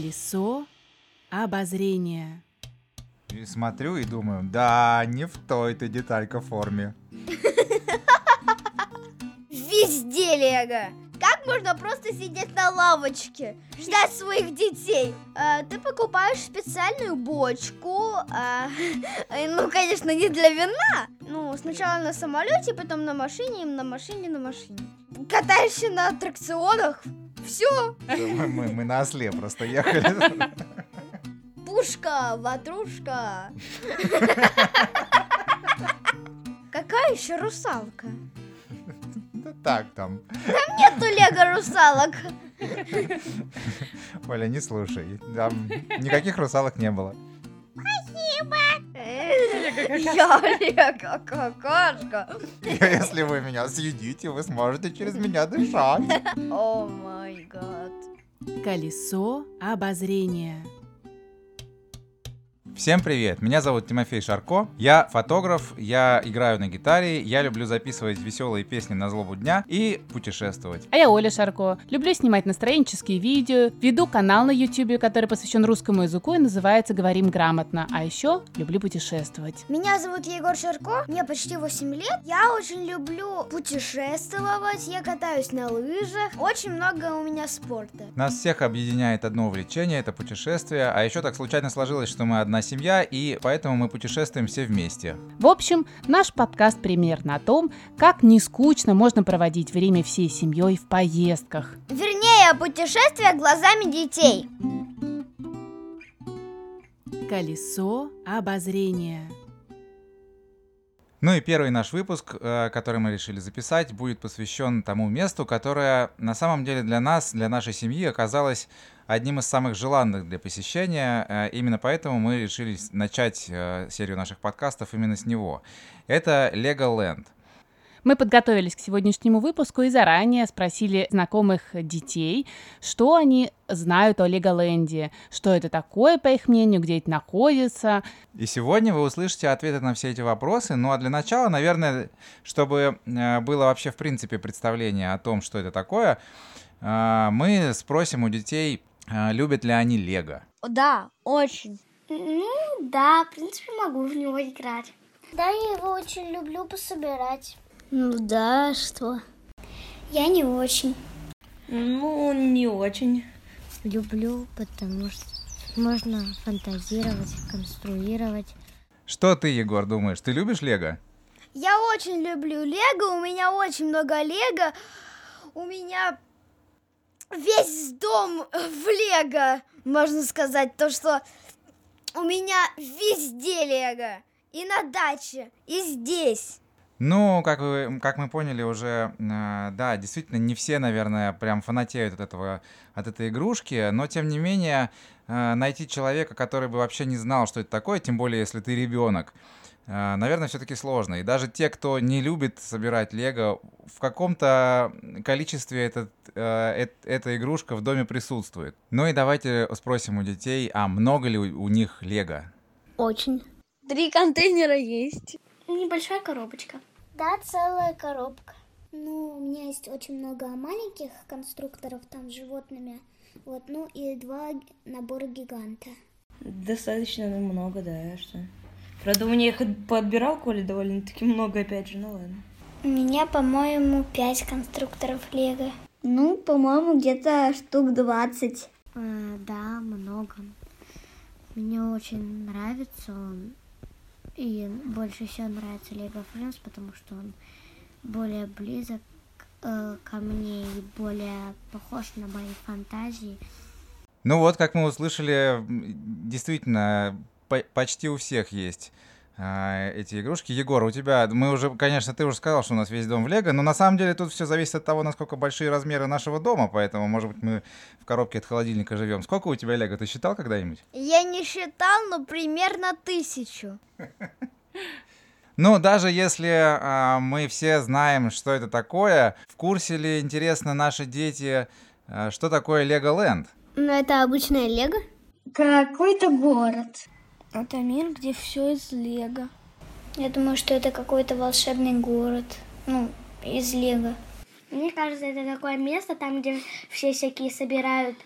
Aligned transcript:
Колесо 0.00 0.66
обозрения. 1.28 2.42
И 3.34 3.44
смотрю 3.44 3.98
и 3.98 4.04
думаю, 4.04 4.44
да, 4.44 5.04
не 5.06 5.26
в 5.26 5.36
той 5.46 5.74
ты 5.74 5.88
деталька 5.88 6.40
форме. 6.40 6.94
Везде 9.50 10.36
Лего. 10.36 10.88
Как 11.20 11.46
можно 11.46 11.74
просто 11.74 12.14
сидеть 12.14 12.56
на 12.56 12.70
лавочке, 12.70 13.56
ждать 13.78 14.10
своих 14.10 14.54
детей? 14.54 15.14
А, 15.34 15.64
ты 15.64 15.78
покупаешь 15.78 16.38
специальную 16.38 17.14
бочку, 17.14 18.14
а, 18.30 18.70
ну, 19.30 19.70
конечно, 19.70 20.14
не 20.14 20.30
для 20.30 20.48
вина. 20.48 21.08
Ну, 21.20 21.54
сначала 21.58 22.02
на 22.02 22.14
самолете, 22.14 22.72
потом 22.72 23.04
на 23.04 23.12
машине, 23.12 23.66
на 23.66 23.84
машине, 23.84 24.30
на 24.30 24.38
машине. 24.38 24.78
Катаешься 25.28 25.90
на 25.90 26.08
аттракционах, 26.08 27.02
все. 27.46 27.96
Мы, 28.08 28.46
мы, 28.46 28.68
мы 28.68 28.84
на 28.84 29.00
осле 29.00 29.30
просто 29.30 29.64
ехали. 29.64 30.50
Пушка, 31.66 32.36
ватрушка. 32.36 33.50
Какая 36.70 37.12
еще 37.12 37.36
русалка? 37.36 38.08
Да 39.32 39.52
так 39.64 39.86
там. 39.94 40.20
Нету 40.78 41.06
лего 41.06 41.54
русалок. 41.56 42.14
Оля, 44.28 44.46
не 44.48 44.60
слушай. 44.60 45.18
Там 45.34 45.68
никаких 45.98 46.36
русалок 46.38 46.76
не 46.76 46.90
было. 46.90 47.14
Я 49.98 50.40
лего 50.58 51.18
какашка. 51.24 52.28
Если 52.62 53.22
вы 53.22 53.40
меня 53.40 53.68
съедите, 53.68 54.30
вы 54.30 54.42
сможете 54.42 54.92
через 54.92 55.14
меня 55.14 55.46
дышать. 55.46 56.02
О 56.50 56.86
май 56.86 57.48
гад. 57.50 57.92
Колесо 58.64 59.44
обозрения. 59.60 60.64
Всем 62.76 63.00
привет, 63.00 63.42
меня 63.42 63.60
зовут 63.60 63.86
Тимофей 63.88 64.22
Шарко, 64.22 64.68
я 64.78 65.06
фотограф, 65.12 65.74
я 65.76 66.22
играю 66.24 66.58
на 66.58 66.68
гитаре, 66.68 67.20
я 67.20 67.42
люблю 67.42 67.66
записывать 67.66 68.18
веселые 68.18 68.64
песни 68.64 68.94
на 68.94 69.10
злобу 69.10 69.36
дня 69.36 69.64
и 69.66 70.00
путешествовать. 70.12 70.86
А 70.90 70.96
я 70.96 71.10
Оля 71.10 71.30
Шарко. 71.30 71.78
Люблю 71.90 72.14
снимать 72.14 72.46
настроенческие 72.46 73.18
видео, 73.18 73.70
веду 73.82 74.06
канал 74.06 74.46
на 74.46 74.50
YouTube, 74.50 74.98
который 74.98 75.26
посвящен 75.26 75.64
русскому 75.64 76.04
языку 76.04 76.32
и 76.34 76.38
называется 76.38 76.94
«Говорим 76.94 77.28
грамотно». 77.28 77.86
А 77.92 78.04
еще 78.04 78.42
люблю 78.56 78.80
путешествовать. 78.80 79.66
Меня 79.68 79.98
зовут 79.98 80.24
Егор 80.24 80.56
Шарко, 80.56 81.04
мне 81.06 81.22
почти 81.24 81.56
8 81.58 81.94
лет. 81.94 82.20
Я 82.24 82.54
очень 82.54 82.84
люблю 82.86 83.44
путешествовать, 83.50 84.86
я 84.86 85.02
катаюсь 85.02 85.52
на 85.52 85.68
лыжах. 85.68 86.32
Очень 86.38 86.72
много 86.72 87.12
у 87.14 87.24
меня 87.24 87.46
спорта. 87.46 88.04
Нас 88.16 88.38
всех 88.38 88.62
объединяет 88.62 89.26
одно 89.26 89.48
увлечение, 89.48 90.00
это 90.00 90.12
путешествие, 90.12 90.90
а 90.90 91.02
еще 91.02 91.20
так 91.20 91.34
случайно 91.34 91.68
сложилось, 91.68 92.08
что 92.08 92.24
мы 92.24 92.40
одна 92.40 92.59
семья, 92.62 93.02
и 93.02 93.38
поэтому 93.40 93.76
мы 93.76 93.88
путешествуем 93.88 94.46
все 94.46 94.64
вместе. 94.64 95.16
В 95.38 95.46
общем, 95.46 95.86
наш 96.06 96.32
подкаст 96.32 96.80
примерно 96.80 97.36
о 97.36 97.40
том, 97.40 97.70
как 97.96 98.22
не 98.22 98.40
скучно 98.40 98.94
можно 98.94 99.24
проводить 99.24 99.72
время 99.72 100.02
всей 100.02 100.28
семьей 100.28 100.76
в 100.76 100.86
поездках. 100.86 101.74
Вернее, 101.88 102.54
путешествие 102.54 103.34
глазами 103.34 103.90
детей. 103.90 104.48
Колесо 107.28 108.10
обозрения. 108.26 109.30
Ну 111.20 111.34
и 111.34 111.40
первый 111.40 111.70
наш 111.70 111.92
выпуск, 111.92 112.34
э, 112.40 112.70
который 112.72 112.98
мы 112.98 113.12
решили 113.12 113.40
записать, 113.40 113.92
будет 113.92 114.20
посвящен 114.20 114.82
тому 114.82 115.10
месту, 115.10 115.44
которое 115.44 116.12
на 116.16 116.34
самом 116.34 116.64
деле 116.64 116.82
для 116.82 116.98
нас, 116.98 117.34
для 117.34 117.50
нашей 117.50 117.74
семьи 117.74 118.06
оказалось 118.06 118.68
одним 119.06 119.38
из 119.38 119.46
самых 119.46 119.74
желанных 119.74 120.26
для 120.26 120.38
посещения. 120.38 121.26
Э, 121.28 121.50
Именно 121.50 121.76
поэтому 121.76 122.18
мы 122.18 122.40
решили 122.40 122.78
начать 122.92 123.48
э, 123.50 123.88
серию 123.90 124.16
наших 124.16 124.38
подкастов 124.38 124.94
именно 124.94 125.14
с 125.14 125.26
него. 125.26 125.62
Это 126.06 126.50
Legoland. 126.54 127.26
Мы 128.04 128.16
подготовились 128.16 128.74
к 128.74 128.80
сегодняшнему 128.80 129.40
выпуску 129.40 129.82
и 129.82 129.90
заранее 129.90 130.46
спросили 130.46 131.06
знакомых 131.10 131.62
детей, 131.74 132.46
что 132.80 133.14
они 133.14 133.52
знают 133.68 134.20
о 134.20 134.26
Леголенде, 134.26 135.10
что 135.30 135.50
это 135.50 135.68
такое, 135.68 136.18
по 136.18 136.28
их 136.28 136.48
мнению, 136.48 136.80
где 136.80 136.98
это 136.98 137.10
находится. 137.10 138.02
И 138.34 138.46
сегодня 138.46 138.94
вы 138.94 139.02
услышите 139.02 139.48
ответы 139.48 139.80
на 139.80 139.94
все 139.94 140.10
эти 140.10 140.22
вопросы. 140.22 140.76
Ну 140.76 140.90
а 140.92 140.98
для 140.98 141.10
начала, 141.10 141.48
наверное, 141.48 142.10
чтобы 142.42 142.98
э, 143.04 143.40
было 143.40 143.64
вообще 143.64 143.90
в 143.90 143.96
принципе 143.96 144.38
представление 144.38 145.12
о 145.12 145.18
том, 145.18 145.42
что 145.42 145.58
это 145.58 145.70
такое, 145.70 146.18
э, 146.80 147.28
мы 147.30 147.72
спросим 147.74 148.24
у 148.24 148.28
детей, 148.28 148.82
э, 149.08 149.32
любят 149.32 149.64
ли 149.64 149.72
они 149.72 149.98
Лего. 149.98 150.42
Да, 150.66 151.10
очень. 151.24 151.78
Ну, 152.08 152.44
да, 152.82 153.24
в 153.24 153.34
принципе, 153.34 153.70
могу 153.82 154.06
в 154.06 154.16
него 154.16 154.40
играть. 154.42 154.92
Да, 155.32 155.48
я 155.48 155.76
его 155.76 155.92
очень 155.92 156.32
люблю 156.32 156.64
пособирать. 156.64 157.56
Ну 157.90 158.12
да, 158.20 158.72
что? 158.72 159.20
Я 160.12 160.28
не 160.28 160.44
очень. 160.44 160.94
Ну, 161.66 162.32
не 162.32 162.68
очень. 162.68 163.24
Люблю, 163.82 164.46
потому 164.56 165.10
что 165.10 165.24
можно 165.76 166.24
фантазировать, 166.44 167.34
конструировать. 167.50 168.46
Что 169.06 169.34
ты, 169.34 169.48
Егор, 169.48 169.86
думаешь? 169.86 170.20
Ты 170.20 170.30
любишь 170.30 170.62
Лего? 170.62 170.98
Я 171.52 171.80
очень 171.92 172.22
люблю 172.22 172.62
Лего, 172.62 173.16
у 173.16 173.20
меня 173.20 173.52
очень 173.52 173.88
много 173.88 174.22
Лего. 174.22 174.72
У 175.54 175.64
меня 175.64 176.16
весь 177.30 177.92
дом 177.92 178.46
в 178.52 178.86
Лего, 178.86 179.62
можно 179.84 180.22
сказать, 180.22 180.76
то, 180.76 180.90
что 180.90 181.22
у 182.14 182.22
меня 182.22 182.56
везде 182.76 183.64
Лего. 183.64 184.22
И 184.52 184.64
на 184.64 184.84
даче, 184.84 185.50
и 185.66 185.80
здесь. 185.80 186.60
Ну, 187.00 187.42
как, 187.42 187.60
вы, 187.60 187.98
как 187.98 188.18
мы 188.18 188.28
поняли 188.28 188.62
уже, 188.62 189.14
э, 189.18 189.70
да, 189.72 189.96
действительно, 189.96 190.36
не 190.36 190.54
все, 190.54 190.78
наверное, 190.78 191.32
прям 191.32 191.62
фанатеют 191.62 192.12
от, 192.12 192.20
этого, 192.20 192.60
от 192.92 193.06
этой 193.06 193.30
игрушки, 193.30 193.88
но, 193.90 194.06
тем 194.06 194.28
не 194.28 194.38
менее, 194.38 194.90
э, 195.26 195.54
найти 195.54 195.88
человека, 195.88 196.34
который 196.34 196.68
бы 196.68 196.76
вообще 196.76 197.06
не 197.06 197.16
знал, 197.16 197.46
что 197.46 197.60
это 197.60 197.70
такое, 197.70 198.00
тем 198.00 198.18
более, 198.18 198.40
если 198.40 198.60
ты 198.60 198.76
ребенок, 198.76 199.32
э, 199.86 200.16
наверное, 200.16 200.48
все-таки 200.48 200.74
сложно. 200.74 201.14
И 201.14 201.22
даже 201.22 201.48
те, 201.48 201.70
кто 201.70 201.98
не 202.00 202.20
любит 202.20 202.58
собирать 202.58 203.14
лего, 203.14 203.62
в 203.86 203.98
каком-то 203.98 204.92
количестве 205.24 205.86
этот, 205.86 206.12
э, 206.34 206.82
эт- 206.84 207.06
эта 207.06 207.34
игрушка 207.38 207.76
в 207.76 207.80
доме 207.80 208.04
присутствует. 208.04 208.76
Ну 208.90 209.06
и 209.06 209.14
давайте 209.14 209.66
спросим 209.72 210.18
у 210.18 210.22
детей, 210.22 210.70
а 210.74 210.86
много 210.86 211.28
ли 211.28 211.38
у, 211.38 211.62
у 211.62 211.68
них 211.68 212.02
лего? 212.02 212.52
Очень. 212.98 213.42
Три 213.88 214.10
контейнера 214.10 214.76
есть. 214.76 215.38
Небольшая 215.66 216.20
коробочка. 216.20 216.78
Да, 217.20 217.36
целая 217.44 217.92
коробка. 217.92 218.54
Ну, 218.92 219.36
у 219.36 219.40
меня 219.40 219.64
есть 219.64 219.88
очень 219.88 220.18
много 220.18 220.46
маленьких 220.46 221.10
конструкторов 221.26 222.00
там 222.08 222.30
с 222.30 222.34
животными. 222.34 222.98
Вот, 223.44 223.64
ну 223.68 223.86
и 223.92 224.16
два 224.16 224.52
набора 224.86 225.26
гиганта. 225.26 225.90
Достаточно 226.40 227.26
много, 227.26 227.82
да, 227.82 228.16
что. 228.16 228.38
Правда, 229.04 229.26
у 229.26 229.28
меня 229.28 229.48
их 229.48 229.60
подбирал 229.86 230.38
Коля 230.38 230.64
довольно-таки 230.64 231.26
много, 231.26 231.60
опять 231.60 231.88
же, 231.88 231.98
ну 231.98 232.12
ладно. 232.12 232.42
У 232.84 232.88
меня, 232.88 233.26
по-моему, 233.26 234.02
пять 234.14 234.46
конструкторов 234.46 235.20
Лего. 235.34 235.72
Ну, 236.02 236.38
по-моему, 236.38 236.98
где-то 236.98 237.52
штук 237.52 237.92
20. 237.92 238.70
Э, 238.94 239.36
да, 239.46 239.80
много. 239.80 240.36
Мне 241.54 241.82
очень 241.82 242.46
нравится 242.46 243.12
он. 243.12 243.52
И 244.40 244.66
больше 244.86 245.26
всего 245.26 245.48
нравится 245.48 245.94
Лего 245.94 246.24
Friends, 246.32 246.58
потому 246.64 246.94
что 246.94 247.14
он 247.14 247.34
более 248.02 248.46
близок 248.46 249.02
э, 249.60 249.96
ко 250.02 250.16
мне 250.16 250.62
и 250.62 250.82
более 250.96 251.52
похож 251.72 252.10
на 252.16 252.26
мои 252.26 252.48
фантазии. 252.64 253.36
Ну 254.24 254.38
вот, 254.38 254.56
как 254.56 254.74
мы 254.74 254.84
услышали, 254.84 255.62
действительно, 255.68 257.22
по- 257.50 257.64
почти 257.74 258.08
у 258.08 258.16
всех 258.16 258.50
есть 258.50 258.92
эти 259.40 260.20
игрушки. 260.20 260.52
Егор, 260.52 260.82
у 260.82 260.90
тебя, 260.90 261.26
мы 261.30 261.50
уже, 261.50 261.70
конечно, 261.70 262.12
ты 262.12 262.26
уже 262.26 262.36
сказал, 262.36 262.62
что 262.62 262.74
у 262.74 262.76
нас 262.76 262.90
весь 262.90 263.06
дом 263.06 263.24
в 263.24 263.28
Лего, 263.28 263.52
но 263.52 263.62
на 263.62 263.72
самом 263.72 263.96
деле 263.96 264.12
тут 264.14 264.32
все 264.32 264.44
зависит 264.44 264.74
от 264.74 264.84
того, 264.84 265.02
насколько 265.02 265.36
большие 265.36 265.70
размеры 265.70 266.06
нашего 266.06 266.38
дома, 266.38 266.68
поэтому, 266.68 267.08
может 267.08 267.30
быть, 267.30 267.42
мы 267.42 267.62
в 268.00 268.04
коробке 268.04 268.38
от 268.38 268.44
холодильника 268.44 268.96
живем. 268.96 269.22
Сколько 269.22 269.48
у 269.48 269.56
тебя 269.56 269.76
Лего? 269.76 269.96
Ты 269.96 270.04
считал 270.04 270.36
когда-нибудь? 270.36 270.84
Я 270.92 271.22
не 271.22 271.44
считал, 271.44 272.08
но 272.10 272.24
примерно 272.24 272.92
тысячу. 273.04 273.78
Ну, 275.56 275.78
даже 275.78 276.10
если 276.10 276.48
а, 276.48 277.20
мы 277.20 277.46
все 277.46 277.82
знаем, 277.82 278.30
что 278.30 278.50
это 278.50 278.66
такое, 278.66 279.36
в 279.46 279.56
курсе 279.56 279.98
ли, 279.98 280.20
интересно, 280.20 280.72
наши 280.72 281.04
дети, 281.04 281.68
а, 282.06 282.30
что 282.30 282.48
такое 282.48 282.84
Леголенд? 282.84 283.46
Ну, 283.76 283.92
это 283.92 284.22
обычная 284.22 284.68
Лего. 284.68 284.96
Какой-то 285.52 286.30
город. 286.30 287.08
Это 287.52 287.78
мир, 287.78 288.12
где 288.12 288.32
все 288.32 288.74
из 288.74 288.92
Лего. 288.92 289.48
Я 290.16 290.28
думаю, 290.28 290.56
что 290.56 290.72
это 290.74 290.92
какой-то 290.92 291.34
волшебный 291.34 291.94
город. 291.94 292.44
Ну, 292.86 293.08
из 293.44 293.74
Лего. 293.74 294.14
Мне 294.70 294.92
кажется, 294.92 295.26
это 295.26 295.54
такое 295.54 295.76
место, 295.76 296.14
там, 296.14 296.40
где 296.40 296.60
все 296.90 297.12
всякие 297.12 297.50
собирают 297.50 298.16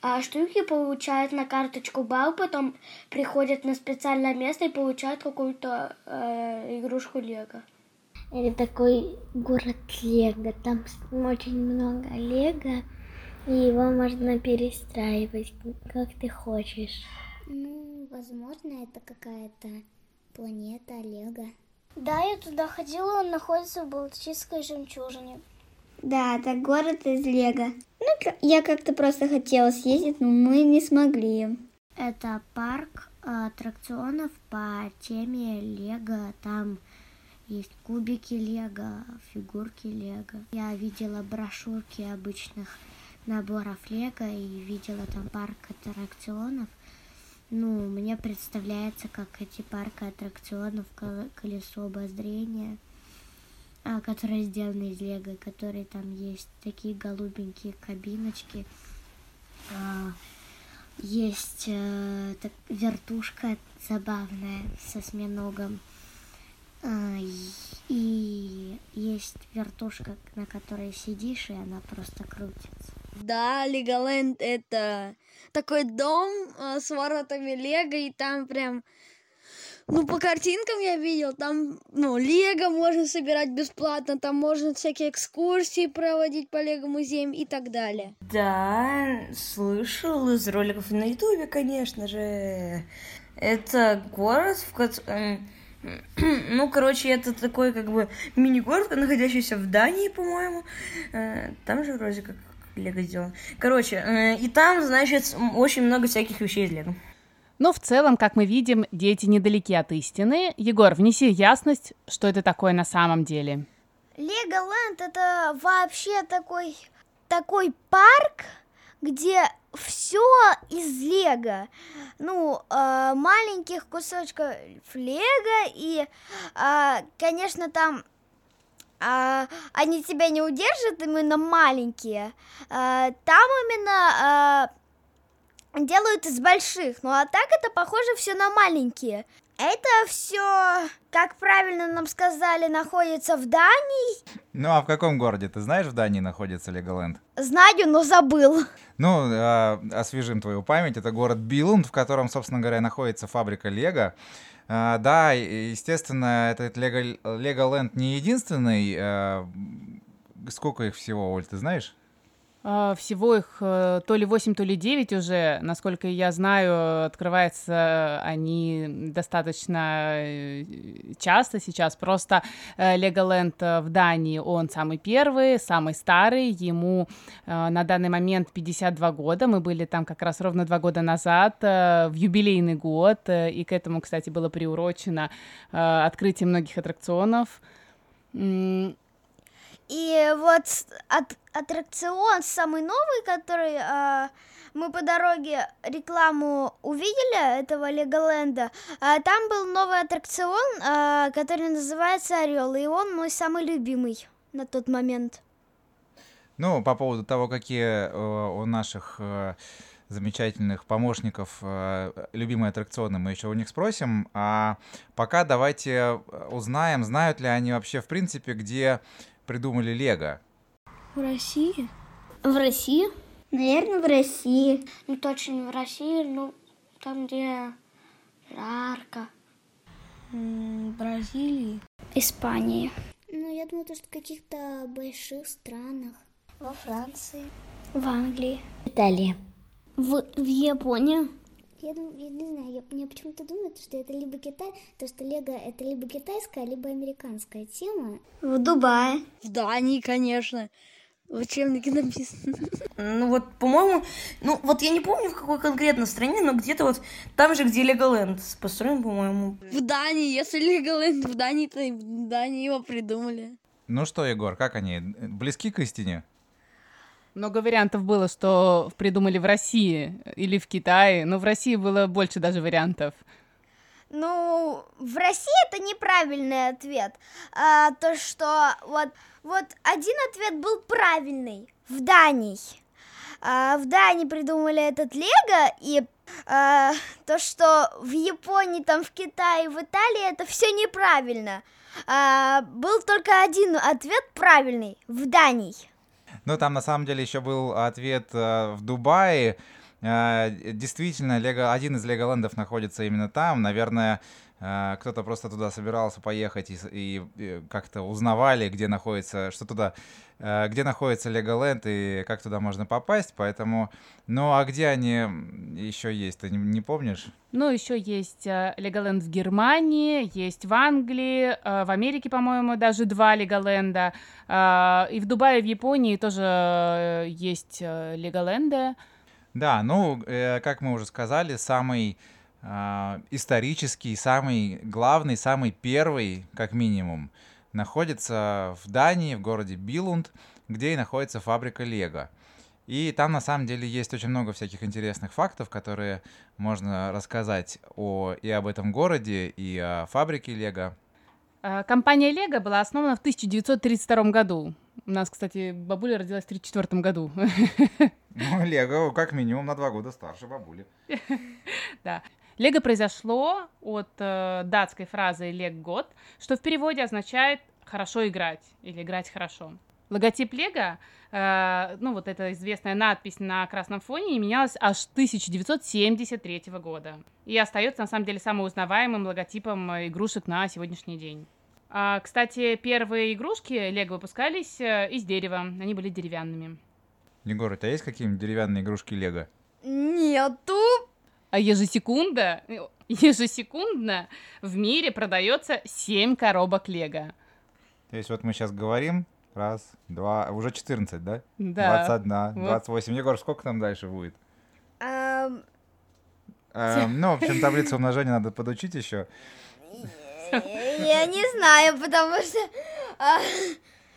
А 0.00 0.22
штуки 0.22 0.64
получают 0.66 1.32
на 1.32 1.44
карточку 1.44 2.02
балл, 2.02 2.32
потом 2.32 2.74
приходят 3.10 3.64
на 3.64 3.74
специальное 3.74 4.34
место 4.34 4.64
и 4.64 4.70
получают 4.70 5.22
какую-то 5.22 5.94
э, 6.06 6.78
игрушку 6.80 7.18
Лего. 7.18 7.62
Это 8.32 8.56
такой 8.56 9.18
город 9.34 9.76
Лего. 10.02 10.54
Там 10.64 10.84
очень 11.12 11.58
много 11.58 12.08
Лего, 12.14 12.82
и 13.46 13.52
его 13.52 13.90
можно 13.90 14.38
перестраивать, 14.38 15.52
как 15.92 16.08
ты 16.14 16.30
хочешь. 16.30 17.02
Ну, 17.46 18.06
возможно, 18.10 18.82
это 18.82 19.00
какая-то 19.00 19.68
планета 20.34 20.94
Лего. 20.94 21.46
Да, 21.96 22.20
я 22.20 22.36
туда 22.38 22.68
ходила, 22.68 23.20
он 23.20 23.30
находится 23.30 23.84
в 23.84 23.88
Балтийской 23.88 24.62
жемчужине. 24.62 25.40
Да, 26.02 26.36
это 26.36 26.54
город 26.54 27.06
из 27.06 27.24
Лего. 27.24 27.72
Ну, 28.00 28.32
я 28.40 28.62
как-то 28.62 28.92
просто 28.92 29.28
хотела 29.28 29.70
съездить, 29.70 30.20
но 30.20 30.28
мы 30.28 30.62
не 30.62 30.80
смогли. 30.80 31.56
Это 31.96 32.40
парк 32.54 33.10
аттракционов 33.22 34.32
по 34.50 34.90
теме 35.00 35.60
Лего. 35.60 36.32
Там 36.42 36.78
есть 37.46 37.70
кубики 37.84 38.34
Лего, 38.34 39.04
фигурки 39.32 39.86
Лего. 39.86 40.44
Я 40.52 40.74
видела 40.74 41.22
брошюрки 41.22 42.02
обычных 42.02 42.68
наборов 43.26 43.78
Лего 43.90 44.28
и 44.28 44.60
видела 44.60 45.06
там 45.06 45.28
парк 45.28 45.56
аттракционов. 45.68 46.68
Ну, 47.52 47.88
мне 47.88 48.16
представляется, 48.16 49.06
как 49.06 49.28
эти 49.40 49.62
парки 49.62 50.02
аттракционов, 50.02 50.86
колесо 51.36 51.84
обозрения– 51.84 52.78
а, 53.84 54.00
которые 54.00 54.44
сделаны 54.44 54.92
из 54.92 55.00
лего, 55.00 55.34
которые 55.36 55.84
там 55.84 56.14
есть 56.14 56.48
такие 56.62 56.94
голубенькие 56.94 57.72
кабиночки. 57.80 58.64
А, 59.72 60.12
есть 60.98 61.66
а, 61.68 62.34
так, 62.40 62.52
вертушка 62.68 63.56
забавная 63.88 64.62
со 64.78 65.00
сминогом. 65.00 65.80
А, 66.82 67.18
и 67.88 68.78
есть 68.94 69.36
вертушка, 69.52 70.16
на 70.36 70.46
которой 70.46 70.92
сидишь, 70.92 71.50
и 71.50 71.54
она 71.54 71.80
просто 71.80 72.22
крутится. 72.22 72.92
Да, 73.20 73.66
Леголенд 73.66 74.40
это 74.40 75.14
такой 75.52 75.84
дом 75.84 76.30
э, 76.58 76.80
с 76.80 76.90
воротами 76.90 77.54
Лего, 77.54 77.96
и 77.96 78.10
там 78.10 78.46
прям 78.46 78.82
ну, 79.88 80.06
по 80.06 80.18
картинкам 80.18 80.80
я 80.80 80.96
видел, 80.96 81.34
там, 81.34 81.78
ну, 81.92 82.16
Лего 82.16 82.70
можно 82.70 83.06
собирать 83.06 83.50
бесплатно, 83.50 84.18
там 84.18 84.36
можно 84.36 84.74
всякие 84.74 85.10
экскурсии 85.10 85.86
проводить 85.86 86.48
по 86.50 86.62
Лего-музеям 86.62 87.32
и 87.32 87.44
так 87.44 87.70
далее. 87.70 88.14
Да, 88.20 89.20
слышал 89.34 90.30
из 90.30 90.48
роликов 90.48 90.90
на 90.90 91.04
Ютубе, 91.04 91.46
конечно 91.46 92.06
же. 92.06 92.84
Это 93.36 94.02
город, 94.12 94.58
в 94.58 94.72
котором... 94.72 95.48
Ну, 96.50 96.70
короче, 96.70 97.08
это 97.08 97.32
такой, 97.32 97.72
как 97.72 97.90
бы, 97.90 98.08
мини-город, 98.36 98.90
находящийся 98.94 99.56
в 99.56 99.68
Дании, 99.68 100.08
по-моему. 100.08 100.62
Э, 101.12 101.50
там 101.66 101.84
же 101.84 101.94
вроде 101.94 102.22
как 102.22 102.36
Лего 102.76 103.02
сделано. 103.02 103.34
Короче, 103.58 103.96
э, 103.96 104.36
и 104.36 104.48
там, 104.48 104.82
значит, 104.82 105.36
очень 105.54 105.82
много 105.82 106.06
всяких 106.06 106.40
вещей 106.40 106.66
из 106.66 106.72
Лего. 106.72 106.94
Но 107.58 107.72
в 107.72 107.78
целом, 107.78 108.16
как 108.16 108.34
мы 108.34 108.44
видим, 108.44 108.86
дети 108.90 109.26
недалеки 109.26 109.72
от 109.72 109.92
истины. 109.92 110.52
Егор, 110.56 110.94
внеси 110.94 111.28
ясность, 111.28 111.92
что 112.08 112.26
это 112.26 112.42
такое 112.42 112.72
на 112.72 112.84
самом 112.84 113.24
деле. 113.24 113.66
Леголенд 114.16 115.00
это 115.00 115.58
вообще 115.62 116.22
такой, 116.24 116.76
такой 117.28 117.72
парк, 117.88 118.44
где 119.00 119.42
все 119.74 120.20
из 120.70 121.02
лего. 121.02 121.68
Ну, 122.18 122.60
э, 122.68 123.12
маленьких 123.14 123.86
кусочков 123.86 124.56
лего, 124.94 125.72
и, 125.74 126.06
э, 126.54 126.96
конечно, 127.18 127.70
там 127.70 128.04
э, 129.02 129.46
они 129.72 130.02
тебя 130.02 130.28
не 130.28 130.42
удержат 130.42 131.00
именно 131.00 131.36
маленькие. 131.36 132.32
Э, 132.70 133.12
там 133.24 133.48
именно 133.64 134.68
э, 135.74 135.80
делают 135.80 136.26
из 136.26 136.40
больших, 136.40 136.98
ну 137.02 137.10
а 137.10 137.26
так 137.26 137.46
это 137.50 137.70
похоже 137.74 138.14
все 138.16 138.34
на 138.34 138.50
маленькие. 138.50 139.24
Это 139.58 140.08
все, 140.08 140.88
как 141.10 141.36
правильно 141.36 141.86
нам 141.86 142.06
сказали, 142.06 142.68
находится 142.68 143.36
в 143.36 143.46
Дании. 143.46 144.40
Ну 144.52 144.70
а 144.70 144.82
в 144.82 144.86
каком 144.86 145.18
городе? 145.18 145.48
Ты 145.48 145.60
знаешь, 145.60 145.86
в 145.86 145.92
Дании 145.92 146.20
находится 146.20 146.70
Леголенд? 146.70 147.18
Знаю, 147.36 147.86
но 147.86 148.02
забыл. 148.02 148.64
Ну, 148.98 149.30
э, 149.30 149.78
освежим 149.92 150.40
твою 150.40 150.62
память. 150.62 150.96
Это 150.96 151.12
город 151.12 151.38
Билунд, 151.38 151.86
в 151.86 151.92
котором, 151.92 152.28
собственно 152.28 152.60
говоря, 152.60 152.80
находится 152.80 153.26
фабрика 153.26 153.68
Лего. 153.68 154.14
Э, 154.72 154.96
да, 154.98 155.32
естественно, 155.32 156.50
этот 156.50 156.78
Леголенд 156.78 157.94
не 157.94 158.16
единственный. 158.16 158.94
Э, 158.96 159.46
сколько 160.48 160.84
их 160.84 160.94
всего, 160.94 161.34
Оль, 161.34 161.44
ты 161.44 161.58
знаешь? 161.58 161.94
А, 162.64 162.94
всего 162.94 163.34
их 163.34 163.56
э, 163.60 164.00
то 164.06 164.14
ли 164.14 164.24
8, 164.24 164.54
то 164.54 164.62
ли 164.62 164.76
9 164.76 165.12
уже, 165.14 165.58
насколько 165.62 166.06
я 166.06 166.30
знаю, 166.30 167.06
открываются 167.06 168.20
они 168.22 168.86
достаточно 168.88 170.12
э, 170.14 170.64
часто 171.18 171.58
сейчас. 171.58 171.96
Просто 171.96 172.42
Леголенд 172.78 173.60
в 173.60 173.88
Дании, 173.88 174.38
он 174.38 174.70
самый 174.70 174.98
первый, 174.98 175.58
самый 175.58 175.94
старый, 175.94 176.50
ему 176.50 177.08
э, 177.46 177.68
на 177.68 177.82
данный 177.82 178.08
момент 178.08 178.52
52 178.52 179.12
года, 179.12 179.48
мы 179.48 179.60
были 179.60 179.84
там 179.84 180.04
как 180.04 180.22
раз 180.22 180.40
ровно 180.40 180.64
два 180.64 180.78
года 180.78 181.02
назад, 181.02 181.56
в 181.62 182.12
юбилейный 182.14 182.74
год, 182.74 183.28
и 183.28 183.64
к 183.64 183.72
этому, 183.72 184.00
кстати, 184.00 184.30
было 184.30 184.48
приурочено 184.48 185.30
открытие 185.70 186.46
многих 186.46 186.78
аттракционов. 186.78 187.60
И 189.92 190.34
вот 190.38 190.64
от, 191.08 191.36
аттракцион 191.52 192.42
самый 192.42 192.80
новый, 192.80 193.22
который 193.26 193.74
э, 193.74 194.28
мы 194.72 194.90
по 194.90 195.02
дороге 195.02 195.68
рекламу 195.82 196.72
увидели 196.80 197.60
этого 197.60 197.90
Леголенда, 197.90 198.70
э, 199.02 199.20
там 199.22 199.48
был 199.50 199.66
новый 199.66 200.00
аттракцион, 200.00 200.82
э, 200.82 201.30
который 201.34 201.68
называется 201.68 202.40
Орел, 202.40 202.74
и 202.74 202.86
он 202.86 203.14
мой 203.14 203.28
самый 203.28 203.64
любимый 203.64 204.26
на 204.54 204.64
тот 204.64 204.88
момент. 204.88 205.42
Ну, 206.56 206.82
по 206.82 206.94
поводу 206.94 207.22
того, 207.22 207.46
какие 207.48 208.08
э, 208.08 208.48
у 208.48 208.64
наших 208.64 209.16
э, 209.18 209.56
замечательных 210.08 210.86
помощников 210.86 211.58
э, 211.60 212.12
любимые 212.32 212.70
аттракционы, 212.70 213.18
мы 213.18 213.32
еще 213.32 213.48
у 213.48 213.54
них 213.54 213.68
спросим. 213.68 214.28
А 214.32 214.76
пока 215.16 215.44
давайте 215.44 216.20
узнаем, 216.50 217.04
знают 217.04 217.40
ли 217.40 217.48
они 217.48 217.72
вообще 217.72 218.00
в 218.00 218.06
принципе, 218.06 218.52
где 218.52 219.00
придумали 219.52 219.92
Лего? 219.92 220.40
В 221.14 221.20
России? 221.20 221.86
В 222.42 222.56
России? 222.56 223.04
Наверное, 223.50 224.00
в 224.00 224.06
России. 224.06 224.82
Ну, 225.06 225.18
точно 225.18 225.52
не 225.52 225.60
в 225.60 225.70
России, 225.70 226.22
ну, 226.24 226.54
там, 227.00 227.26
где 227.26 227.74
жарко. 228.50 229.28
Бразилии. 230.32 231.80
Испании. 232.14 232.90
Ну, 233.30 233.54
я 233.54 233.66
думаю, 233.66 233.84
что 233.94 234.06
в 234.06 234.08
каких-то 234.08 234.86
больших 234.88 235.46
странах. 235.46 236.14
Во 236.58 236.72
Франции. 236.72 237.44
В 237.92 238.08
Англии. 238.08 238.58
Италии. 238.86 239.36
В, 239.96 240.24
в 240.34 240.46
Японии. 240.46 241.28
Я, 241.82 241.94
думаю, 241.94 242.16
я 242.16 242.28
не 242.28 242.46
знаю, 242.46 242.72
я, 242.72 242.82
мне 242.92 243.08
почему-то 243.08 243.42
думают, 243.42 243.76
что 243.76 243.96
это 243.96 244.12
либо 244.12 244.38
Китай, 244.38 244.68
то 244.98 245.08
что 245.08 245.24
Лего 245.24 245.50
это 245.50 245.82
либо 245.82 246.08
китайская, 246.08 246.64
либо 246.64 246.88
американская 246.88 247.66
тема. 247.66 248.20
В 248.40 248.58
Дубае. 248.58 249.24
В 249.42 249.48
Дании, 249.48 250.00
конечно. 250.00 250.70
В 251.28 251.38
учебнике 251.38 251.90
написано. 251.90 252.56
Ну 252.96 253.26
вот, 253.26 253.52
по-моему, 253.58 254.04
ну 254.42 254.60
вот 254.62 254.80
я 254.82 254.90
не 254.90 255.00
помню 255.00 255.30
в 255.30 255.34
какой 255.34 255.58
конкретно 255.58 256.06
стране, 256.06 256.40
но 256.40 256.52
где-то 256.52 256.84
вот 256.84 257.02
там 257.34 257.52
же, 257.56 257.64
где 257.64 257.82
Леголенд 257.82 258.38
построен, 258.60 259.02
по-моему. 259.02 259.58
В 259.72 259.80
Дании, 259.80 260.32
если 260.32 260.60
Леголенд 260.60 261.24
в 261.24 261.34
Дании, 261.34 261.66
то 261.66 261.80
в 261.80 262.28
Дании 262.28 262.64
его 262.64 262.80
придумали. 262.80 263.56
Ну 263.88 264.06
что, 264.06 264.24
Егор, 264.24 264.54
как 264.54 264.76
они? 264.76 265.00
Близки 265.00 265.72
к 265.72 265.80
истине? 265.80 266.22
Много 267.34 267.58
вариантов 267.62 268.02
было, 268.02 268.28
что 268.28 268.90
придумали 268.98 269.38
в 269.38 269.44
России 269.44 270.20
или 270.36 270.58
в 270.58 270.66
Китае, 270.66 271.24
но 271.24 271.38
в 271.38 271.44
России 271.44 271.76
было 271.76 272.06
больше 272.06 272.40
даже 272.40 272.60
вариантов. 272.60 273.14
Ну, 274.10 274.84
в 274.98 275.16
России 275.16 275.66
это 275.68 275.82
неправильный 275.82 276.68
ответ. 276.68 277.14
А, 277.52 277.92
то, 277.92 278.14
что 278.16 278.74
вот, 278.86 279.08
вот 279.42 279.64
один 279.82 280.14
ответ 280.28 280.60
был 280.60 280.80
правильный 280.80 281.72
в 281.88 282.00
Дании. 282.02 282.58
А, 283.40 283.78
в 283.78 283.86
Дании 283.86 284.26
придумали 284.26 284.86
этот 284.86 285.14
Лего, 285.14 285.74
и 285.80 286.02
а, 286.44 286.92
то, 287.24 287.38
что 287.38 287.90
в 288.00 288.10
Японии, 288.10 288.82
там, 288.82 289.02
в 289.02 289.10
Китае, 289.10 289.70
в 289.70 289.80
Италии, 289.80 290.30
это 290.30 290.44
все 290.44 290.70
неправильно. 290.72 291.62
А, 292.06 292.60
был 292.62 293.00
только 293.02 293.42
один 293.42 293.76
ответ 293.76 294.22
правильный 294.34 294.98
в 295.08 295.26
Дании. 295.26 295.74
Ну, 296.44 296.58
там 296.58 296.74
на 296.74 296.82
самом 296.82 297.06
деле 297.06 297.22
еще 297.22 297.40
был 297.40 297.72
ответ 297.72 298.28
э, 298.32 298.72
в 298.74 298.82
Дубае. 298.82 299.56
э, 300.00 300.50
действительно, 300.72 301.38
Лего, 301.38 301.72
один 301.72 301.96
из 301.96 302.04
Леголендов 302.04 302.56
находится 302.56 303.04
именно 303.04 303.28
там. 303.28 303.62
Наверное, 303.62 304.20
кто-то 304.62 305.24
просто 305.24 305.48
туда 305.48 305.72
собирался 305.72 306.20
поехать 306.20 306.70
и, 306.70 306.78
и, 306.92 307.22
и 307.36 307.62
как-то 307.68 308.02
узнавали, 308.02 308.68
где 308.68 308.86
находится, 308.86 309.50
что 309.50 309.66
туда, 309.66 309.92
э, 310.38 310.68
где 310.68 310.84
находится 310.84 311.30
Леголенд 311.30 311.82
и 311.84 312.22
как 312.28 312.42
туда 312.42 312.60
можно 312.60 312.86
попасть. 312.86 313.34
Поэтому, 313.36 313.90
ну 314.28 314.52
а 314.52 314.64
где 314.64 314.86
они 314.86 315.26
еще 315.76 316.14
есть, 316.14 316.40
ты 316.40 316.50
не, 316.50 316.58
не 316.58 316.80
помнишь? 316.80 317.26
Ну, 317.50 317.70
еще 317.70 317.98
есть 317.98 318.46
э, 318.46 318.74
Леголенд 318.76 319.22
в 319.22 319.28
Германии, 319.28 320.30
есть 320.32 320.64
в 320.64 320.72
Англии, 320.72 321.50
э, 321.50 321.84
в 321.84 321.90
Америке, 321.90 322.30
по-моему, 322.30 322.76
даже 322.76 323.04
два 323.04 323.34
Леголенда. 323.34 324.12
Э, 324.46 325.06
и 325.10 325.18
в 325.18 325.26
Дубае, 325.26 325.60
в 325.60 325.66
Японии 325.66 326.16
тоже 326.16 326.42
э, 326.44 327.26
есть 327.28 327.78
э, 327.80 328.14
Леголенды. 328.16 328.94
Да, 329.54 329.82
ну, 329.82 330.22
э, 330.26 330.60
как 330.60 330.80
мы 330.80 330.92
уже 330.92 331.04
сказали, 331.04 331.56
самый 331.56 332.12
э, 332.12 332.14
исторический, 332.62 334.14
самый 334.14 334.78
главный, 334.82 335.36
самый 335.36 335.72
первый, 335.72 336.46
как 336.54 336.72
минимум, 336.72 337.30
находится 337.72 338.76
в 338.84 338.90
Дании, 338.90 339.34
в 339.34 339.40
городе 339.40 339.74
Билунд, 339.74 340.32
где 340.68 340.92
и 340.92 340.96
находится 340.96 341.40
фабрика 341.40 341.84
Лего. 341.84 342.30
И 342.86 343.12
там 343.16 343.32
на 343.32 343.40
самом 343.40 343.66
деле 343.66 343.86
есть 343.86 344.12
очень 344.12 344.28
много 344.28 344.52
всяких 344.52 344.82
интересных 344.82 345.32
фактов, 345.32 345.68
которые 345.68 346.22
можно 346.56 347.12
рассказать 347.12 347.78
о, 347.96 348.34
и 348.42 348.50
об 348.50 348.66
этом 348.66 348.92
городе, 348.92 349.48
и 349.48 349.78
о 349.78 350.06
фабрике 350.06 350.54
Лего. 350.54 350.96
Э, 351.62 351.84
Компания 351.84 352.32
Лего 352.32 352.58
была 352.58 352.80
основана 352.80 353.14
в 353.16 353.20
1932 353.20 354.24
году. 354.30 354.74
У 355.06 355.10
нас, 355.10 355.30
кстати, 355.30 355.72
бабуля 355.72 356.18
родилась 356.18 356.44
в 356.44 356.46
1934 356.46 357.00
году. 357.00 357.30
Ну, 358.34 358.64
Лего 358.64 359.10
как 359.10 359.32
минимум 359.32 359.66
на 359.66 359.74
два 359.74 359.90
года 359.90 360.10
старше 360.10 360.46
бабули. 360.46 360.86
Да. 362.04 362.22
Лего 362.62 362.80
произошло 362.80 363.62
от 363.80 364.08
э, 364.18 364.62
датской 364.66 365.04
фразы 365.04 365.50
«лег 365.50 365.74
год», 365.74 366.06
что 366.38 366.56
в 366.56 366.60
переводе 366.60 367.02
означает 367.02 367.58
«хорошо 367.84 368.28
играть» 368.28 368.62
или 368.82 369.02
«играть 369.02 369.28
хорошо». 369.30 369.72
Логотип 370.10 370.52
Лего, 370.52 370.98
э, 371.32 371.96
ну 371.98 372.12
вот 372.12 372.28
эта 372.28 372.52
известная 372.52 372.94
надпись 372.94 373.40
на 373.40 373.66
красном 373.66 373.98
фоне, 373.98 374.38
менялась 374.38 374.76
аж 374.80 374.98
с 374.98 375.06
1973 375.08 376.62
года. 376.80 377.16
И 377.46 377.58
остается 377.58 378.02
на 378.02 378.06
самом 378.06 378.26
деле 378.26 378.38
самым 378.38 378.66
узнаваемым 378.66 379.26
логотипом 379.26 379.90
игрушек 380.06 380.46
на 380.46 380.68
сегодняшний 380.68 381.18
день. 381.18 381.48
А, 381.90 382.20
кстати, 382.20 382.76
первые 382.76 383.32
игрушки 383.32 383.72
Лего 383.90 384.14
выпускались 384.14 384.80
э, 384.80 385.08
из 385.10 385.24
дерева, 385.24 385.58
они 385.58 385.94
были 385.94 386.10
деревянными. 386.10 386.78
Егор, 387.42 387.72
у 387.72 387.74
тебя 387.74 387.90
есть 387.90 388.04
какие-нибудь 388.04 388.38
деревянные 388.38 388.84
игрушки 388.84 389.14
Лего? 389.14 389.48
Нету. 389.82 390.78
А 391.52 391.58
ежесекунда, 391.58 392.62
ежесекундно 393.08 394.26
в 394.62 394.74
мире 394.74 395.12
продается 395.12 395.82
7 395.84 396.34
коробок 396.34 396.88
Лего. 396.88 397.32
То 398.10 398.16
есть 398.16 398.30
вот 398.30 398.42
мы 398.42 398.54
сейчас 398.54 398.72
говорим, 398.72 399.26
раз, 399.54 399.92
два, 400.08 400.50
уже 400.50 400.70
14, 400.70 401.22
да? 401.22 401.42
Да. 401.58 402.06
21, 402.06 402.62
Вот. 402.62 402.68
28. 402.70 403.14
Егор, 403.14 403.38
сколько 403.38 403.62
там 403.62 403.80
дальше 403.80 404.08
будет? 404.08 404.34
Ам, 404.98 405.62
Эм, 406.74 407.20
ну, 407.20 407.32
в 407.32 407.42
общем, 407.42 407.60
таблицу 407.60 407.96
умножения 407.96 408.32
надо 408.32 408.50
подучить 408.50 408.94
еще. 408.94 409.26
Я 410.50 411.26
не 411.26 411.58
знаю, 411.58 411.98
потому 411.98 412.36
что 412.42 412.58
а, 413.18 413.40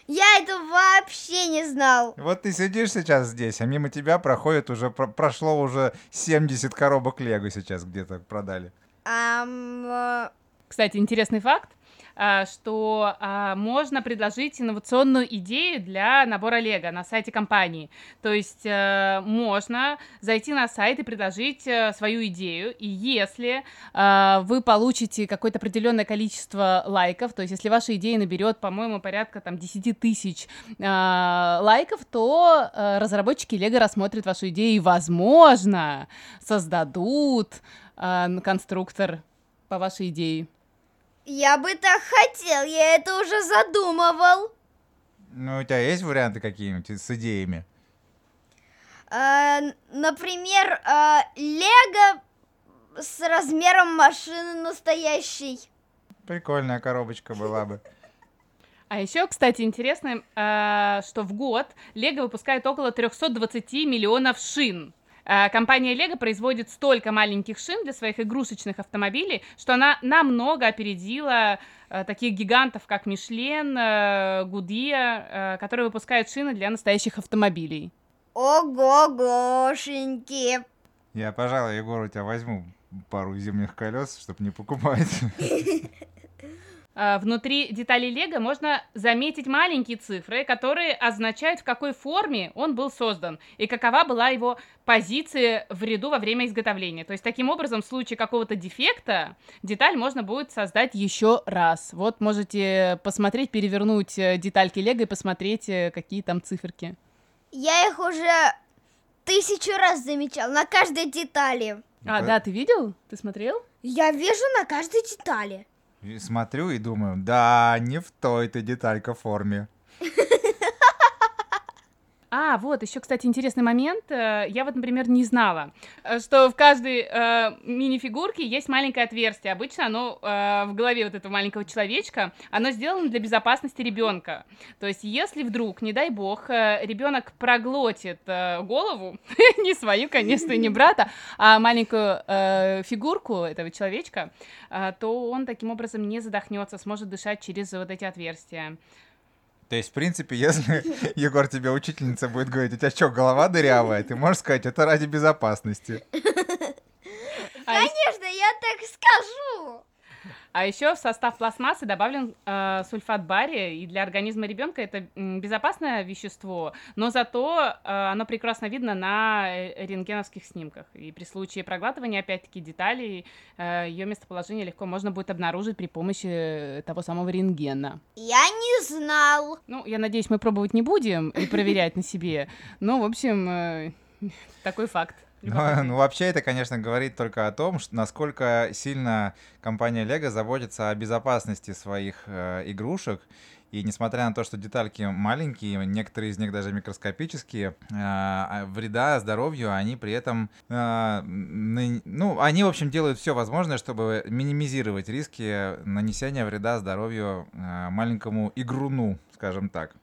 я 0.07 0.39
это 0.41 0.57
вообще 0.59 1.47
не 1.47 1.65
знал. 1.65 2.13
Вот 2.17 2.43
ты 2.43 2.51
сидишь 2.51 2.91
сейчас 2.93 3.27
здесь, 3.27 3.61
а 3.61 3.65
мимо 3.65 3.89
тебя 3.89 4.19
проходит 4.19 4.69
уже, 4.69 4.89
про- 4.89 5.07
прошло 5.07 5.59
уже 5.59 5.93
70 6.11 6.73
коробок 6.73 7.19
Лего 7.21 7.49
сейчас 7.49 7.83
где-то 7.83 8.19
продали. 8.19 8.71
Э, 9.05 10.29
Кстати, 10.67 10.97
интересный 10.97 11.39
факт, 11.39 11.69
что 12.45 13.15
а, 13.19 13.55
можно 13.55 14.01
предложить 14.01 14.61
инновационную 14.61 15.33
идею 15.35 15.81
для 15.81 16.25
набора 16.25 16.59
Лего 16.59 16.91
на 16.91 17.03
сайте 17.03 17.31
компании. 17.31 17.89
То 18.21 18.31
есть 18.31 18.65
э, 18.65 19.21
можно 19.25 19.97
зайти 20.21 20.53
на 20.53 20.67
сайт 20.67 20.99
и 20.99 21.03
предложить 21.03 21.67
э, 21.67 21.91
свою 21.93 22.25
идею, 22.27 22.73
и 22.77 22.87
если 22.87 23.63
а, 23.93 24.41
вы 24.41 24.61
получите 24.61 25.27
какое-то 25.27 25.57
определенное 25.57 26.05
количество 26.05 26.83
лайков, 26.85 27.33
то 27.33 27.41
есть 27.41 27.51
если 27.51 27.69
ваша 27.69 27.95
идея 27.95 28.17
наберет, 28.17 28.59
по-моему, 28.59 28.99
порядка 28.99 29.41
там 29.41 29.57
10 29.57 29.99
тысяч 29.99 30.47
а, 30.79 31.59
лайков, 31.61 32.05
то 32.05 32.69
э, 32.73 32.97
разработчики 32.99 33.55
Лего 33.55 33.79
рассмотрят 33.79 34.25
вашу 34.25 34.49
идею 34.49 34.75
и, 34.75 34.79
возможно, 34.79 36.07
создадут 36.39 37.61
а, 37.97 38.29
конструктор 38.41 39.21
по 39.67 39.77
вашей 39.79 40.09
идее. 40.09 40.47
Я 41.25 41.57
бы 41.57 41.75
так 41.75 42.01
хотел, 42.01 42.63
я 42.63 42.95
это 42.95 43.19
уже 43.19 43.41
задумывал. 43.43 44.51
Ну, 45.31 45.59
у 45.59 45.63
тебя 45.63 45.79
есть 45.79 46.03
варианты 46.03 46.39
какие-нибудь 46.39 46.89
с 46.89 47.11
идеями? 47.11 47.65
А, 49.07 49.59
например, 49.91 50.81
а, 50.85 51.23
Лего 51.35 52.21
с 52.97 53.19
размером 53.19 53.95
машины 53.95 54.61
настоящей. 54.61 55.59
Прикольная 56.25 56.79
коробочка 56.79 57.35
была 57.35 57.65
бы. 57.65 57.81
А 58.87 59.01
еще, 59.01 59.25
кстати, 59.25 59.63
интересно, 59.63 60.21
а, 60.35 61.01
что 61.01 61.23
в 61.23 61.33
год 61.33 61.65
Лего 61.95 62.21
выпускает 62.21 62.67
около 62.67 62.91
320 62.91 63.73
миллионов 63.85 64.37
шин. 64.37 64.93
А, 65.25 65.49
Компания 65.49 65.93
Лего 65.95 66.15
производит 66.15 66.69
столько 66.69 67.11
маленьких 67.11 67.57
шин 67.57 67.83
для 67.83 67.91
своих 67.93 68.19
игрушечных 68.19 68.77
автомобилей, 68.79 69.41
что 69.57 69.73
она 69.73 69.97
намного 70.01 70.67
опередила 70.67 71.57
а, 71.89 72.03
таких 72.03 72.33
гигантов, 72.33 72.83
как 72.85 73.07
Мишлен, 73.07 73.75
а, 73.77 74.43
Гудия, 74.45 75.57
которые 75.59 75.87
выпускают 75.87 76.29
шины 76.29 76.53
для 76.53 76.69
настоящих 76.69 77.17
автомобилей. 77.17 77.91
Ого-гошеньки. 78.33 80.59
Я, 81.13 81.31
пожалуй, 81.31 81.77
Егор, 81.77 82.01
у 82.01 82.07
тебя 82.07 82.23
возьму 82.23 82.65
пару 83.09 83.35
зимних 83.37 83.75
колес, 83.75 84.17
чтобы 84.17 84.43
не 84.43 84.51
покупать. 84.51 85.21
А, 86.97 87.19
Внутри 87.19 87.73
деталей 87.73 88.09
Лего 88.09 88.39
можно 88.39 88.81
заметить 88.93 89.47
маленькие 89.47 89.97
цифры, 89.97 90.45
которые 90.45 90.93
означают, 90.93 91.59
в 91.59 91.63
какой 91.63 91.93
форме 91.93 92.53
он 92.55 92.73
был 92.73 92.89
создан 92.89 93.37
и 93.57 93.67
какова 93.67 94.05
была 94.05 94.29
его 94.29 94.57
позиция 94.85 95.67
в 95.69 95.83
ряду 95.83 96.09
во 96.09 96.19
время 96.19 96.45
изготовления. 96.45 97.03
То 97.03 97.11
есть, 97.11 97.23
таким 97.23 97.49
образом, 97.49 97.81
в 97.81 97.85
случае 97.85 98.15
какого-то 98.15 98.55
дефекта 98.55 99.35
деталь 99.61 99.97
можно 99.97 100.23
будет 100.23 100.51
создать 100.51 100.91
еще 100.93 101.41
раз. 101.45 101.91
Вот 101.91 102.21
можете 102.21 102.99
посмотреть, 103.03 103.51
перевернуть 103.51 104.17
э, 104.17 104.37
детальки 104.37 104.79
Лего 104.79 105.01
и 105.01 105.05
посмотреть, 105.05 105.67
э, 105.67 105.91
какие 105.93 106.21
там 106.21 106.41
циферки. 106.41 106.95
Я 107.51 107.87
их 107.89 107.99
уже 107.99 108.53
тысячу 109.25 109.75
раз 109.77 110.03
замечал 110.03 110.49
на 110.51 110.65
каждой 110.65 111.11
детали. 111.11 111.81
А, 112.05 112.21
Да. 112.21 112.21
да, 112.21 112.39
ты 112.39 112.51
видел? 112.51 112.93
Ты 113.09 113.17
смотрел? 113.17 113.61
Я 113.81 114.11
вижу 114.11 114.43
на 114.57 114.65
каждой 114.65 115.01
детали. 115.01 115.65
Смотрю 116.19 116.69
и 116.69 116.77
думаю, 116.77 117.17
да, 117.17 117.77
не 117.79 117.99
в 117.99 118.11
той-то 118.19 118.61
деталька 118.61 119.13
форме. 119.13 119.67
А, 122.31 122.57
вот, 122.57 122.81
еще, 122.81 122.99
кстати, 122.99 123.27
интересный 123.27 123.63
момент. 123.63 124.03
Э, 124.09 124.45
Я 124.49 124.65
вот, 124.65 124.75
например, 124.75 125.09
не 125.09 125.23
знала, 125.23 125.71
э, 126.03 126.19
что 126.19 126.49
в 126.49 126.55
каждой 126.55 127.01
э, 127.01 127.51
мини-фигурке 127.63 128.45
есть 128.45 128.67
маленькое 128.67 129.05
отверстие. 129.05 129.53
Обычно 129.53 129.85
оно 129.85 130.19
э, 130.21 130.65
в 130.65 130.73
голове 130.73 131.05
вот 131.05 131.13
этого 131.13 131.31
маленького 131.31 131.65
человечка, 131.65 132.33
оно 132.51 132.71
сделано 132.71 133.09
для 133.09 133.19
безопасности 133.19 133.81
ребенка. 133.81 134.45
То 134.79 134.87
есть, 134.87 135.03
если 135.03 135.43
вдруг, 135.43 135.81
не 135.81 135.93
дай 135.93 136.09
бог, 136.09 136.49
ребенок 136.49 137.31
проглотит 137.33 138.19
э, 138.25 138.61
голову, 138.63 139.17
не 139.57 139.73
свою, 139.73 140.09
конечно, 140.09 140.51
не 140.57 140.69
брата, 140.69 141.09
а 141.37 141.59
маленькую 141.59 142.21
э, 142.27 142.81
фигурку 142.83 143.43
этого 143.43 143.69
человечка, 143.69 144.31
э, 144.69 144.93
то 144.99 145.29
он 145.29 145.45
таким 145.45 145.69
образом 145.69 146.09
не 146.09 146.19
задохнется, 146.19 146.77
сможет 146.77 147.09
дышать 147.09 147.41
через 147.41 147.71
вот 147.71 147.91
эти 147.91 148.03
отверстия. 148.03 148.77
То 149.69 149.75
есть, 149.75 149.89
в 149.89 149.93
принципе, 149.93 150.35
если, 150.35 150.83
Егор, 151.19 151.47
тебе 151.47 151.71
учительница 151.71 152.29
будет 152.29 152.49
говорить, 152.49 152.73
у 152.73 152.77
тебя 152.77 152.91
что, 152.91 153.09
голова 153.09 153.49
дырявая, 153.49 154.03
ты 154.03 154.15
можешь 154.15 154.39
сказать, 154.39 154.65
это 154.65 154.85
ради 154.85 155.05
безопасности. 155.05 156.03
А 157.67 157.73
Конечно, 157.73 158.25
я 158.25 158.51
так 158.61 158.79
скажу. 158.87 159.83
А 160.55 160.65
еще 160.65 160.95
в 160.95 160.97
состав 160.97 161.37
пластмассы 161.37 161.85
добавлен 161.85 162.33
э, 162.45 162.83
сульфат 162.89 163.25
бария, 163.25 163.73
и 163.73 163.85
для 163.85 164.03
организма 164.03 164.45
ребенка 164.45 164.81
это 164.81 165.05
безопасное 165.13 166.01
вещество, 166.03 166.71
но 166.95 167.09
зато 167.09 167.59
э, 167.59 167.73
оно 167.83 168.25
прекрасно 168.25 168.67
видно 168.67 168.95
на 168.95 169.49
э, 169.49 169.85
рентгеновских 169.85 170.45
снимках. 170.45 170.85
И 170.93 171.11
при 171.11 171.25
случае 171.25 171.65
проглатывания, 171.65 172.21
опять-таки, 172.21 172.61
деталей, 172.61 173.25
э, 173.57 173.87
ее 173.89 174.05
местоположение 174.05 174.63
легко 174.63 174.85
можно 174.85 175.11
будет 175.11 175.29
обнаружить 175.29 175.75
при 175.75 175.87
помощи 175.87 176.27
э, 176.27 176.81
того 176.83 177.01
самого 177.01 177.27
рентгена. 177.27 177.99
Я 178.15 178.47
не 178.47 178.85
знал. 178.85 179.59
Ну, 179.67 179.85
я 179.85 179.99
надеюсь, 179.99 180.29
мы 180.29 180.39
пробовать 180.39 180.73
не 180.73 180.83
будем 180.83 181.31
и 181.31 181.47
проверять 181.47 181.97
на 181.97 182.01
себе. 182.01 182.47
Но, 182.79 183.01
в 183.01 183.03
общем, 183.03 183.49
э, 183.49 183.91
такой 184.63 184.87
факт. 184.87 185.15
Ну, 185.41 185.55
ну, 185.83 185.95
вообще 185.95 186.25
это, 186.25 186.41
конечно, 186.41 186.77
говорит 186.77 187.15
только 187.15 187.47
о 187.47 187.51
том, 187.51 187.79
что 187.79 187.95
насколько 187.95 188.69
сильно 188.73 189.33
компания 189.61 190.05
Lego 190.05 190.29
заботится 190.29 190.89
о 190.89 190.95
безопасности 190.95 191.71
своих 191.71 192.23
э, 192.25 192.63
игрушек. 192.67 193.21
И 193.71 193.83
несмотря 193.83 194.29
на 194.29 194.33
то, 194.33 194.43
что 194.45 194.55
детальки 194.55 195.01
маленькие, 195.03 195.85
некоторые 195.85 196.31
из 196.31 196.37
них 196.37 196.51
даже 196.51 196.71
микроскопические, 196.71 197.75
э, 197.91 198.65
вреда 198.67 199.19
здоровью 199.19 199.73
они 199.73 199.97
при 199.97 200.13
этом, 200.13 200.49
э, 200.69 201.21
ну, 201.25 202.39
они, 202.39 202.63
в 202.63 202.67
общем, 202.67 202.89
делают 202.89 203.19
все 203.19 203.33
возможное, 203.33 203.77
чтобы 203.77 204.23
минимизировать 204.27 205.09
риски 205.09 205.77
нанесения 205.85 206.45
вреда 206.45 206.79
здоровью 206.79 207.47
э, 207.51 207.89
маленькому 207.89 208.53
игруну, 208.55 209.17
скажем 209.33 209.67
так. 209.69 209.93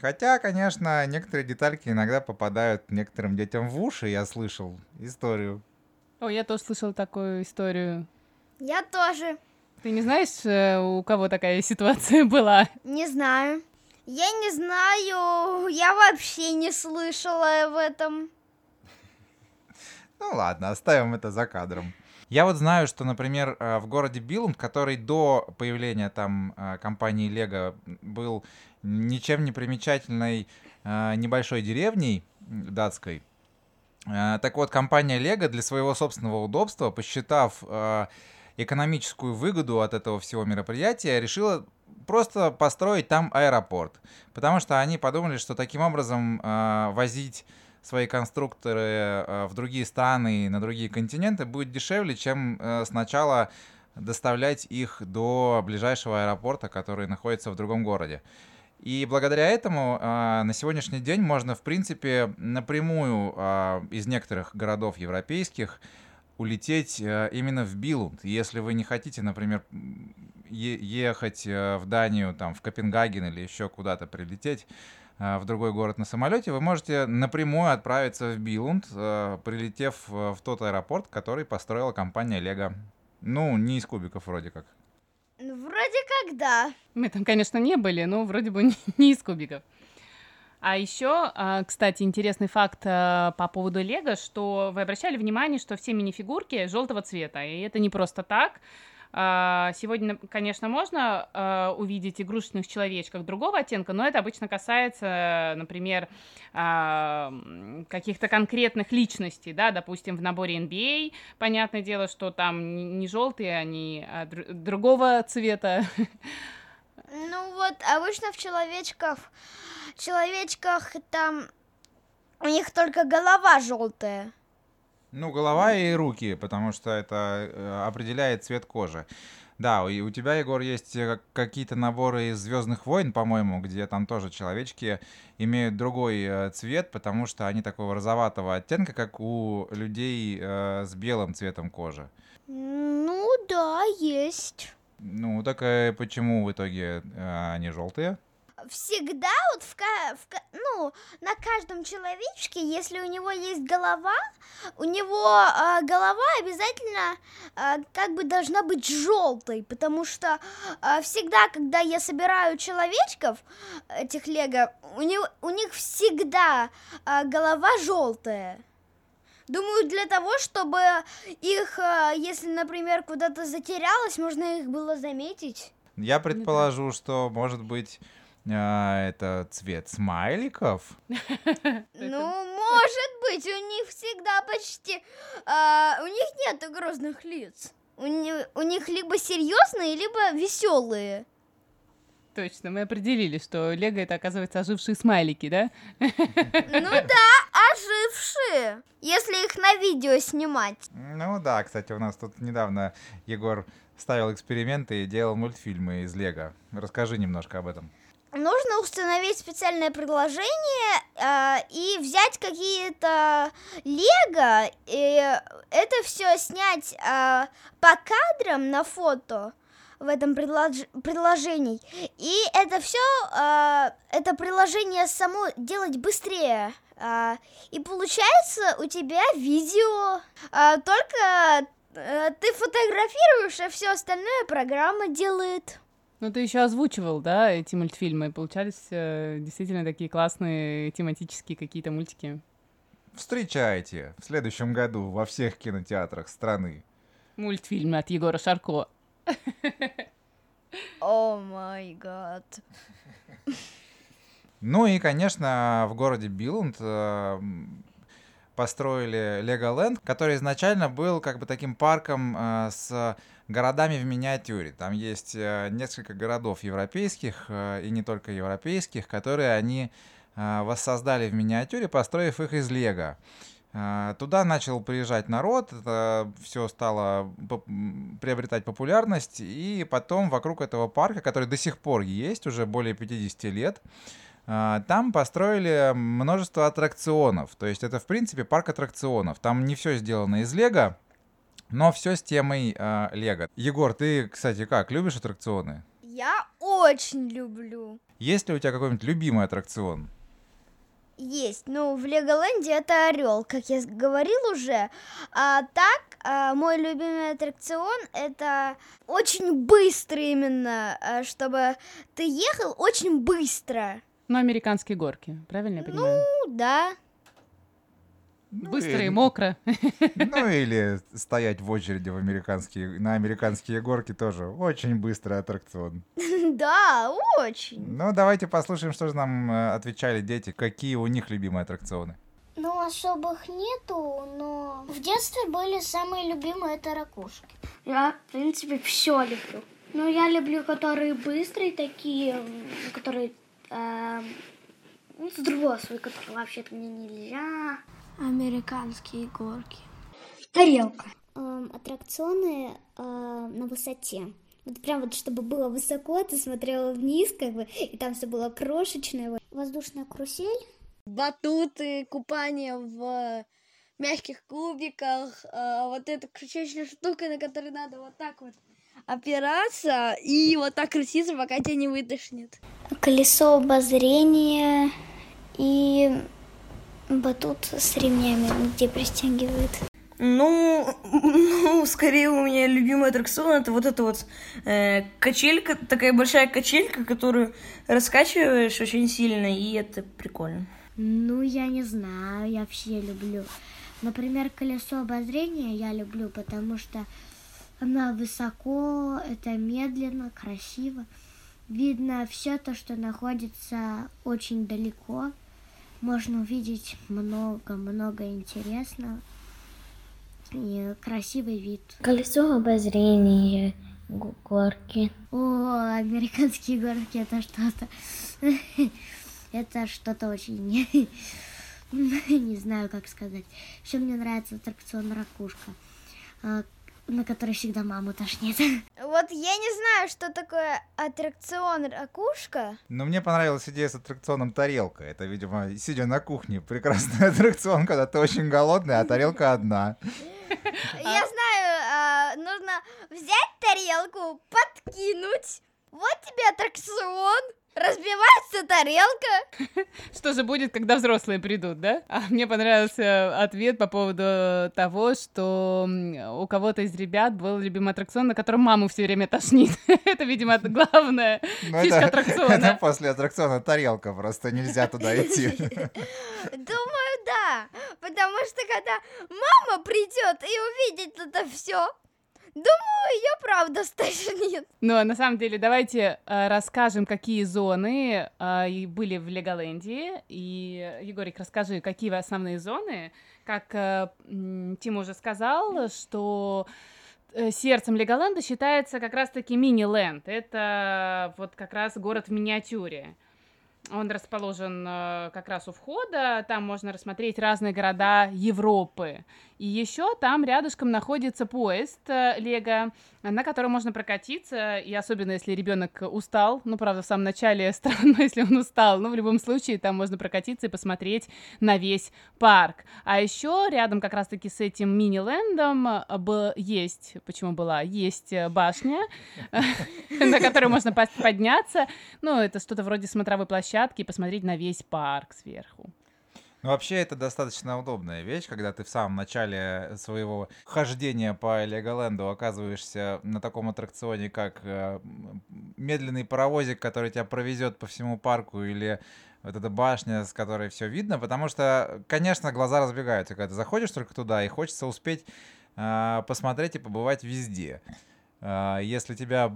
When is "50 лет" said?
282.94-283.82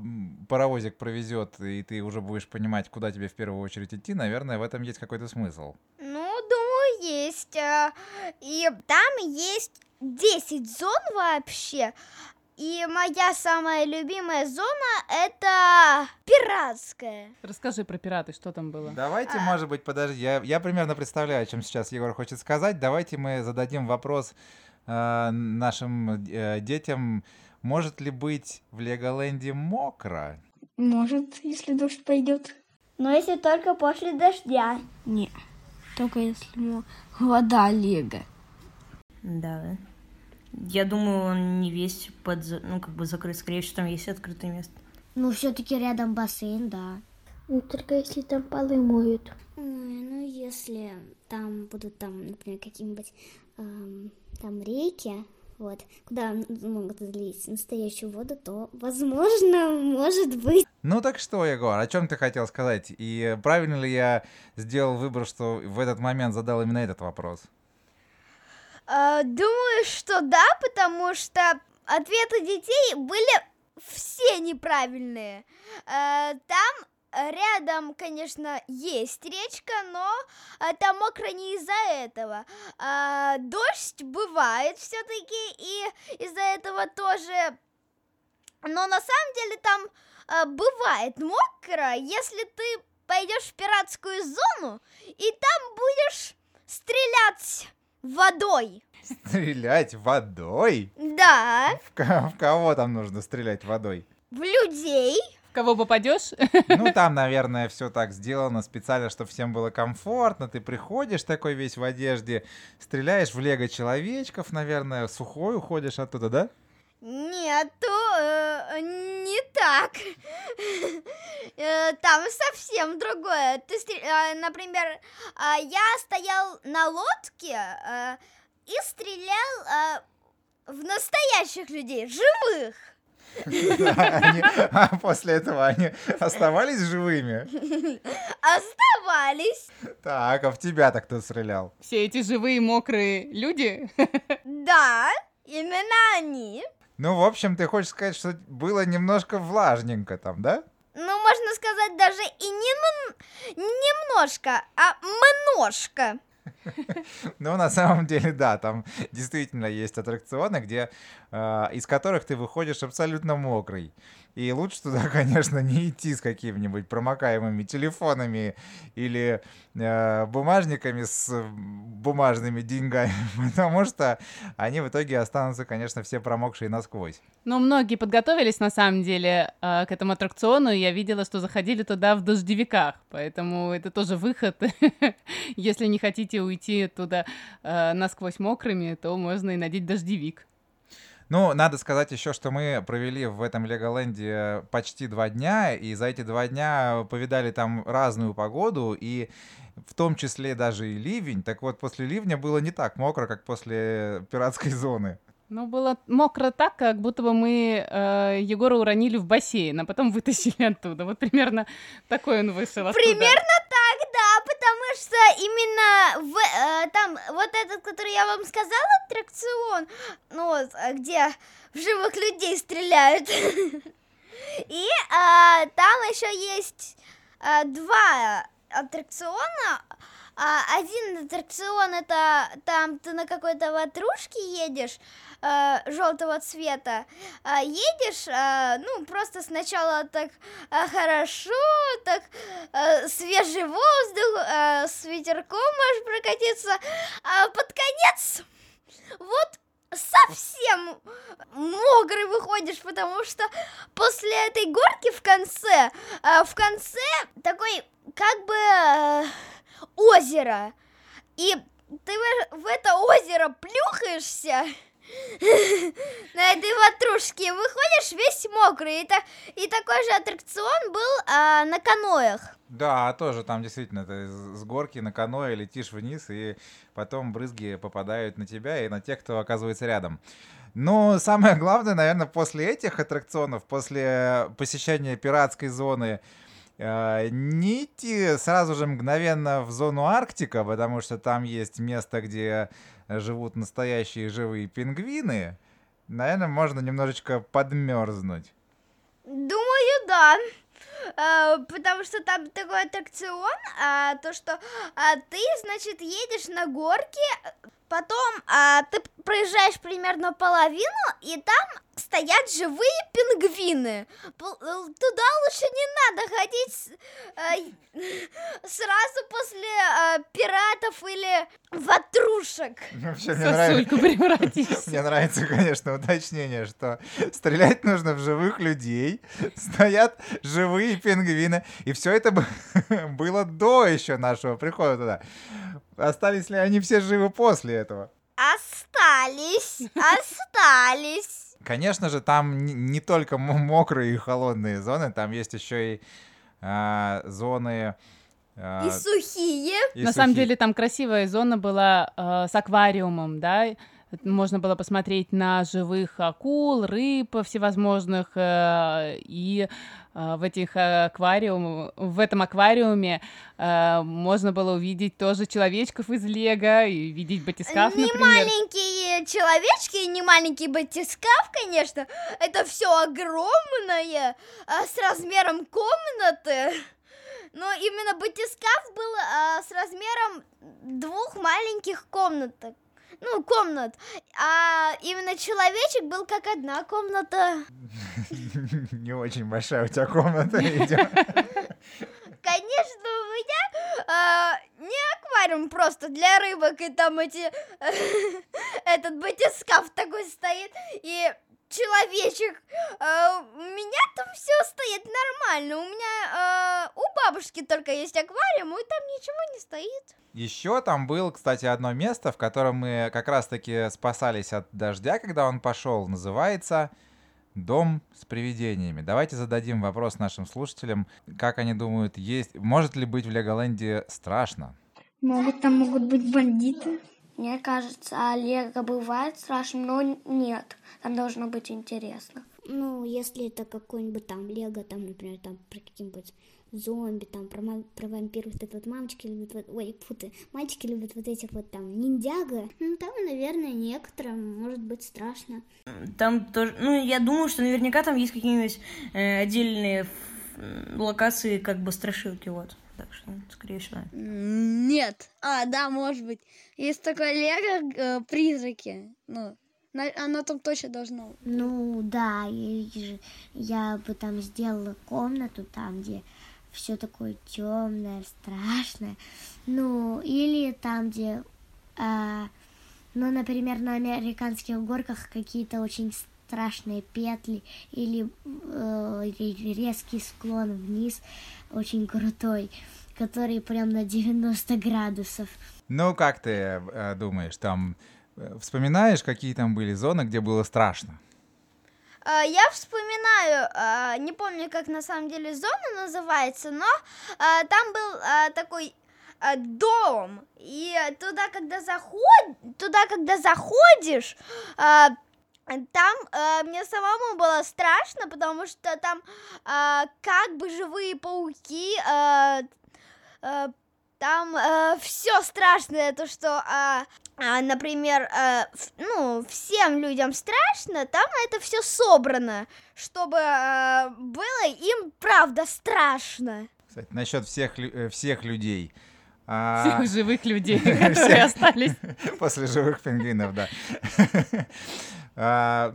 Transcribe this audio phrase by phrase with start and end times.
[0.49, 4.63] паровозик провезет, и ты уже будешь понимать, куда тебе в первую очередь идти, наверное, в
[4.63, 5.75] этом есть какой-то смысл.
[5.99, 6.60] Ну, думаю,
[7.01, 7.57] есть.
[7.57, 7.93] а,
[8.41, 11.93] И там есть 10 зон вообще.
[12.57, 14.67] И моя самая любимая зона
[15.09, 17.31] это пиратская.
[17.41, 18.91] Расскажи про пираты, что там было.
[18.93, 22.79] Давайте, может быть, подожди, я, я примерно представляю, о чем сейчас Егор хочет сказать.
[22.79, 24.35] Давайте мы зададим вопрос
[24.87, 27.25] э, нашим э, детям.
[27.63, 30.39] Может ли быть в Леголенде мокро?
[30.77, 32.55] Может, если дождь пойдет.
[32.99, 34.79] Но если только после дождя.
[35.07, 35.31] Не,
[36.01, 36.83] только если
[37.19, 38.23] вода Лего.
[39.23, 39.77] Да.
[40.53, 43.37] Я думаю, он не весь под, ну, как бы закрыт.
[43.37, 44.73] Скорее всего, там есть открытое место.
[45.15, 47.03] Ну, все-таки рядом бассейн, да.
[47.49, 49.31] Ну, только если там полы моют.
[49.57, 50.93] Ой, ну если
[51.29, 53.13] там будут там, например, какие-нибудь
[53.59, 54.11] эм,
[54.41, 55.25] там реки,
[55.61, 60.67] вот, куда могут залить настоящую воду, то, возможно, может быть.
[60.83, 62.87] Ну так что, Егор, о чем ты хотел сказать?
[62.89, 64.25] И правильно ли я
[64.57, 67.41] сделал выбор, что в этот момент задал именно этот вопрос?
[68.87, 71.41] А, думаю, что да, потому что
[71.85, 73.43] ответы детей были
[73.87, 75.45] все неправильные.
[75.87, 80.07] А, там рядом, конечно, есть речка, но
[80.59, 82.45] а, там мокро не из-за этого.
[82.79, 87.57] А, дождь бывает все-таки, и из-за этого тоже.
[88.63, 89.83] Но на самом деле там
[90.27, 96.35] а, бывает мокро, если ты пойдешь в пиратскую зону, и там будешь
[96.67, 97.69] стрелять
[98.03, 98.85] водой.
[99.03, 100.93] Стрелять водой?
[100.97, 102.01] Да, В,
[102.33, 104.07] в кого там нужно стрелять водой?
[104.31, 105.19] в людей.
[105.53, 106.31] Кого попадешь?
[106.69, 110.49] Ну, там, наверное, все так сделано специально, чтобы всем было комфортно.
[110.49, 112.45] Ты приходишь такой весь в одежде,
[112.79, 116.49] стреляешь в лего человечков, наверное, сухой уходишь оттуда, да?
[117.01, 119.93] Нету, э, не так.
[121.57, 123.63] Э, Там совсем другое.
[123.67, 124.99] Ты, э, например,
[125.35, 128.17] а, я стоял на лодке э,
[128.67, 130.01] и стрелял э,
[130.67, 132.77] в настоящих людей, живых.
[134.73, 137.49] А после этого они оставались живыми?
[138.41, 139.69] Оставались.
[140.03, 141.75] Так, а в тебя-то кто стрелял?
[141.81, 143.91] Все эти живые мокрые люди.
[144.45, 145.11] Да,
[145.45, 146.63] именно они.
[146.99, 150.63] Ну, в общем, ты хочешь сказать, что было немножко влажненько там, да?
[150.95, 152.75] Ну, можно сказать, даже и не
[153.57, 154.97] немножко, а
[155.57, 156.19] множко.
[157.39, 160.91] Ну, на самом деле, да, там действительно есть аттракционы, где,
[161.31, 163.93] э, из которых ты выходишь абсолютно мокрый.
[164.35, 168.55] И лучше туда, конечно, не идти с какими-нибудь промокаемыми телефонами
[168.95, 169.41] или
[169.75, 173.13] э, бумажниками с бумажными деньгами,
[173.51, 174.19] потому что
[174.57, 177.21] они в итоге останутся, конечно, все промокшие насквозь.
[177.45, 182.17] Но многие подготовились на самом деле э, к этому аттракциону, я видела, что заходили туда
[182.17, 184.57] в дождевиках, поэтому это тоже выход.
[185.57, 187.27] Если не хотите уйти туда
[187.63, 190.47] э, насквозь мокрыми, то можно и надеть дождевик.
[191.31, 196.07] Ну, надо сказать еще, что мы провели в этом Леголенде почти два дня, и за
[196.07, 199.31] эти два дня повидали там разную погоду, и
[199.87, 201.45] в том числе даже и ливень.
[201.45, 205.19] Так вот, после ливня было не так мокро, как после пиратской зоны.
[205.51, 210.11] Ну, было мокро так, как будто бы мы э, Егора уронили в бассейн, а потом
[210.13, 211.05] вытащили оттуда.
[211.05, 211.67] Вот примерно
[212.09, 213.05] такой он вышел оттуда.
[213.05, 214.30] Примерно так, да,
[214.71, 219.89] потому что именно в, э, там вот этот, который я вам сказала, аттракцион,
[220.31, 221.29] ну вот, э, где
[221.75, 223.29] в живых людей стреляют.
[224.69, 226.97] И а, там еще есть
[227.41, 229.83] а, два аттракциона.
[230.37, 234.99] А, один аттракцион это там ты на какой-то ватрушке едешь
[235.87, 237.07] желтого цвета,
[237.43, 240.31] а, едешь, а, ну просто сначала так
[240.71, 241.51] а, хорошо,
[242.05, 242.23] так
[243.09, 246.79] свежий воздух, с ветерком можешь прокатиться,
[247.23, 248.43] а под конец
[249.19, 249.61] вот
[249.93, 251.01] совсем
[251.53, 253.45] мокрый выходишь, потому что
[253.95, 255.91] после этой горки в конце,
[256.23, 257.01] в конце
[257.43, 257.83] такой
[258.15, 259.25] как бы э,
[259.97, 260.73] озеро,
[261.37, 261.55] и
[262.05, 262.13] ты
[262.51, 264.65] в это озеро плюхаешься
[266.35, 269.25] на этой ватрушке, выходишь весь мокрый, и, та-
[269.57, 272.41] и такой же аттракцион был а, на каноях.
[272.69, 276.57] Да, тоже там действительно ты с горки на каноэ летишь вниз, и
[276.95, 280.21] потом брызги попадают на тебя и на тех, кто оказывается рядом.
[280.75, 286.21] Но самое главное, наверное, после этих аттракционов, после посещения пиратской зоны,
[286.79, 292.69] э, не идти сразу же мгновенно в зону Арктика, потому что там есть место, где
[293.19, 295.59] живут настоящие живые пингвины.
[296.07, 298.53] Наверное, можно немножечко подмерзнуть.
[299.25, 300.37] Думаю, да.
[301.17, 303.51] А, потому что там такой аттракцион,
[303.83, 304.53] а, то что
[304.97, 307.21] а, ты, значит, едешь на горке
[307.91, 314.07] Потом а, ты проезжаешь примерно половину, и там стоят живые пингвины.
[314.25, 316.93] Э, Туда лучше не надо ходить
[317.37, 317.73] э,
[318.67, 322.79] сразу после э, пиратов или ватрушек.
[322.95, 326.99] Вообще, мне нравится, Сосульку мне нравится, конечно, уточнение, что
[327.33, 329.21] стрелять нужно в живых людей,
[329.57, 332.47] стоят живые пингвины, и все это бы-
[333.11, 335.23] было до еще нашего прихода туда.
[336.01, 338.11] Остались ли они все живы после этого?
[338.37, 341.57] Остались, остались.
[341.65, 346.01] Конечно же, там не, только мо- мокрые и холодные зоны, там есть еще и
[346.63, 347.95] а, зоны...
[348.57, 349.79] а, И сухие.
[349.95, 350.45] и На самом сухие.
[350.47, 353.67] деле там красивая зона была э, с аквариумом, да,
[354.25, 359.69] можно было посмотреть на живых акул, рыб всевозможных, э, и э,
[360.13, 363.21] в этих аквариум, в этом аквариуме
[363.59, 368.29] э, можно было увидеть тоже человечков из Лего и видеть батискаф, не например.
[368.29, 372.07] маленькие человечки не маленький батискаф, конечно.
[372.41, 376.75] Это все огромное, а, с размером комнаты.
[377.53, 380.45] Но именно батискаф был а, с размером
[381.01, 382.75] двух маленьких комнаток.
[383.21, 383.97] Ну, комнат.
[384.39, 387.65] А именно человечек был как одна комната.
[388.93, 391.09] Не очень большая у тебя комната, видимо.
[392.43, 397.51] Конечно, у меня а, не аквариум просто для рыбок, и там эти
[398.87, 401.33] этот батискаф такой стоит, и
[401.71, 402.63] человечек.
[402.99, 405.79] а, у меня там все стоит нормально.
[405.79, 410.17] У меня а, у бабушки только есть аквариум, и там ничего не стоит.
[410.33, 415.49] Еще там было, кстати, одно место, в котором мы как раз-таки спасались от дождя, когда
[415.49, 416.07] он пошел.
[416.07, 416.91] Называется
[417.55, 419.01] Дом с привидениями.
[419.01, 424.77] Давайте зададим вопрос нашим слушателям, как они думают, есть, может ли быть в Леголенде страшно?
[425.21, 427.01] Могут там могут быть бандиты.
[427.41, 430.77] Мне кажется, Олега бывает страшно, но нет.
[431.01, 432.45] Там должно быть интересно.
[432.67, 436.35] Ну, если это какой-нибудь там Лего, там, например, там про какие-нибудь
[436.71, 440.33] зомби, там про, ма- про вампиров, вот это вот мамочки любят, вот, ой, фу ты,
[440.53, 445.63] мальчики любят вот этих вот там ниндзяго, ну, там, наверное, некоторым может быть страшно.
[446.19, 448.79] Там тоже, ну, я думаю, что наверняка там есть какие-нибудь
[449.15, 450.07] э, отдельные
[450.95, 452.77] локации, как бы страшилки, вот.
[453.01, 454.01] Так что, скорее всего.
[454.13, 455.31] Нет.
[455.41, 456.41] А, да, может быть.
[456.77, 459.15] Есть такое Лего э, призраки.
[459.27, 459.57] Ну,
[459.95, 461.35] на- оно там точно должно.
[461.47, 463.19] Ну да, же
[463.55, 466.23] я бы там сделала комнату там, где
[466.73, 469.17] все такое темное, страшное.
[469.67, 471.43] Ну, или там, где,
[471.97, 472.49] а,
[473.15, 476.13] ну, например, на американских горках какие-то очень
[476.47, 481.23] страшные петли или э, ре- резкий склон вниз,
[481.71, 482.71] очень крутой,
[483.19, 485.49] который прям на 90 градусов.
[485.89, 487.97] Ну, как ты э, думаешь, там
[488.37, 491.19] э, вспоминаешь, какие там были зоны, где было страшно?
[492.23, 496.87] А, Я вспоминаю, а, не помню, как на самом деле зона называется, но
[497.39, 498.95] а, там был такой
[499.57, 502.21] дом, и туда, когда заход...
[502.77, 504.37] туда, когда заходишь,
[505.93, 509.23] там а, мне самому было страшно, потому что там
[509.65, 512.61] а, как бы живые пауки, а,
[513.43, 513.69] а,
[514.19, 514.55] там
[515.01, 517.05] все страшное, то что, а,
[517.39, 524.67] а, например, а, ф- ну всем людям страшно, там это все собрано, чтобы а, было
[524.67, 526.69] им правда страшно.
[526.87, 528.93] Кстати, насчет всех, э, всех людей.
[529.47, 531.93] А, Всех живых людей, которые остались.
[532.39, 533.69] После живых пингвинов, да.
[535.43, 535.95] А,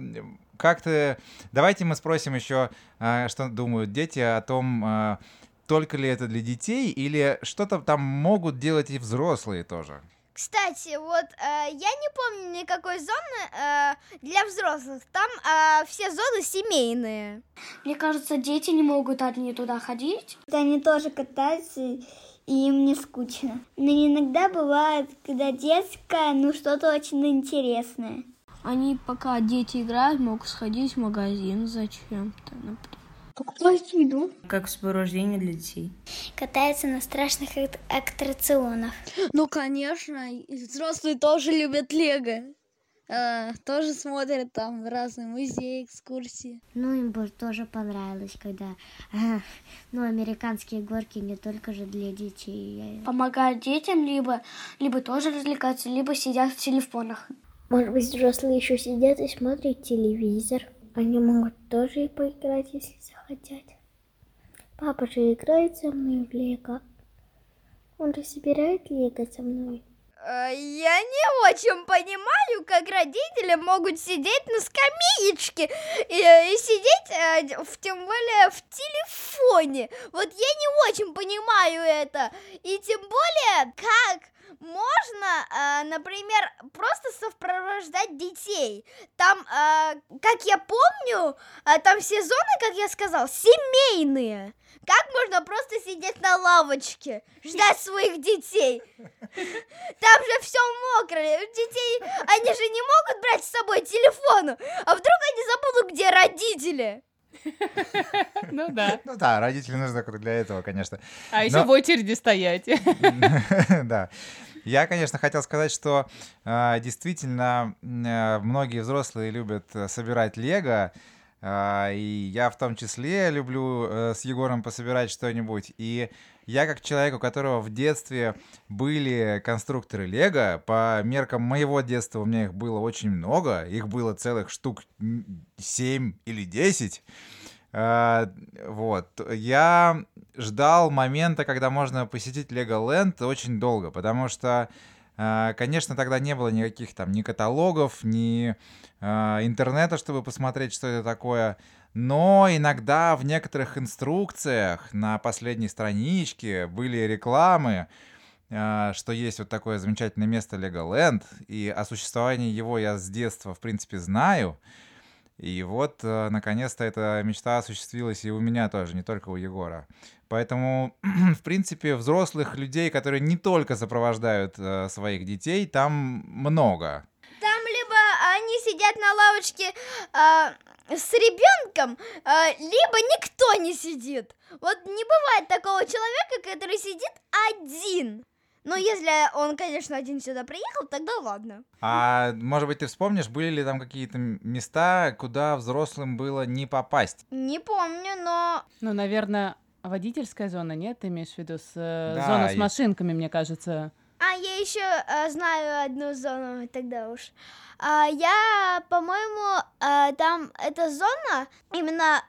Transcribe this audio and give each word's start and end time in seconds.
Как 0.57 0.81
ты... 0.81 1.17
Давайте 1.51 1.85
мы 1.85 1.95
спросим 1.95 2.33
еще, 2.33 2.71
а, 2.99 3.27
что 3.27 3.47
думают 3.47 3.91
дети 3.91 4.19
о 4.19 4.41
том, 4.41 4.83
а, 4.83 5.19
только 5.67 5.97
ли 5.97 6.09
это 6.09 6.27
для 6.27 6.41
детей, 6.41 6.91
или 6.91 7.37
что-то 7.43 7.79
там 7.79 8.01
могут 8.01 8.57
делать 8.57 8.89
и 8.89 8.97
взрослые 8.97 9.63
тоже. 9.63 10.01
Кстати, 10.33 10.97
вот 10.97 11.23
э, 11.23 11.69
я 11.71 11.71
не 11.71 12.09
помню 12.13 12.59
никакой 12.59 12.97
зоны 12.99 13.39
э, 13.53 13.93
для 14.21 14.45
взрослых. 14.45 15.01
Там 15.13 15.29
э, 15.29 15.85
все 15.87 16.09
зоны 16.09 16.41
семейные. 16.41 17.41
Мне 17.85 17.95
кажется, 17.95 18.35
дети 18.35 18.71
не 18.71 18.83
могут 18.83 19.21
одни 19.21 19.53
туда 19.53 19.79
ходить. 19.79 20.37
Они 20.51 20.81
тоже 20.81 21.09
катаются, 21.09 21.79
и 21.81 22.01
им 22.47 22.83
не 22.83 22.95
скучно. 22.95 23.63
Но 23.77 23.89
иногда 23.89 24.49
бывает, 24.49 25.09
когда 25.25 25.53
детская, 25.53 26.33
ну 26.33 26.51
что-то 26.51 26.93
очень 26.93 27.25
интересное. 27.25 28.23
Они 28.65 28.97
пока 29.05 29.39
дети 29.41 29.83
играют, 29.83 30.19
могут 30.19 30.47
сходить 30.47 30.93
в 30.95 30.97
магазин 30.99 31.67
зачем-то. 31.67 32.55
например. 32.55 32.77
Покупать 33.35 33.93
еду. 33.93 34.31
Как 34.47 34.67
сопровождение 34.67 35.37
для 35.37 35.53
детей. 35.53 35.91
Катаются 36.35 36.87
на 36.87 37.01
страшных 37.01 37.57
ат- 37.57 37.79
аттракционах. 37.89 38.91
Ну, 39.33 39.47
конечно, 39.47 40.29
взрослые 40.47 41.15
тоже 41.15 41.51
любят 41.51 41.91
Лего. 41.93 42.53
А, 43.07 43.51
тоже 43.65 43.93
смотрят 43.93 44.51
там 44.51 44.87
разные 44.87 45.27
музеи, 45.27 45.83
экскурсии. 45.83 46.59
Ну, 46.73 46.93
им 46.93 47.11
бы 47.11 47.27
тоже 47.27 47.65
понравилось, 47.67 48.33
когда... 48.41 48.65
а, 49.13 49.41
ну, 49.91 50.01
американские 50.03 50.81
горки 50.81 51.19
не 51.19 51.35
только 51.35 51.71
же 51.71 51.85
для 51.85 52.11
детей. 52.11 53.03
Помогают 53.05 53.59
детям, 53.59 54.05
либо, 54.05 54.41
либо 54.79 55.01
тоже 55.01 55.29
развлекаться, 55.29 55.87
либо 55.89 56.15
сидят 56.15 56.51
в 56.53 56.57
телефонах. 56.57 57.29
Может 57.69 57.91
быть, 57.91 58.05
взрослые 58.05 58.57
еще 58.57 58.77
сидят 58.77 59.19
и 59.19 59.27
смотрят 59.27 59.83
телевизор. 59.83 60.61
Они 60.93 61.19
могут 61.19 61.53
тоже 61.69 62.05
и 62.05 62.07
поиграть, 62.07 62.69
если 62.73 62.95
захотят. 63.01 63.63
Папа 64.77 65.07
же 65.07 65.33
играет 65.33 65.77
со 65.77 65.87
мной 65.87 66.27
в 66.27 66.33
лего. 66.33 66.81
Он 67.97 68.13
же 68.13 68.23
собирает 68.23 68.89
лего 68.89 69.25
со 69.31 69.41
мной. 69.41 69.83
Э, 70.25 70.53
Я 70.53 70.99
не 71.01 71.49
очень 71.49 71.85
понимаю, 71.85 72.65
как 72.65 72.89
родители 72.89 73.55
могут 73.55 73.99
сидеть 73.99 74.47
на 74.47 74.59
скамеечке 74.59 75.65
и, 76.09 76.53
и 76.53 76.57
сидеть, 76.57 77.11
э, 77.11 77.63
в, 77.63 77.77
тем 77.79 78.05
более 78.05 78.49
в 78.51 78.63
телефоне. 78.69 79.89
Вот 80.11 80.25
я 80.25 80.29
не 80.31 80.89
очень 80.91 81.13
понимаю 81.13 81.81
это. 81.81 82.31
И 82.63 82.79
тем 82.79 83.01
более, 83.01 83.73
как 83.75 84.29
можно, 84.59 85.47
э, 85.49 85.83
например, 85.85 86.51
просто 86.73 87.09
сопровождать 87.19 88.17
детей. 88.17 88.85
Там, 89.15 89.39
э, 89.39 90.01
как 90.21 90.43
я 90.43 90.57
помню, 90.57 91.37
э, 91.65 91.79
там 91.79 92.01
сезоны, 92.01 92.51
как 92.59 92.75
я 92.75 92.87
сказал, 92.89 93.27
семейные. 93.27 94.53
Как 94.85 95.13
можно 95.13 95.41
просто 95.41 95.79
сидеть 95.79 96.21
на 96.21 96.37
лавочке, 96.37 97.23
ждать 97.43 97.79
своих 97.79 98.21
детей? 98.21 98.81
Там 99.35 100.23
же 100.23 100.41
все 100.41 100.59
мокрое. 100.99 101.39
Детей, 101.39 102.01
они 102.27 102.53
же 102.53 102.67
не 102.67 102.81
могут 102.81 103.21
брать 103.21 103.43
с 103.43 103.51
собой 103.51 103.81
телефоны. 103.81 104.57
А 104.85 104.95
вдруг 104.95 105.19
они 105.33 105.43
забудут, 105.47 105.91
где 105.91 106.09
родители? 106.09 107.03
Ну 108.51 108.69
да. 108.69 108.99
Ну 109.05 109.15
да, 109.17 109.39
родители 109.39 109.75
нужны 109.75 110.03
для 110.19 110.33
этого, 110.33 110.61
конечно. 110.61 110.99
А 111.31 111.43
еще 111.43 111.63
в 111.63 111.69
очереди 111.69 112.13
стоять. 112.13 112.65
Да. 113.83 114.09
Я, 114.63 114.87
конечно, 114.87 115.19
хотел 115.19 115.43
сказать, 115.43 115.71
что 115.71 116.07
э, 116.43 116.79
действительно 116.79 117.75
э, 117.83 118.39
многие 118.39 118.79
взрослые 118.81 119.29
любят 119.29 119.67
э, 119.75 119.87
собирать 119.87 120.37
лего, 120.37 120.91
э, 121.41 121.93
и 121.93 122.31
я 122.33 122.49
в 122.49 122.57
том 122.57 122.75
числе 122.75 123.29
люблю 123.29 123.85
э, 123.87 124.13
с 124.15 124.25
Егором 124.25 124.63
пособирать 124.63 125.11
что-нибудь. 125.11 125.71
И 125.77 126.09
я, 126.45 126.67
как 126.67 126.81
человек, 126.81 127.15
у 127.15 127.19
которого 127.19 127.59
в 127.59 127.69
детстве 127.69 128.35
были 128.69 129.41
конструкторы 129.43 130.05
лего, 130.05 130.61
по 130.65 131.01
меркам 131.03 131.41
моего 131.41 131.81
детства 131.81 132.19
у 132.19 132.25
меня 132.25 132.45
их 132.45 132.53
было 132.53 132.79
очень 132.79 133.09
много, 133.09 133.63
их 133.65 133.87
было 133.87 134.13
целых 134.13 134.49
штук 134.49 134.83
7 135.57 136.13
или 136.25 136.45
10. 136.45 137.03
А, 137.77 138.31
Вот. 138.67 139.09
Я 139.33 140.05
ждал 140.37 140.91
момента, 140.91 141.43
когда 141.43 141.69
можно 141.69 142.05
посетить 142.05 142.51
Леголенд 142.51 143.21
очень 143.21 143.59
долго, 143.59 143.91
потому 143.91 144.29
что, 144.29 144.69
а, 145.17 145.53
конечно, 145.53 145.95
тогда 145.95 146.19
не 146.19 146.35
было 146.35 146.49
никаких 146.49 146.93
там 146.93 147.11
ни 147.11 147.21
каталогов, 147.21 148.03
ни 148.03 148.55
а, 149.01 149.39
интернета, 149.43 149.97
чтобы 149.97 150.23
посмотреть, 150.23 150.73
что 150.73 150.87
это 150.87 151.03
такое. 151.03 151.57
Но 151.95 152.47
иногда 152.51 153.15
в 153.15 153.23
некоторых 153.23 153.77
инструкциях 153.77 154.93
на 154.93 155.17
последней 155.17 155.69
страничке 155.69 156.67
были 156.67 156.97
рекламы, 156.97 157.87
а, 158.51 158.91
что 158.93 159.13
есть 159.13 159.39
вот 159.39 159.47
такое 159.47 159.79
замечательное 159.79 160.27
место 160.27 160.57
Леголенд, 160.57 161.23
и 161.47 161.73
о 161.73 161.85
существовании 161.85 162.51
его 162.51 162.77
я 162.77 162.97
с 162.97 163.09
детства, 163.09 163.53
в 163.53 163.61
принципе, 163.61 163.97
знаю. 163.97 164.59
И 165.37 165.63
вот, 165.63 166.01
э, 166.03 166.29
наконец-то, 166.29 166.83
эта 166.83 167.21
мечта 167.23 167.59
осуществилась 167.59 168.25
и 168.25 168.31
у 168.31 168.41
меня 168.41 168.67
тоже, 168.67 168.93
не 168.93 169.03
только 169.03 169.29
у 169.29 169.37
Егора. 169.37 169.87
Поэтому, 170.27 170.95
в 171.01 171.43
принципе, 171.43 171.95
взрослых 171.95 172.57
людей, 172.57 172.89
которые 172.89 173.21
не 173.21 173.37
только 173.37 173.77
сопровождают 173.77 174.55
э, 174.57 174.89
своих 174.89 175.23
детей, 175.23 175.65
там 175.65 175.93
много. 176.27 177.05
Там 177.39 177.61
либо 177.65 177.95
они 178.33 178.59
сидят 178.65 178.95
на 178.97 179.13
лавочке 179.13 179.73
а, 180.13 180.53
с 180.89 181.13
ребенком, 181.13 181.97
а, 182.23 182.49
либо 182.51 182.97
никто 183.13 183.61
не 183.61 183.73
сидит. 183.73 184.35
Вот 184.61 184.77
не 184.85 185.03
бывает 185.03 185.47
такого 185.47 185.81
человека, 185.85 186.49
который 186.53 186.77
сидит 186.77 187.11
один. 187.51 188.23
Ну, 188.63 188.75
если 188.75 189.35
он, 189.37 189.55
конечно, 189.57 189.95
один 189.95 190.19
сюда 190.19 190.43
приехал, 190.43 190.87
тогда 190.87 191.11
ладно. 191.21 191.63
А 191.81 192.33
может 192.33 192.67
быть, 192.67 192.79
ты 192.79 192.87
вспомнишь, 192.87 193.29
были 193.29 193.49
ли 193.49 193.63
там 193.63 193.79
какие-то 193.79 194.17
места, 194.17 195.15
куда 195.19 195.55
взрослым 195.55 196.17
было 196.17 196.45
не 196.47 196.65
попасть? 196.65 197.25
Не 197.29 197.59
помню, 197.59 198.15
но 198.23 198.63
Ну, 198.81 198.93
наверное, 198.93 199.55
водительская 199.83 200.49
зона, 200.49 200.71
нет? 200.71 200.99
Ты 200.99 201.07
имеешь 201.09 201.33
в 201.35 201.37
виду 201.37 201.59
с, 201.59 201.73
э, 201.75 202.15
Да, 202.15 202.25
зона 202.25 202.49
с 202.49 202.53
и- 202.53 202.57
машинками, 202.57 203.13
мне 203.13 203.29
кажется. 203.29 203.91
А, 204.25 204.35
я 204.37 204.55
еще 204.57 204.81
а, 204.81 205.29
знаю 205.29 205.85
одну 205.85 206.13
зону, 206.13 206.67
тогда 206.67 207.09
уж. 207.09 207.31
А, 207.77 208.05
я, 208.05 208.81
по-моему, 208.89 209.61
а, 209.79 210.11
там 210.13 210.51
эта 210.57 210.89
зона 210.89 211.47
именно, 211.73 212.23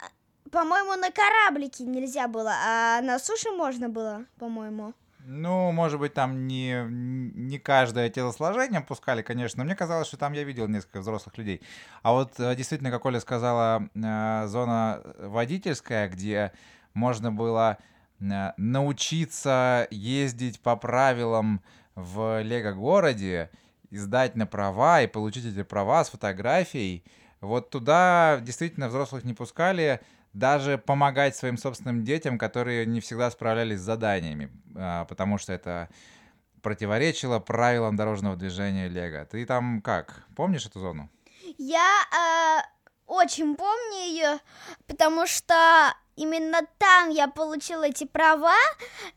по-моему, 0.51 0.97
на 0.97 1.11
кораблике 1.11 1.85
нельзя 1.85 2.29
было, 2.29 2.53
а 2.67 3.01
на 3.01 3.19
суше 3.19 3.51
можно 3.51 3.89
было, 3.89 4.27
по-моему. 4.39 4.93
Ну, 5.29 5.73
может 5.73 5.99
быть, 5.99 6.15
там 6.15 6.47
не, 6.47 6.85
не 6.89 7.59
каждое 7.59 8.11
телосложение 8.11 8.81
пускали, 8.81 9.23
конечно, 9.23 9.59
но 9.59 9.65
мне 9.65 9.75
казалось, 9.75 10.07
что 10.07 10.17
там 10.17 10.35
я 10.35 10.45
видел 10.45 10.69
несколько 10.69 11.01
взрослых 11.01 11.37
людей. 11.39 11.63
А 12.03 12.13
вот 12.13 12.39
э, 12.39 12.55
действительно, 12.55 12.93
как 12.93 13.05
Оля 13.07 13.19
сказала, 13.19 13.89
э, 13.93 14.47
зона 14.47 15.03
водительская, 15.19 16.09
где 16.09 16.53
можно 16.95 17.33
было 17.33 17.79
э, 18.21 18.53
научиться 18.57 19.89
ездить 19.91 20.61
по 20.61 20.77
правилам 20.77 21.61
в 21.97 22.43
Лего-городе, 22.43 23.51
и 23.91 23.97
сдать 23.97 24.37
на 24.37 24.47
права 24.47 25.03
и 25.03 25.07
получить 25.07 25.47
эти 25.47 25.63
права 25.63 26.05
с 26.05 26.11
фотографией, 26.11 27.05
вот 27.41 27.71
туда 27.71 28.39
действительно 28.41 28.89
взрослых 28.89 29.25
не 29.25 29.35
пускали, 29.35 30.01
даже 30.33 30.77
помогать 30.77 31.35
своим 31.35 31.57
собственным 31.57 32.05
детям, 32.05 32.39
которые 32.39 32.85
не 32.85 33.01
всегда 33.01 33.31
справлялись 33.31 33.79
с 33.79 33.85
заданиями, 33.85 34.51
а, 34.77 35.07
потому 35.07 35.39
что 35.39 35.53
это 35.53 35.89
противоречило 36.63 37.39
правилам 37.39 37.97
дорожного 37.97 38.37
движения 38.37 38.89
Лего. 38.89 39.25
Ты 39.25 39.47
там 39.47 39.81
как? 39.81 40.25
Помнишь 40.35 40.67
эту 40.67 40.81
зону? 40.81 41.09
Я 41.57 41.89
а, 42.13 42.63
очень 43.07 43.57
помню 43.57 43.99
ее, 44.09 44.39
потому 44.87 45.27
что 45.27 45.95
именно 46.17 46.61
там 46.79 47.11
я 47.11 47.29
получила 47.29 47.85
эти 47.85 48.05
права, 48.05 48.57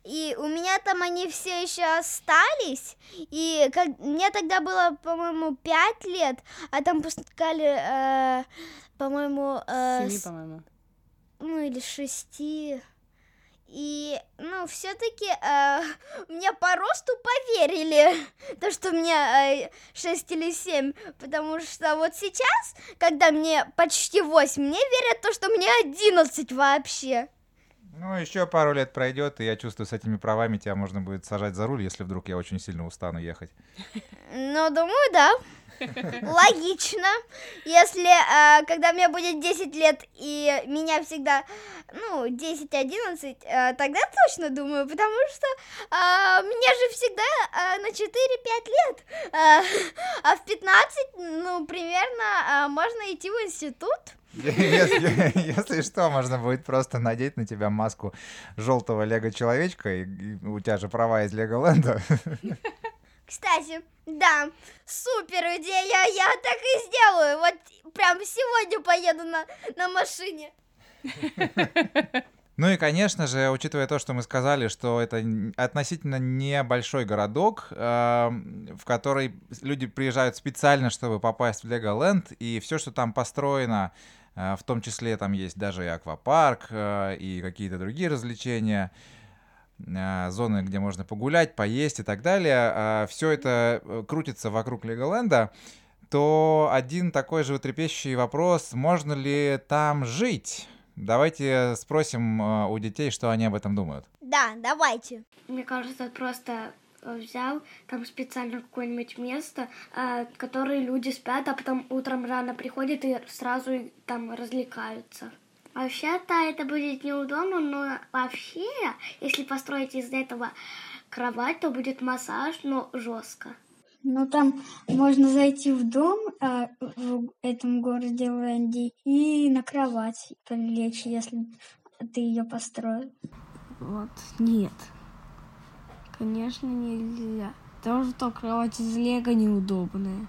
и 0.03 0.35
у 0.37 0.47
меня 0.47 0.77
там 0.85 1.01
они 1.01 1.27
все 1.29 1.61
еще 1.63 1.83
остались. 1.99 2.95
И 3.17 3.69
как, 3.73 3.97
мне 3.99 4.29
тогда 4.31 4.59
было, 4.61 4.95
по-моему, 5.03 5.55
пять 5.55 6.03
лет, 6.05 6.37
а 6.71 6.81
там 6.83 7.01
пускали, 7.01 7.63
э, 7.63 8.43
по-моему, 8.97 9.61
э, 9.67 10.07
Семи, 10.07 10.17
с- 10.17 10.21
по-моему. 10.23 10.61
ну 11.39 11.59
или 11.59 11.79
шести. 11.79 12.81
И, 13.71 14.19
ну, 14.39 14.65
все-таки 14.65 15.27
мне 16.27 16.51
по 16.53 16.75
росту 16.75 17.13
поверили, 17.23 18.15
то, 18.59 18.71
что 18.71 18.91
мне 18.91 19.13
э, 19.13 19.69
6 19.93 20.31
или 20.31 20.51
7, 20.51 20.93
потому 21.19 21.59
что 21.59 21.95
вот 21.95 22.15
сейчас, 22.15 22.75
когда 22.97 23.31
мне 23.31 23.71
почти 23.75 24.21
8, 24.21 24.61
мне 24.61 24.71
верят 24.71 25.21
то, 25.21 25.31
что 25.33 25.49
мне 25.49 25.67
11 25.83 26.51
вообще. 26.51 27.27
Ну, 27.99 28.15
еще 28.15 28.47
пару 28.47 28.73
лет 28.73 28.93
пройдет, 28.93 29.39
и 29.39 29.45
я 29.45 29.55
чувствую, 29.55 29.85
с 29.85 29.93
этими 29.93 30.17
правами 30.17 30.57
тебя 30.57 30.75
можно 30.75 31.01
будет 31.01 31.25
сажать 31.25 31.55
за 31.55 31.67
руль, 31.67 31.83
если 31.83 32.03
вдруг 32.03 32.29
я 32.29 32.37
очень 32.37 32.59
сильно 32.59 32.87
устану 32.87 33.19
ехать. 33.19 33.51
Ну, 34.31 34.69
думаю, 34.69 35.11
да. 35.11 35.31
Логично. 35.79 37.07
Если, 37.65 38.09
э, 38.09 38.65
когда 38.65 38.93
мне 38.93 39.09
будет 39.09 39.41
10 39.41 39.75
лет, 39.75 40.03
и 40.15 40.63
меня 40.65 41.03
всегда, 41.03 41.43
ну, 41.93 42.25
10-11, 42.27 43.37
э, 43.43 43.73
тогда 43.75 43.99
точно 44.25 44.49
думаю, 44.49 44.87
потому 44.87 45.17
что 45.33 45.47
э, 45.91 46.43
мне 46.43 46.69
же 46.79 46.93
всегда 46.93 47.23
э, 47.53 47.81
на 47.81 47.89
4-5 47.89 47.95
лет, 48.67 49.03
э, 49.31 49.63
а 50.23 50.35
в 50.35 50.45
15, 50.45 50.97
ну, 51.17 51.65
примерно, 51.65 52.65
э, 52.65 52.67
можно 52.67 53.13
идти 53.13 53.29
в 53.29 53.33
институт. 53.45 54.15
Если, 54.33 55.39
если 55.39 55.81
что, 55.81 56.09
можно 56.09 56.37
будет 56.37 56.63
просто 56.63 56.99
надеть 56.99 57.35
на 57.37 57.45
тебя 57.45 57.69
маску 57.69 58.13
желтого 58.57 59.03
лего-человечка, 59.03 59.89
и, 59.95 60.03
и 60.03 60.45
у 60.45 60.59
тебя 60.59 60.77
же 60.77 60.87
права 60.87 61.23
из 61.23 61.33
Леголенда. 61.33 62.01
Кстати, 63.29 63.81
да, 64.07 64.49
супер 64.87 65.43
идея, 65.57 65.83
я 66.15 66.29
так 66.41 66.57
и 66.57 66.87
сделаю. 66.87 67.37
Вот 67.37 67.93
прям 67.93 68.17
сегодня 68.25 68.79
поеду 68.79 69.23
на, 69.23 69.45
на 69.75 69.87
машине. 69.87 70.51
Ну 72.57 72.69
и, 72.69 72.75
конечно 72.75 73.25
же, 73.27 73.51
учитывая 73.51 73.87
то, 73.87 73.99
что 73.99 74.13
мы 74.13 74.23
сказали, 74.23 74.67
что 74.67 74.99
это 74.99 75.23
относительно 75.55 76.19
небольшой 76.19 77.05
городок, 77.05 77.67
эм, 77.69 78.67
в 78.75 78.83
который 78.83 79.39
люди 79.61 79.87
приезжают 79.87 80.35
специально, 80.35 80.89
чтобы 80.89 81.21
попасть 81.21 81.63
в 81.63 81.69
Леголенд, 81.69 82.33
и 82.33 82.59
все, 82.59 82.77
что 82.77 82.91
там 82.91 83.13
построено, 83.13 83.93
э, 84.35 84.57
в 84.59 84.63
том 84.63 84.81
числе 84.81 85.15
там 85.15 85.31
есть 85.31 85.57
даже 85.57 85.85
и 85.85 85.87
аквапарк, 85.87 86.67
э, 86.71 87.15
и 87.17 87.41
какие-то 87.41 87.77
другие 87.77 88.09
развлечения, 88.09 88.91
зоны, 90.29 90.61
где 90.61 90.79
можно 90.79 91.03
погулять, 91.03 91.55
поесть 91.55 91.99
и 91.99 92.03
так 92.03 92.21
далее, 92.21 93.07
все 93.07 93.31
это 93.31 93.81
э, 93.83 94.03
крутится 94.07 94.49
вокруг 94.49 94.85
Леголенда, 94.85 95.51
то 96.09 96.69
один 96.71 97.11
такой 97.11 97.43
же 97.43 97.49
животрепещущий 97.49 98.15
вопрос, 98.15 98.73
можно 98.73 99.13
ли 99.13 99.59
там 99.67 100.05
жить? 100.05 100.67
Давайте 100.95 101.75
спросим 101.77 102.41
э, 102.41 102.67
у 102.67 102.77
детей, 102.79 103.09
что 103.09 103.29
они 103.31 103.45
об 103.45 103.55
этом 103.55 103.73
думают. 103.73 104.05
Да, 104.19 104.53
давайте. 104.57 105.23
Мне 105.47 105.63
кажется, 105.63 106.05
это 106.05 106.15
просто 106.15 106.73
взял 107.01 107.61
там 107.87 108.05
специально 108.05 108.61
какое-нибудь 108.61 109.17
место, 109.17 109.69
э, 109.95 110.25
которое 110.35 110.81
люди 110.81 111.09
спят, 111.09 111.47
а 111.47 111.53
потом 111.53 111.85
утром 111.89 112.25
рано 112.25 112.53
приходят 112.53 113.05
и 113.05 113.17
сразу 113.27 113.89
там 114.05 114.33
развлекаются. 114.33 115.31
Вообще-то 115.79 116.33
это 116.33 116.65
будет 116.65 117.05
неудобно, 117.05 117.61
но 117.61 117.99
вообще, 118.11 118.67
если 119.21 119.43
построить 119.43 119.95
из 119.95 120.11
этого 120.11 120.51
кровать, 121.07 121.61
то 121.61 121.69
будет 121.69 122.01
массаж, 122.01 122.59
но 122.63 122.89
жестко. 122.91 123.55
Ну, 124.03 124.27
там 124.27 124.61
можно 124.89 125.29
зайти 125.29 125.71
в 125.71 125.89
дом 125.89 126.19
э, 126.41 126.67
в 126.97 127.29
этом 127.41 127.81
городе 127.81 128.29
Лэнди 128.29 128.91
и 129.05 129.49
на 129.49 129.63
кровать 129.63 130.33
лечь, 130.49 131.05
если 131.05 131.45
ты 132.13 132.19
ее 132.19 132.43
построил. 132.43 133.13
Вот, 133.79 134.09
нет. 134.37 134.73
Конечно, 136.17 136.67
нельзя. 136.67 137.53
Потому 137.77 138.03
что 138.03 138.31
кровать 138.31 138.77
из 138.81 138.97
лего 138.97 139.29
неудобная. 139.29 140.27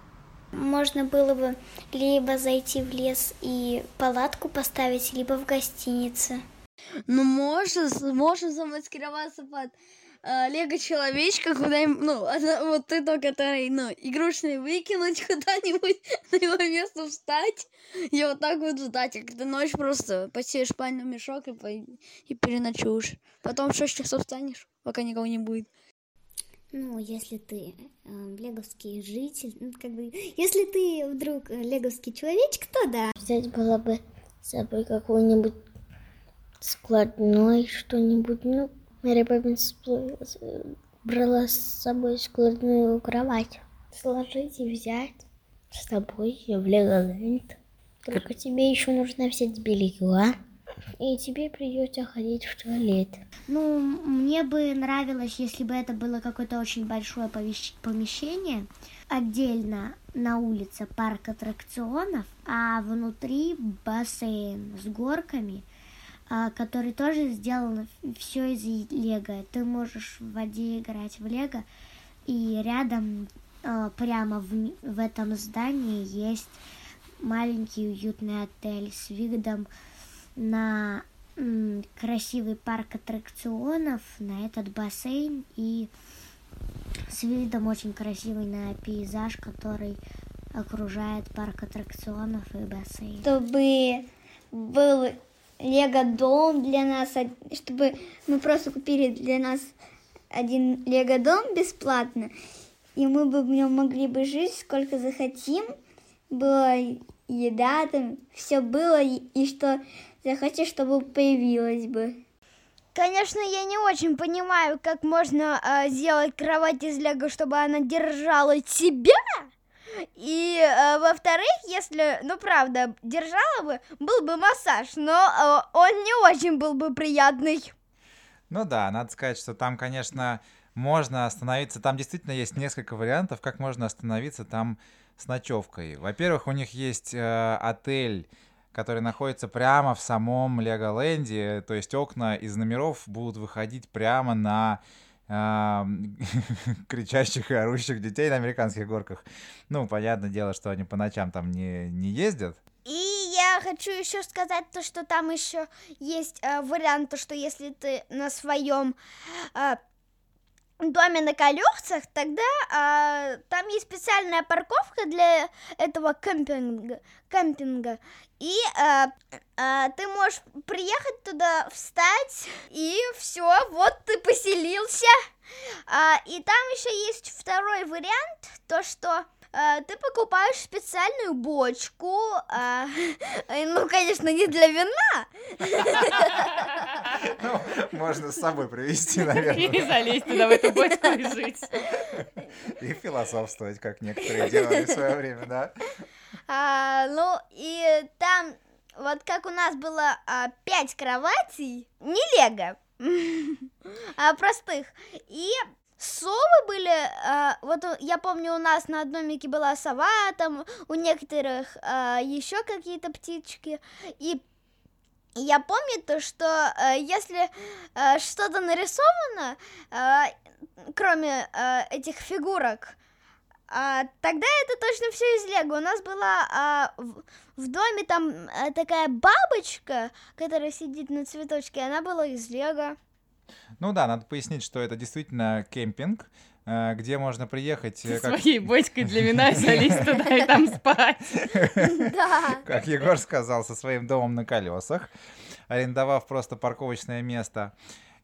Можно 0.53 1.05
было 1.05 1.35
бы 1.35 1.57
либо 1.93 2.37
зайти 2.37 2.83
в 2.83 2.91
лес 2.91 3.35
и 3.41 3.85
палатку 3.99 4.49
поставить, 4.49 5.13
либо 5.13 5.35
в 5.35 5.47
гостинице. 5.47 6.41
Ну, 7.07 7.23
можно, 7.23 7.89
можно 8.13 8.51
замаскироваться 8.51 9.45
под 9.45 9.71
э, 10.23 10.49
лего-человечка 10.49 11.55
куда-нибудь, 11.55 12.01
ну, 12.01 12.69
вот 12.69 12.91
это, 12.91 13.21
который, 13.21 13.71
ну, 13.71 13.91
игрушечный 13.97 14.59
выкинуть 14.59 15.23
куда-нибудь, 15.27 16.01
на 16.33 16.37
его 16.37 16.57
место 16.57 17.09
встать 17.09 17.69
и 18.11 18.23
вот 18.25 18.41
так 18.41 18.59
вот 18.59 18.79
ждать. 18.79 19.17
А 19.17 19.21
когда 19.21 19.45
ночь 19.45 19.73
просто 19.73 20.31
посеешь 20.33 20.69
спальный 20.69 21.05
мешок 21.05 21.47
и, 21.47 21.85
и 22.27 22.35
переночуешь. 22.35 23.15
Потом 23.43 23.73
в 23.73 23.77
6 23.77 23.97
часов 23.97 24.21
встанешь, 24.21 24.69
пока 24.83 25.03
никого 25.03 25.27
не 25.27 25.39
будет. 25.39 25.69
Ну, 26.73 26.99
если 26.99 27.39
ты 27.39 27.75
э, 28.05 28.37
леговский 28.39 29.03
житель, 29.03 29.57
ну, 29.59 29.73
как 29.73 29.91
бы, 29.91 30.13
если 30.37 30.65
ты 30.67 31.13
вдруг 31.13 31.51
э, 31.51 31.63
леговский 31.63 32.13
человечек, 32.13 32.67
то 32.67 32.89
да. 32.91 33.11
Взять 33.17 33.51
было 33.51 33.77
бы 33.79 33.99
с 34.41 34.51
собой 34.51 34.85
какой-нибудь 34.85 35.55
складной 36.61 37.67
что-нибудь. 37.67 38.45
Ну, 38.45 38.71
Мэри 39.03 39.25
Поппинс 39.25 39.75
брала 41.03 41.49
с 41.49 41.59
собой 41.83 42.19
складную 42.19 43.01
кровать. 43.01 43.61
Сложить 43.93 44.61
и 44.61 44.71
взять 44.71 45.27
с 45.73 45.89
собой 45.89 46.39
в 46.47 46.67
Леголенд. 46.67 47.57
Только 48.05 48.35
тебе 48.35 48.71
еще 48.71 48.93
нужно 48.93 49.29
взять 49.29 49.59
белье. 49.59 50.35
И 50.99 51.17
тебе 51.17 51.49
придется 51.51 52.05
ходить 52.05 52.45
в 52.45 52.63
туалет. 52.63 53.09
Ну, 53.49 53.79
мне 53.79 54.43
бы 54.43 54.75
нравилось, 54.75 55.37
если 55.39 55.65
бы 55.65 55.75
это 55.75 55.93
было 55.93 56.21
какое-то 56.21 56.61
очень 56.61 56.87
большое 56.87 57.29
помещение, 57.29 58.67
отдельно 59.09 59.95
на 60.15 60.39
улице 60.39 60.87
парк 60.87 61.29
аттракционов, 61.29 62.27
а 62.47 62.81
внутри 62.83 63.57
бассейн 63.85 64.77
с 64.83 64.87
горками, 64.87 65.63
а, 66.29 66.51
который 66.51 66.93
тоже 66.93 67.31
сделан 67.31 67.89
все 68.19 68.53
из 68.53 68.65
лего. 68.91 69.45
Ты 69.53 69.65
можешь 69.65 70.19
в 70.21 70.33
воде 70.33 70.79
играть 70.79 71.19
в 71.19 71.27
лего, 71.27 71.65
и 72.27 72.61
рядом 72.65 73.29
а, 73.63 73.91
прямо 73.91 74.41
в, 74.41 74.73
в 74.83 74.99
этом 74.99 75.35
здании 75.35 76.07
есть 76.07 76.49
маленький 77.21 77.89
уютный 77.89 78.45
отель 78.45 78.93
с 78.93 79.11
видом 79.11 79.67
на 80.41 81.03
м, 81.37 81.85
красивый 82.01 82.57
парк 82.57 82.95
аттракционов, 82.95 84.01
на 84.19 84.47
этот 84.47 84.71
бассейн 84.71 85.45
и 85.57 85.89
с 87.11 87.23
видом 87.23 87.67
очень 87.67 87.93
красивый 87.93 88.47
на 88.47 88.75
пейзаж, 88.75 89.37
который 89.37 89.97
окружает 90.55 91.27
парк 91.35 91.63
аттракционов 91.63 92.43
и 92.55 92.59
бассейн. 92.59 93.21
Чтобы 93.21 94.07
был 94.51 95.09
лего-дом 95.59 96.65
для 96.65 96.85
нас, 96.85 97.11
чтобы 97.53 97.95
мы 98.27 98.41
просто 98.41 98.71
купили 98.71 99.15
для 99.15 99.39
нас 99.39 99.61
один 100.31 100.83
лего-дом 100.87 101.55
бесплатно, 101.55 102.31
и 102.97 103.07
мы 103.07 103.27
бы 103.27 103.43
в 103.43 103.49
нем 103.49 103.75
могли 103.75 104.07
бы 104.07 104.25
жить 104.25 104.55
сколько 104.55 104.99
захотим, 104.99 105.65
была 106.31 106.77
еда 107.29 107.87
там, 107.87 108.17
все 108.35 108.61
было, 108.61 109.03
и, 109.03 109.23
и 109.35 109.47
что 109.47 109.81
захотим, 110.25 110.67
чтобы 110.67 111.01
появилось 111.01 111.87
бы. 111.87 112.25
Конечно, 112.93 113.39
я 113.39 113.65
не 113.65 113.79
очень 113.79 114.17
понимаю, 114.17 114.79
как 114.83 115.03
можно 115.03 115.61
а, 115.63 115.89
сделать 115.89 116.35
кровать 116.37 116.83
из 116.83 116.99
лего, 116.99 117.29
чтобы 117.29 117.57
она 117.57 117.81
держала 117.81 118.61
тебя. 118.61 119.15
И, 120.15 120.59
э, 120.61 120.99
во-вторых, 120.99 121.49
если, 121.69 122.21
ну, 122.23 122.37
правда, 122.37 122.95
держала 123.03 123.63
бы, 123.63 123.81
был 123.99 124.23
бы 124.23 124.37
массаж, 124.37 124.95
но 124.97 125.13
э, 125.13 125.77
он 125.77 125.91
не 126.05 126.15
очень 126.31 126.59
был 126.59 126.75
бы 126.75 126.95
приятный. 126.95 127.73
Ну 128.51 128.65
да, 128.65 128.91
надо 128.91 129.11
сказать, 129.11 129.39
что 129.39 129.55
там, 129.55 129.77
конечно, 129.77 130.41
можно 130.75 131.27
остановиться. 131.27 131.81
Там 131.81 131.97
действительно 131.97 132.33
есть 132.33 132.57
несколько 132.57 132.97
вариантов, 132.97 133.41
как 133.41 133.59
можно 133.59 133.87
остановиться 133.87 134.45
там 134.45 134.79
с 135.17 135.27
ночевкой. 135.27 135.97
Во-первых, 135.97 136.47
у 136.47 136.53
них 136.53 136.73
есть 136.73 137.15
э, 137.15 137.57
отель, 137.61 138.29
который 138.73 139.03
находится 139.03 139.49
прямо 139.49 139.95
в 139.95 140.01
самом 140.01 140.61
Леголенде, 140.61 141.63
то 141.67 141.75
есть 141.75 141.95
окна 141.95 142.37
из 142.37 142.57
номеров 142.57 143.03
будут 143.07 143.37
выходить 143.37 143.89
прямо 143.89 144.35
на 144.35 144.81
кричащих 146.89 147.53
и 147.53 147.55
орущих 147.55 148.01
детей 148.01 148.29
на 148.31 148.37
американских 148.37 148.89
горках. 148.89 149.25
Ну, 149.69 149.87
понятное 149.87 150.29
дело, 150.29 150.53
что 150.55 150.71
они 150.71 150.83
по 150.83 150.97
ночам 150.97 151.31
там 151.31 151.53
не, 151.53 151.89
не 151.89 152.09
ездят. 152.09 152.59
И 152.85 153.33
я 153.37 153.61
хочу 153.63 153.93
еще 153.93 154.25
сказать 154.25 154.65
то, 154.73 154.83
что 154.83 155.05
там 155.05 155.31
еще 155.31 155.69
есть 156.01 156.41
э, 156.43 156.63
вариант, 156.63 157.11
то, 157.11 157.17
что 157.17 157.35
если 157.35 157.71
ты 157.71 158.03
на 158.09 158.29
своем 158.31 158.97
э, 159.55 159.77
доме 160.81 161.21
на 161.21 161.35
колесах, 161.35 162.07
тогда 162.13 162.43
э, 162.73 163.39
там 163.49 163.69
есть 163.69 163.83
специальная 163.83 164.43
парковка 164.43 165.07
для 165.07 165.49
этого 165.79 166.15
кемпинга, 166.15 167.01
кемпинга. 167.29 167.99
И 168.41 168.57
э, 168.79 169.07
э, 169.57 169.89
ты 169.97 170.07
можешь 170.09 170.41
приехать 170.67 171.23
туда, 171.25 171.69
встать, 171.71 172.49
и 172.71 172.99
все, 173.17 173.53
вот 173.71 173.95
ты 174.07 174.19
поселился. 174.19 175.07
А, 175.87 176.17
и 176.27 176.43
там 176.43 176.57
еще 176.75 177.07
есть 177.09 177.39
второй 177.39 177.85
вариант, 177.85 178.39
то 178.67 178.83
что 178.83 179.25
э, 179.53 179.83
ты 179.87 179.97
покупаешь 179.99 180.57
специальную 180.57 181.35
бочку, 181.35 182.19
а, 182.49 182.87
ну, 183.49 183.89
конечно, 183.89 184.29
не 184.33 184.47
для 184.47 184.69
вина, 184.69 185.27
Ну, 187.43 187.61
можно 187.93 188.33
с 188.33 188.37
собой 188.37 188.69
привезти, 188.69 189.21
И 189.23 189.25
наверное. 189.25 189.87
залезть 189.87 190.25
туда 190.27 190.49
в 190.49 190.51
эту 190.51 190.73
бочку 190.73 191.07
и 191.09 191.25
жить. 191.25 191.61
И 192.81 192.95
философствовать, 192.95 193.79
как 193.81 194.01
некоторые 194.01 194.49
делали 194.51 194.85
в 194.85 194.91
свое 194.91 195.17
время, 195.17 195.47
да? 195.47 195.73
А, 196.53 197.07
ну, 197.07 197.39
и 197.53 198.11
там, 198.19 198.57
вот 198.97 199.23
как 199.23 199.47
у 199.47 199.51
нас 199.51 199.77
было 199.77 200.19
а, 200.27 200.49
пять 200.65 200.97
кроватей, 200.97 201.89
не 202.01 202.21
лего, 202.37 202.77
а 204.17 204.35
простых, 204.35 204.89
и 205.29 205.49
совы 205.97 206.67
были, 206.67 206.91
а, 207.25 207.57
вот 207.63 207.85
я 208.01 208.19
помню, 208.19 208.55
у 208.55 208.59
нас 208.59 208.89
на 208.89 209.03
одном 209.03 209.29
мике 209.29 209.47
была 209.47 209.77
сова, 209.77 210.09
там 210.39 210.65
у 210.89 210.95
некоторых 210.95 211.77
еще 211.77 212.61
какие-то 212.65 213.13
птички, 213.13 213.81
и 214.19 214.43
я 215.37 215.61
помню 215.61 216.03
то, 216.05 216.21
что 216.21 216.45
э, 216.77 216.99
если 216.99 217.49
э, 217.95 218.19
что-то 218.19 218.61
нарисовано, 218.61 219.57
э, 219.93 220.93
кроме 220.97 221.49
э, 221.53 221.83
этих 221.91 222.17
фигурок, 222.17 222.97
а, 223.71 224.05
тогда 224.21 224.47
это 224.65 224.81
точно 224.81 225.13
все 225.13 225.25
из 225.25 225.47
Лего. 225.47 225.77
У 225.77 225.81
нас 225.81 226.03
была 226.03 226.49
а, 226.53 226.93
в, 226.97 227.23
в 227.57 227.71
доме 227.71 228.05
там 228.05 228.49
а, 228.53 228.73
такая 228.73 229.09
бабочка, 229.09 230.11
которая 230.35 230.73
сидит 230.73 231.09
на 231.09 231.25
цветочке, 231.25 231.81
она 231.83 232.03
была 232.03 232.27
из 232.27 232.51
Лего. 232.51 232.97
Ну 233.79 233.93
да, 233.93 234.07
надо 234.07 234.27
пояснить, 234.27 234.63
что 234.63 234.81
это 234.81 234.97
действительно 234.97 235.65
кемпинг, 235.71 236.29
э, 236.67 236.95
где 236.95 237.19
можно 237.19 237.47
приехать, 237.47 238.05
э, 238.05 238.19
как, 238.19 238.41
Своей 238.41 238.59
бочкой 238.59 239.05
для 239.05 239.23
вина 239.23 239.51
и 239.51 239.55
залезть 239.55 239.99
туда 240.05 240.37
и 240.37 240.47
там 240.47 240.67
спать. 240.67 241.19
Да. 242.13 242.61
как 242.65 242.87
Егор 242.87 243.19
сказал, 243.19 243.65
со 243.65 243.75
своим 243.75 244.07
домом 244.07 244.35
на 244.35 244.45
колесах, 244.45 245.09
арендовав 245.69 246.27
просто 246.27 246.57
парковочное 246.57 247.23
место. 247.23 247.73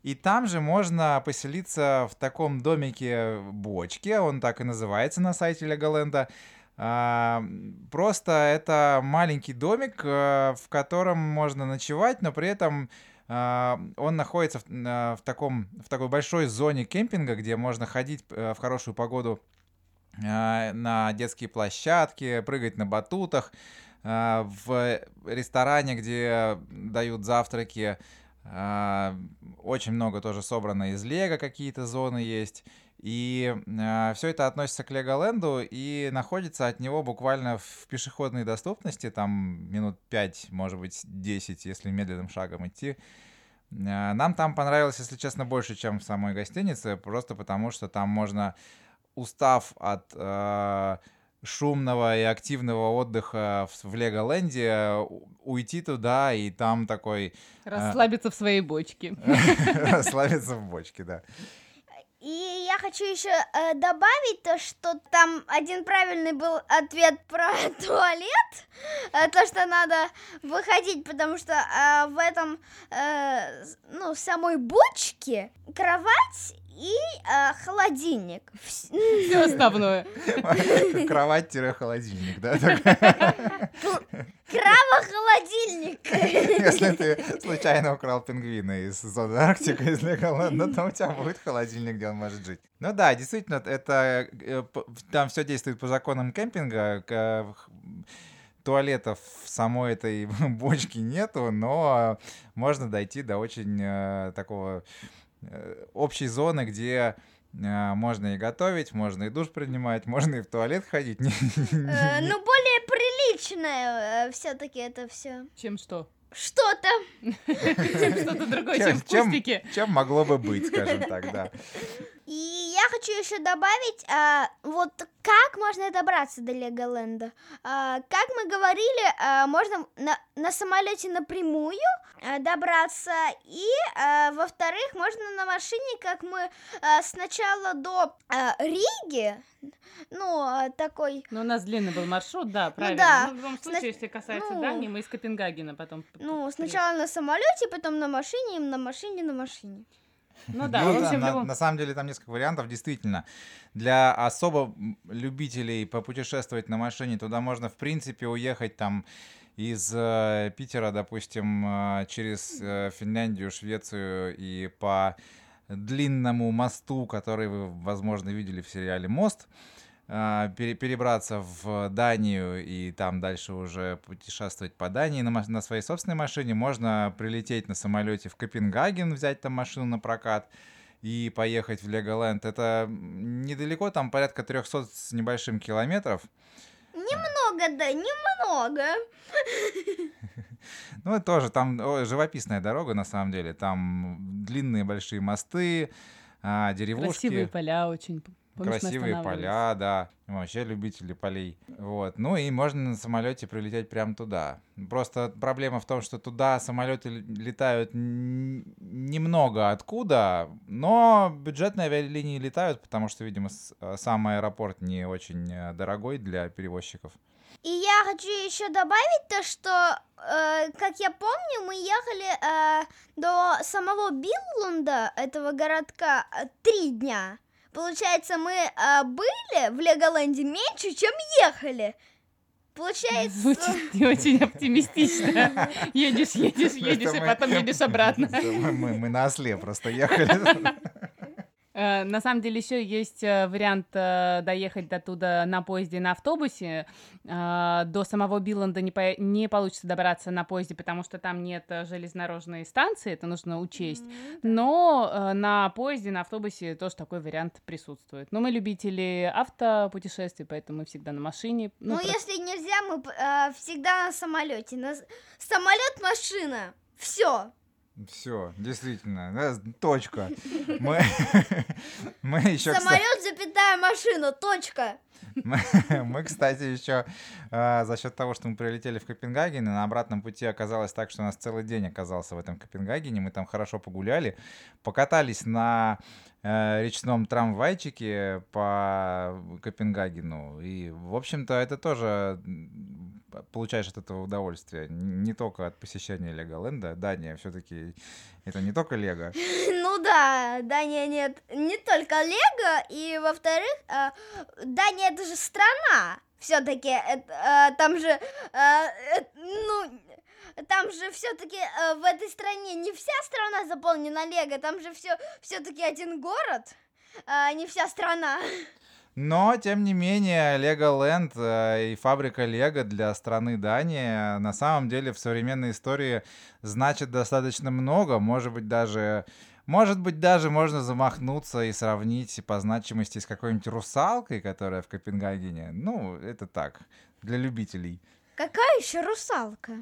И 0.07 0.15
там 0.15 0.47
же 0.47 0.61
можно 0.61 1.21
поселиться 1.25 2.07
в 2.09 2.15
таком 2.15 2.61
домике 2.61 3.41
бочке, 3.41 4.21
он 4.21 4.41
так 4.41 4.61
и 4.61 4.65
называется 4.65 5.21
на 5.21 5.35
сайте 5.35 5.67
Леголенда. 5.67 6.29
А, 6.77 7.43
Просто 7.91 8.31
это 8.31 9.01
маленький 9.03 9.53
домик, 9.53 10.03
э, 10.05 10.55
в 10.63 10.69
котором 10.69 11.19
можно 11.19 11.67
ночевать, 11.67 12.23
но 12.23 12.31
при 12.31 12.47
этом 12.47 12.89
а, 13.27 13.81
он 13.97 14.15
находится 14.15 14.61
в, 14.61 14.65
в, 14.69 15.23
таком, 15.25 15.67
в 15.85 15.89
такой 15.89 16.07
большой 16.07 16.47
зоне 16.47 16.85
кемпинга, 16.85 17.35
где 17.35 17.57
можно 17.57 17.85
ходить 17.85 18.25
э, 18.31 18.55
в 18.55 18.61
хорошую 18.61 18.95
погоду 18.95 19.41
а, 20.25 20.73
на 20.73 21.13
детские 21.15 21.49
площадки, 21.49 22.43
прыгать 22.43 22.77
на 22.77 22.87
батутах, 22.87 23.53
в 24.05 25.01
ресторане, 25.27 25.97
где 25.97 26.59
дают 26.71 27.25
завтраки, 27.25 27.99
очень 29.63 29.93
много 29.93 30.21
тоже 30.21 30.43
собрано 30.43 30.93
из 30.93 31.05
лего, 31.05 31.37
какие-то 31.37 31.87
зоны 31.87 32.19
есть. 32.19 32.65
И 32.99 33.55
э, 33.67 34.13
все 34.15 34.29
это 34.29 34.47
относится 34.47 34.83
к 34.83 34.91
Леголенду 34.91 35.61
и 35.61 36.09
находится 36.13 36.67
от 36.67 36.81
него 36.81 37.03
буквально 37.03 37.59
в 37.59 37.87
пешеходной 37.89 38.45
доступности, 38.45 39.11
там 39.11 39.71
минут 39.71 40.01
5, 40.09 40.49
может 40.51 40.79
быть 40.79 41.03
10, 41.05 41.67
если 41.67 41.91
медленным 41.91 42.29
шагом 42.29 42.67
идти. 42.67 42.97
Э, 43.71 44.13
нам 44.15 44.35
там 44.35 44.55
понравилось, 44.55 44.99
если 44.99 45.17
честно, 45.17 45.45
больше, 45.45 45.75
чем 45.75 46.01
в 46.01 46.05
самой 46.05 46.33
гостинице, 46.33 46.97
просто 46.97 47.35
потому 47.35 47.71
что 47.71 47.89
там 47.89 48.09
можно, 48.09 48.55
устав 49.15 49.75
от 49.79 50.13
э, 50.15 50.97
шумного 51.47 52.19
и 52.19 52.23
активного 52.23 52.93
отдыха 52.93 53.69
в, 53.71 53.91
в 53.91 53.95
Леголенде, 53.95 55.07
уйти 55.43 55.81
туда 55.81 56.35
и 56.35 56.51
там 56.51 56.87
такой... 56.87 57.33
Расслабиться 57.65 58.29
э, 58.29 58.31
в 58.31 58.35
своей 58.35 58.61
бочке. 58.61 59.15
Расслабиться 59.75 60.57
в 60.57 60.69
бочке, 60.69 61.05
да. 61.05 61.23
И 62.27 62.65
я 62.67 62.77
хочу 62.79 63.05
еще 63.05 63.29
э, 63.29 63.75
добавить 63.75 64.43
то, 64.43 64.59
что 64.59 64.99
там 65.11 65.45
один 65.47 65.85
правильный 65.85 66.33
был 66.33 66.61
ответ 66.67 67.21
про 67.29 67.53
туалет, 67.79 68.67
э, 69.13 69.29
то, 69.29 69.47
что 69.47 69.65
надо 69.67 69.95
выходить, 70.43 71.05
потому 71.05 71.39
что 71.39 71.53
э, 71.53 72.07
в 72.09 72.19
этом, 72.19 72.59
э, 72.91 73.65
ну, 73.93 74.15
в 74.15 74.19
самой 74.19 74.57
бочке 74.57 75.53
кровать 75.73 76.57
и 76.77 76.93
э, 77.25 77.55
холодильник. 77.65 78.43
Все 78.63 79.45
основное. 79.45 80.07
Кровать-холодильник, 81.09 82.41
да? 82.41 82.59
Крава-холодильник. 84.49 86.01
Если 86.05 86.91
ты 86.93 87.41
случайно 87.41 87.95
украл 87.95 88.21
пингвина 88.21 88.87
из 88.87 89.01
зоны 89.01 89.37
Арктики, 89.37 89.83
из 89.83 90.03
Леголанда, 90.03 90.73
то 90.73 90.85
у 90.85 90.91
тебя 90.91 91.11
будет 91.11 91.39
холодильник, 91.39 91.97
где 91.97 92.09
он 92.09 92.17
может 92.17 92.45
жить. 92.45 92.61
Ну 92.79 92.93
да, 92.93 93.15
действительно, 93.15 93.63
это 93.65 94.29
э, 94.41 94.63
там 95.11 95.29
все 95.31 95.45
действует 95.45 95.81
по 95.81 95.89
законам 95.89 96.33
кемпинга. 96.33 97.03
Туалетов 98.63 99.21
в 99.45 99.49
самой 99.49 99.93
этой 99.93 100.27
бочке 100.49 100.99
нету, 100.99 101.53
но 101.53 102.19
можно 102.57 102.91
дойти 102.91 103.23
до 103.23 103.39
очень 103.39 103.81
э, 103.81 104.33
такого 104.35 104.83
общей 105.95 106.27
зоны, 106.27 106.65
где 106.65 107.17
э, 107.53 107.95
можно 107.95 108.35
и 108.35 108.39
готовить, 108.39 108.93
можно 108.93 109.25
и 109.25 109.31
душ 109.31 109.51
принимать, 109.51 110.07
можно 110.07 110.37
и 110.37 110.41
в 110.43 110.47
туалет 110.47 110.85
ходить. 110.89 111.21
Э, 111.21 111.25
ну, 112.21 112.45
более 112.45 112.81
приличное 112.87 114.31
все-таки 114.33 114.81
это 114.81 115.09
все. 115.09 115.47
Чем 115.57 115.79
что? 115.79 116.09
Что-то. 116.33 116.89
Что-то 117.47 118.47
другое, 118.47 118.79
чем 118.79 118.99
вкусники. 118.99 119.65
Чем 119.75 119.91
могло 119.91 120.25
бы 120.25 120.39
быть, 120.39 120.67
скажем 120.67 121.03
так, 121.03 121.33
да. 121.33 121.51
И 122.27 122.73
я 122.75 122.89
хочу 122.91 123.13
еще 123.13 123.39
добавить, 123.39 124.05
а, 124.11 124.51
вот 124.65 124.91
как 125.23 125.57
можно 125.59 125.93
добраться 125.93 126.41
до 126.41 126.51
Леголенда. 126.51 127.33
А, 127.63 128.01
как 128.01 128.29
мы 128.37 128.51
говорили, 128.51 129.15
а, 129.21 129.47
можно 129.47 129.87
на, 129.97 130.19
на 130.35 130.51
самолете 130.51 131.09
напрямую 131.09 131.79
а, 132.21 132.41
добраться, 132.41 133.13
и, 133.45 133.65
а, 133.95 134.33
во-вторых, 134.33 134.95
можно 134.95 135.23
на 135.37 135.47
машине, 135.47 135.99
как 136.01 136.25
мы 136.25 136.51
а, 136.81 137.03
сначала 137.03 137.75
до 137.75 138.17
а, 138.29 138.57
Риги, 138.59 139.41
ну, 140.11 140.41
а, 140.41 140.71
такой... 140.71 141.25
Ну, 141.31 141.43
у 141.43 141.45
нас 141.45 141.63
длинный 141.63 141.93
был 141.93 142.07
маршрут, 142.07 142.51
да, 142.51 142.71
правильно. 142.71 142.97
Ну, 142.97 143.09
да. 143.09 143.27
Ну, 143.27 143.33
в 143.33 143.37
любом 143.37 143.59
случае, 143.63 143.81
Сна... 143.81 143.89
если 143.89 144.07
касается 144.09 144.53
ну, 144.53 144.61
Дании, 144.61 144.89
мы 144.89 144.99
из 144.99 145.07
Копенгагена 145.07 145.77
потом... 145.77 146.05
Ну, 146.15 146.51
сначала 146.51 146.97
на 146.97 147.07
самолете, 147.07 147.69
потом 147.71 148.01
на 148.01 148.09
машине, 148.09 148.59
на 148.59 148.79
машине, 148.79 149.23
на 149.23 149.33
машине. 149.33 149.85
Ну 150.49 150.69
да, 150.69 150.83
ну, 150.85 151.01
да 151.01 151.13
на, 151.13 151.45
на 151.45 151.55
самом 151.55 151.79
деле 151.79 151.95
там 151.95 152.07
несколько 152.07 152.31
вариантов, 152.31 152.69
действительно. 152.69 153.25
Для 153.75 154.13
особо 154.13 154.75
любителей 155.09 155.87
попутешествовать 155.87 156.69
на 156.69 156.77
машине 156.77 157.19
туда 157.19 157.41
можно, 157.41 157.69
в 157.69 157.77
принципе, 157.77 158.27
уехать 158.27 158.77
там 158.77 159.05
из 159.57 159.91
э, 159.95 160.53
Питера, 160.57 160.93
допустим, 160.93 161.67
э, 161.67 162.07
через 162.09 162.61
э, 162.61 162.91
Финляндию, 162.99 163.51
Швецию 163.51 164.37
и 164.37 164.69
по 164.79 165.17
длинному 165.69 166.51
мосту, 166.53 167.07
который 167.07 167.49
вы, 167.49 167.69
возможно, 167.83 168.31
видели 168.31 168.61
в 168.61 168.69
сериале 168.69 169.09
«Мост», 169.09 169.49
перебраться 170.07 171.41
в 171.41 171.89
Данию 171.91 172.65
и 172.65 172.93
там 172.93 173.21
дальше 173.21 173.53
уже 173.53 173.97
путешествовать 173.97 174.75
по 174.75 174.89
Дании 174.89 175.23
на, 175.23 175.45
на 175.49 175.61
своей 175.61 175.83
собственной 175.83 176.15
машине. 176.15 176.55
Можно 176.55 177.13
прилететь 177.19 177.69
на 177.69 177.75
самолете 177.75 178.29
в 178.29 178.37
Копенгаген, 178.37 179.13
взять 179.13 179.41
там 179.41 179.53
машину 179.53 179.87
на 179.87 179.99
прокат 179.99 180.49
и 181.03 181.33
поехать 181.35 181.83
в 181.83 181.89
Леголенд. 181.89 182.45
Это 182.45 182.87
недалеко, 182.89 183.91
там 183.91 184.11
порядка 184.11 184.45
300 184.45 184.85
с 184.85 185.13
небольшим 185.13 185.59
километров. 185.59 186.23
Немного, 186.95 187.77
да, 187.77 187.93
немного. 187.93 188.83
Ну, 191.05 191.15
это 191.15 191.25
тоже 191.25 191.51
там 191.51 191.79
живописная 192.05 192.61
дорога, 192.61 192.93
на 192.93 193.05
самом 193.05 193.31
деле. 193.31 193.55
Там 193.55 194.19
длинные 194.45 194.83
большие 194.83 195.21
мосты, 195.21 195.91
а, 196.43 196.73
деревушки. 196.73 197.29
Красивые 197.29 197.47
поля 197.47 197.89
очень 197.89 198.21
Помнишь, 198.57 198.81
красивые 198.81 199.23
поля, 199.23 199.75
да. 199.75 200.09
Вообще 200.27 200.65
любители 200.65 201.13
полей. 201.13 201.59
Вот. 201.79 202.19
Ну 202.19 202.37
и 202.37 202.51
можно 202.51 202.91
на 202.91 202.97
самолете 202.97 203.47
прилететь 203.47 203.89
прямо 203.89 204.15
туда. 204.15 204.61
Просто 204.91 205.33
проблема 205.41 205.79
в 205.79 205.87
том, 205.87 206.03
что 206.03 206.19
туда 206.19 206.59
самолеты 206.59 207.09
летают 207.09 207.91
немного 207.93 209.71
откуда, 209.71 210.49
но 210.67 211.33
бюджетные 211.39 211.87
авиалинии 211.87 212.39
летают, 212.39 212.81
потому 212.83 213.09
что, 213.09 213.25
видимо, 213.25 213.51
э, 213.81 213.97
сам 213.97 214.27
аэропорт 214.27 214.81
не 214.81 215.07
очень 215.07 215.53
э, 215.53 215.73
дорогой 215.75 216.19
для 216.19 216.49
перевозчиков. 216.49 217.13
И 217.63 217.69
я 217.69 218.05
хочу 218.05 218.29
еще 218.29 218.69
добавить 218.69 219.29
то, 219.29 219.43
что, 219.43 220.01
э, 220.19 220.71
как 220.73 220.99
я 220.99 221.11
помню, 221.11 221.67
мы 221.67 221.75
ехали 221.75 222.83
э, 222.83 222.87
до 223.17 223.59
самого 223.63 224.11
Биллунда, 224.11 225.13
этого 225.17 225.53
городка, 225.53 226.27
э, 226.33 226.47
три 226.63 226.91
дня. 226.91 227.39
Получается, 227.77 228.39
мы 228.39 228.53
э, 228.53 229.05
были 229.05 229.69
в 229.71 229.79
Леголанде 229.79 230.45
меньше, 230.45 230.95
чем 230.97 231.13
ехали. 231.43 231.95
Получается... 232.73 233.39
Звучит 233.39 233.93
не 233.93 234.07
очень 234.07 234.43
оптимистично. 234.43 235.71
Едешь, 235.93 236.31
едешь, 236.31 236.73
едешь, 236.73 237.15
и 237.15 237.21
потом 237.21 237.51
едешь 237.51 237.83
обратно. 237.83 238.31
Мы, 238.33 238.95
мы 238.95 239.09
на 239.11 239.27
осле 239.27 239.59
просто 239.59 239.91
ехали. 239.91 240.27
Э, 241.77 242.05
на 242.05 242.23
самом 242.23 242.41
деле 242.41 242.59
еще 242.59 242.83
есть 242.83 243.23
э, 243.23 243.47
вариант 243.49 243.89
э, 243.93 244.41
доехать 244.43 244.89
до 244.89 244.99
туда 244.99 245.45
на 245.45 245.61
поезде 245.61 246.01
на 246.01 246.13
автобусе. 246.13 246.87
До 247.25 248.05
самого 248.09 248.39
Билланда 248.39 248.81
не, 248.81 248.91
по... 248.91 249.21
не 249.21 249.49
получится 249.49 249.87
добраться 249.87 250.31
на 250.31 250.45
поезде, 250.45 250.75
потому 250.75 251.03
что 251.03 251.19
там 251.19 251.43
нет 251.43 251.65
железнодорожной 251.69 252.65
станции, 252.65 253.13
это 253.13 253.27
нужно 253.27 253.61
учесть. 253.61 254.05
Mm-hmm. 254.05 254.39
Но 254.45 255.33
на 255.35 255.71
поезде, 255.71 256.13
на 256.13 256.21
автобусе 256.21 256.77
тоже 256.77 256.97
такой 256.97 257.21
вариант 257.21 257.61
присутствует. 257.65 258.31
Но 258.31 258.41
мы 258.41 258.51
любители 258.51 259.31
автопутешествий, 259.35 260.47
поэтому 260.47 260.79
мы 260.79 260.85
всегда 260.85 261.13
на 261.13 261.21
машине. 261.21 261.73
Ну, 261.81 261.95
ну 261.95 262.01
просто... 262.01 262.13
если 262.13 262.43
нельзя, 262.43 262.83
мы 262.89 263.03
э, 263.13 263.53
всегда 263.55 264.07
на 264.07 264.13
самолете. 264.13 264.77
На... 264.77 264.95
Самолет, 265.39 266.01
машина. 266.01 266.75
Все. 266.97 267.51
Все, 268.11 268.53
действительно, 268.59 269.33
да, 269.33 269.73
точка. 269.81 270.29
Мы, 270.81 271.01
мы 272.23 272.41
еще... 272.41 272.75
Самолет, 272.75 273.23
запятая 273.23 273.79
машина, 273.79 274.33
точка. 274.33 274.99
Мы, 275.45 275.59
мы 276.05 276.23
кстати, 276.23 276.65
еще 276.65 277.07
а, 277.51 277.85
за 277.85 277.97
счет 277.97 278.15
того, 278.15 278.35
что 278.35 278.49
мы 278.49 278.57
прилетели 278.57 278.99
в 278.99 279.07
Копенгаген, 279.07 279.65
и 279.65 279.71
на 279.71 279.83
обратном 279.85 280.21
пути 280.21 280.45
оказалось 280.45 280.93
так, 280.93 281.11
что 281.11 281.23
у 281.23 281.25
нас 281.25 281.37
целый 281.37 281.65
день 281.65 281.87
оказался 281.87 282.35
в 282.35 282.39
этом 282.39 282.59
Копенгагене, 282.59 283.21
мы 283.21 283.31
там 283.31 283.47
хорошо 283.47 283.79
погуляли, 283.79 284.37
покатались 284.83 285.47
на 285.47 285.99
э, 286.43 286.83
речном 286.83 287.25
трамвайчике 287.25 288.43
по 288.53 289.43
Копенгагену, 289.63 290.61
и, 290.61 290.91
в 290.91 291.15
общем-то, 291.15 291.55
это 291.55 291.79
тоже 291.79 292.41
получаешь 293.53 293.89
от 293.89 293.99
этого 293.99 294.23
удовольствие. 294.23 294.89
Не 294.89 295.35
только 295.35 295.67
от 295.67 295.79
посещения 295.79 296.33
Леголенда. 296.33 296.95
Дания 296.95 297.37
все-таки 297.37 297.95
это 298.45 298.61
не 298.61 298.73
только 298.73 298.97
Лего. 298.97 299.33
Ну 299.73 299.99
да, 300.03 300.61
Дания 300.63 301.07
нет 301.07 301.43
не 301.51 301.77
только 301.79 302.23
Лего, 302.23 302.87
и 302.91 303.19
во-вторых, 303.19 303.77
э, 303.89 304.11
Дания 304.65 305.11
это 305.11 305.25
же 305.25 305.37
страна. 305.37 306.19
Все-таки 306.39 306.91
э, 306.91 307.75
там 307.79 307.99
же, 307.99 308.09
э, 308.09 308.89
ну, 309.35 310.01
там 310.69 310.93
же 310.93 311.11
все-таки 311.13 311.59
в 311.97 312.05
этой 312.05 312.29
стране 312.29 312.75
не 312.75 312.93
вся 312.93 313.13
страна 313.25 313.67
заполнена 313.67 314.27
Лего, 314.27 314.59
там 314.59 314.81
же 314.81 314.93
все 314.93 315.19
все-таки 315.41 315.83
один 315.83 316.21
город, 316.21 316.75
не 317.55 317.67
вся 317.67 317.89
страна. 317.89 318.39
Но, 319.17 319.57
тем 319.57 319.83
не 319.83 319.95
менее, 319.95 320.59
Леголенд 320.59 321.33
э, 321.37 321.93
и 321.93 321.97
фабрика 321.97 322.45
Лего 322.45 322.85
для 322.85 323.15
страны 323.15 323.57
Дания 323.57 324.39
на 324.39 324.53
самом 324.53 324.91
деле 324.91 325.15
в 325.15 325.19
современной 325.19 325.71
истории 325.71 326.23
значит 326.61 327.11
достаточно 327.11 327.71
много. 327.71 328.19
Может 328.19 328.53
быть, 328.53 328.69
даже 328.69 329.25
может 329.65 329.99
быть, 329.99 330.21
даже 330.21 330.51
можно 330.51 330.83
замахнуться 330.83 331.63
и 331.65 331.73
сравнить 331.73 332.41
по 332.47 332.61
значимости 332.61 333.19
с 333.19 333.27
какой-нибудь 333.27 333.67
русалкой, 333.69 334.43
которая 334.43 334.83
в 334.83 334.89
Копенгагене. 334.89 335.71
Ну, 335.73 336.17
это 336.17 336.47
так, 336.47 336.83
для 337.23 337.39
любителей. 337.39 338.01
Какая 338.37 338.79
еще 338.79 339.01
русалка? 339.01 339.73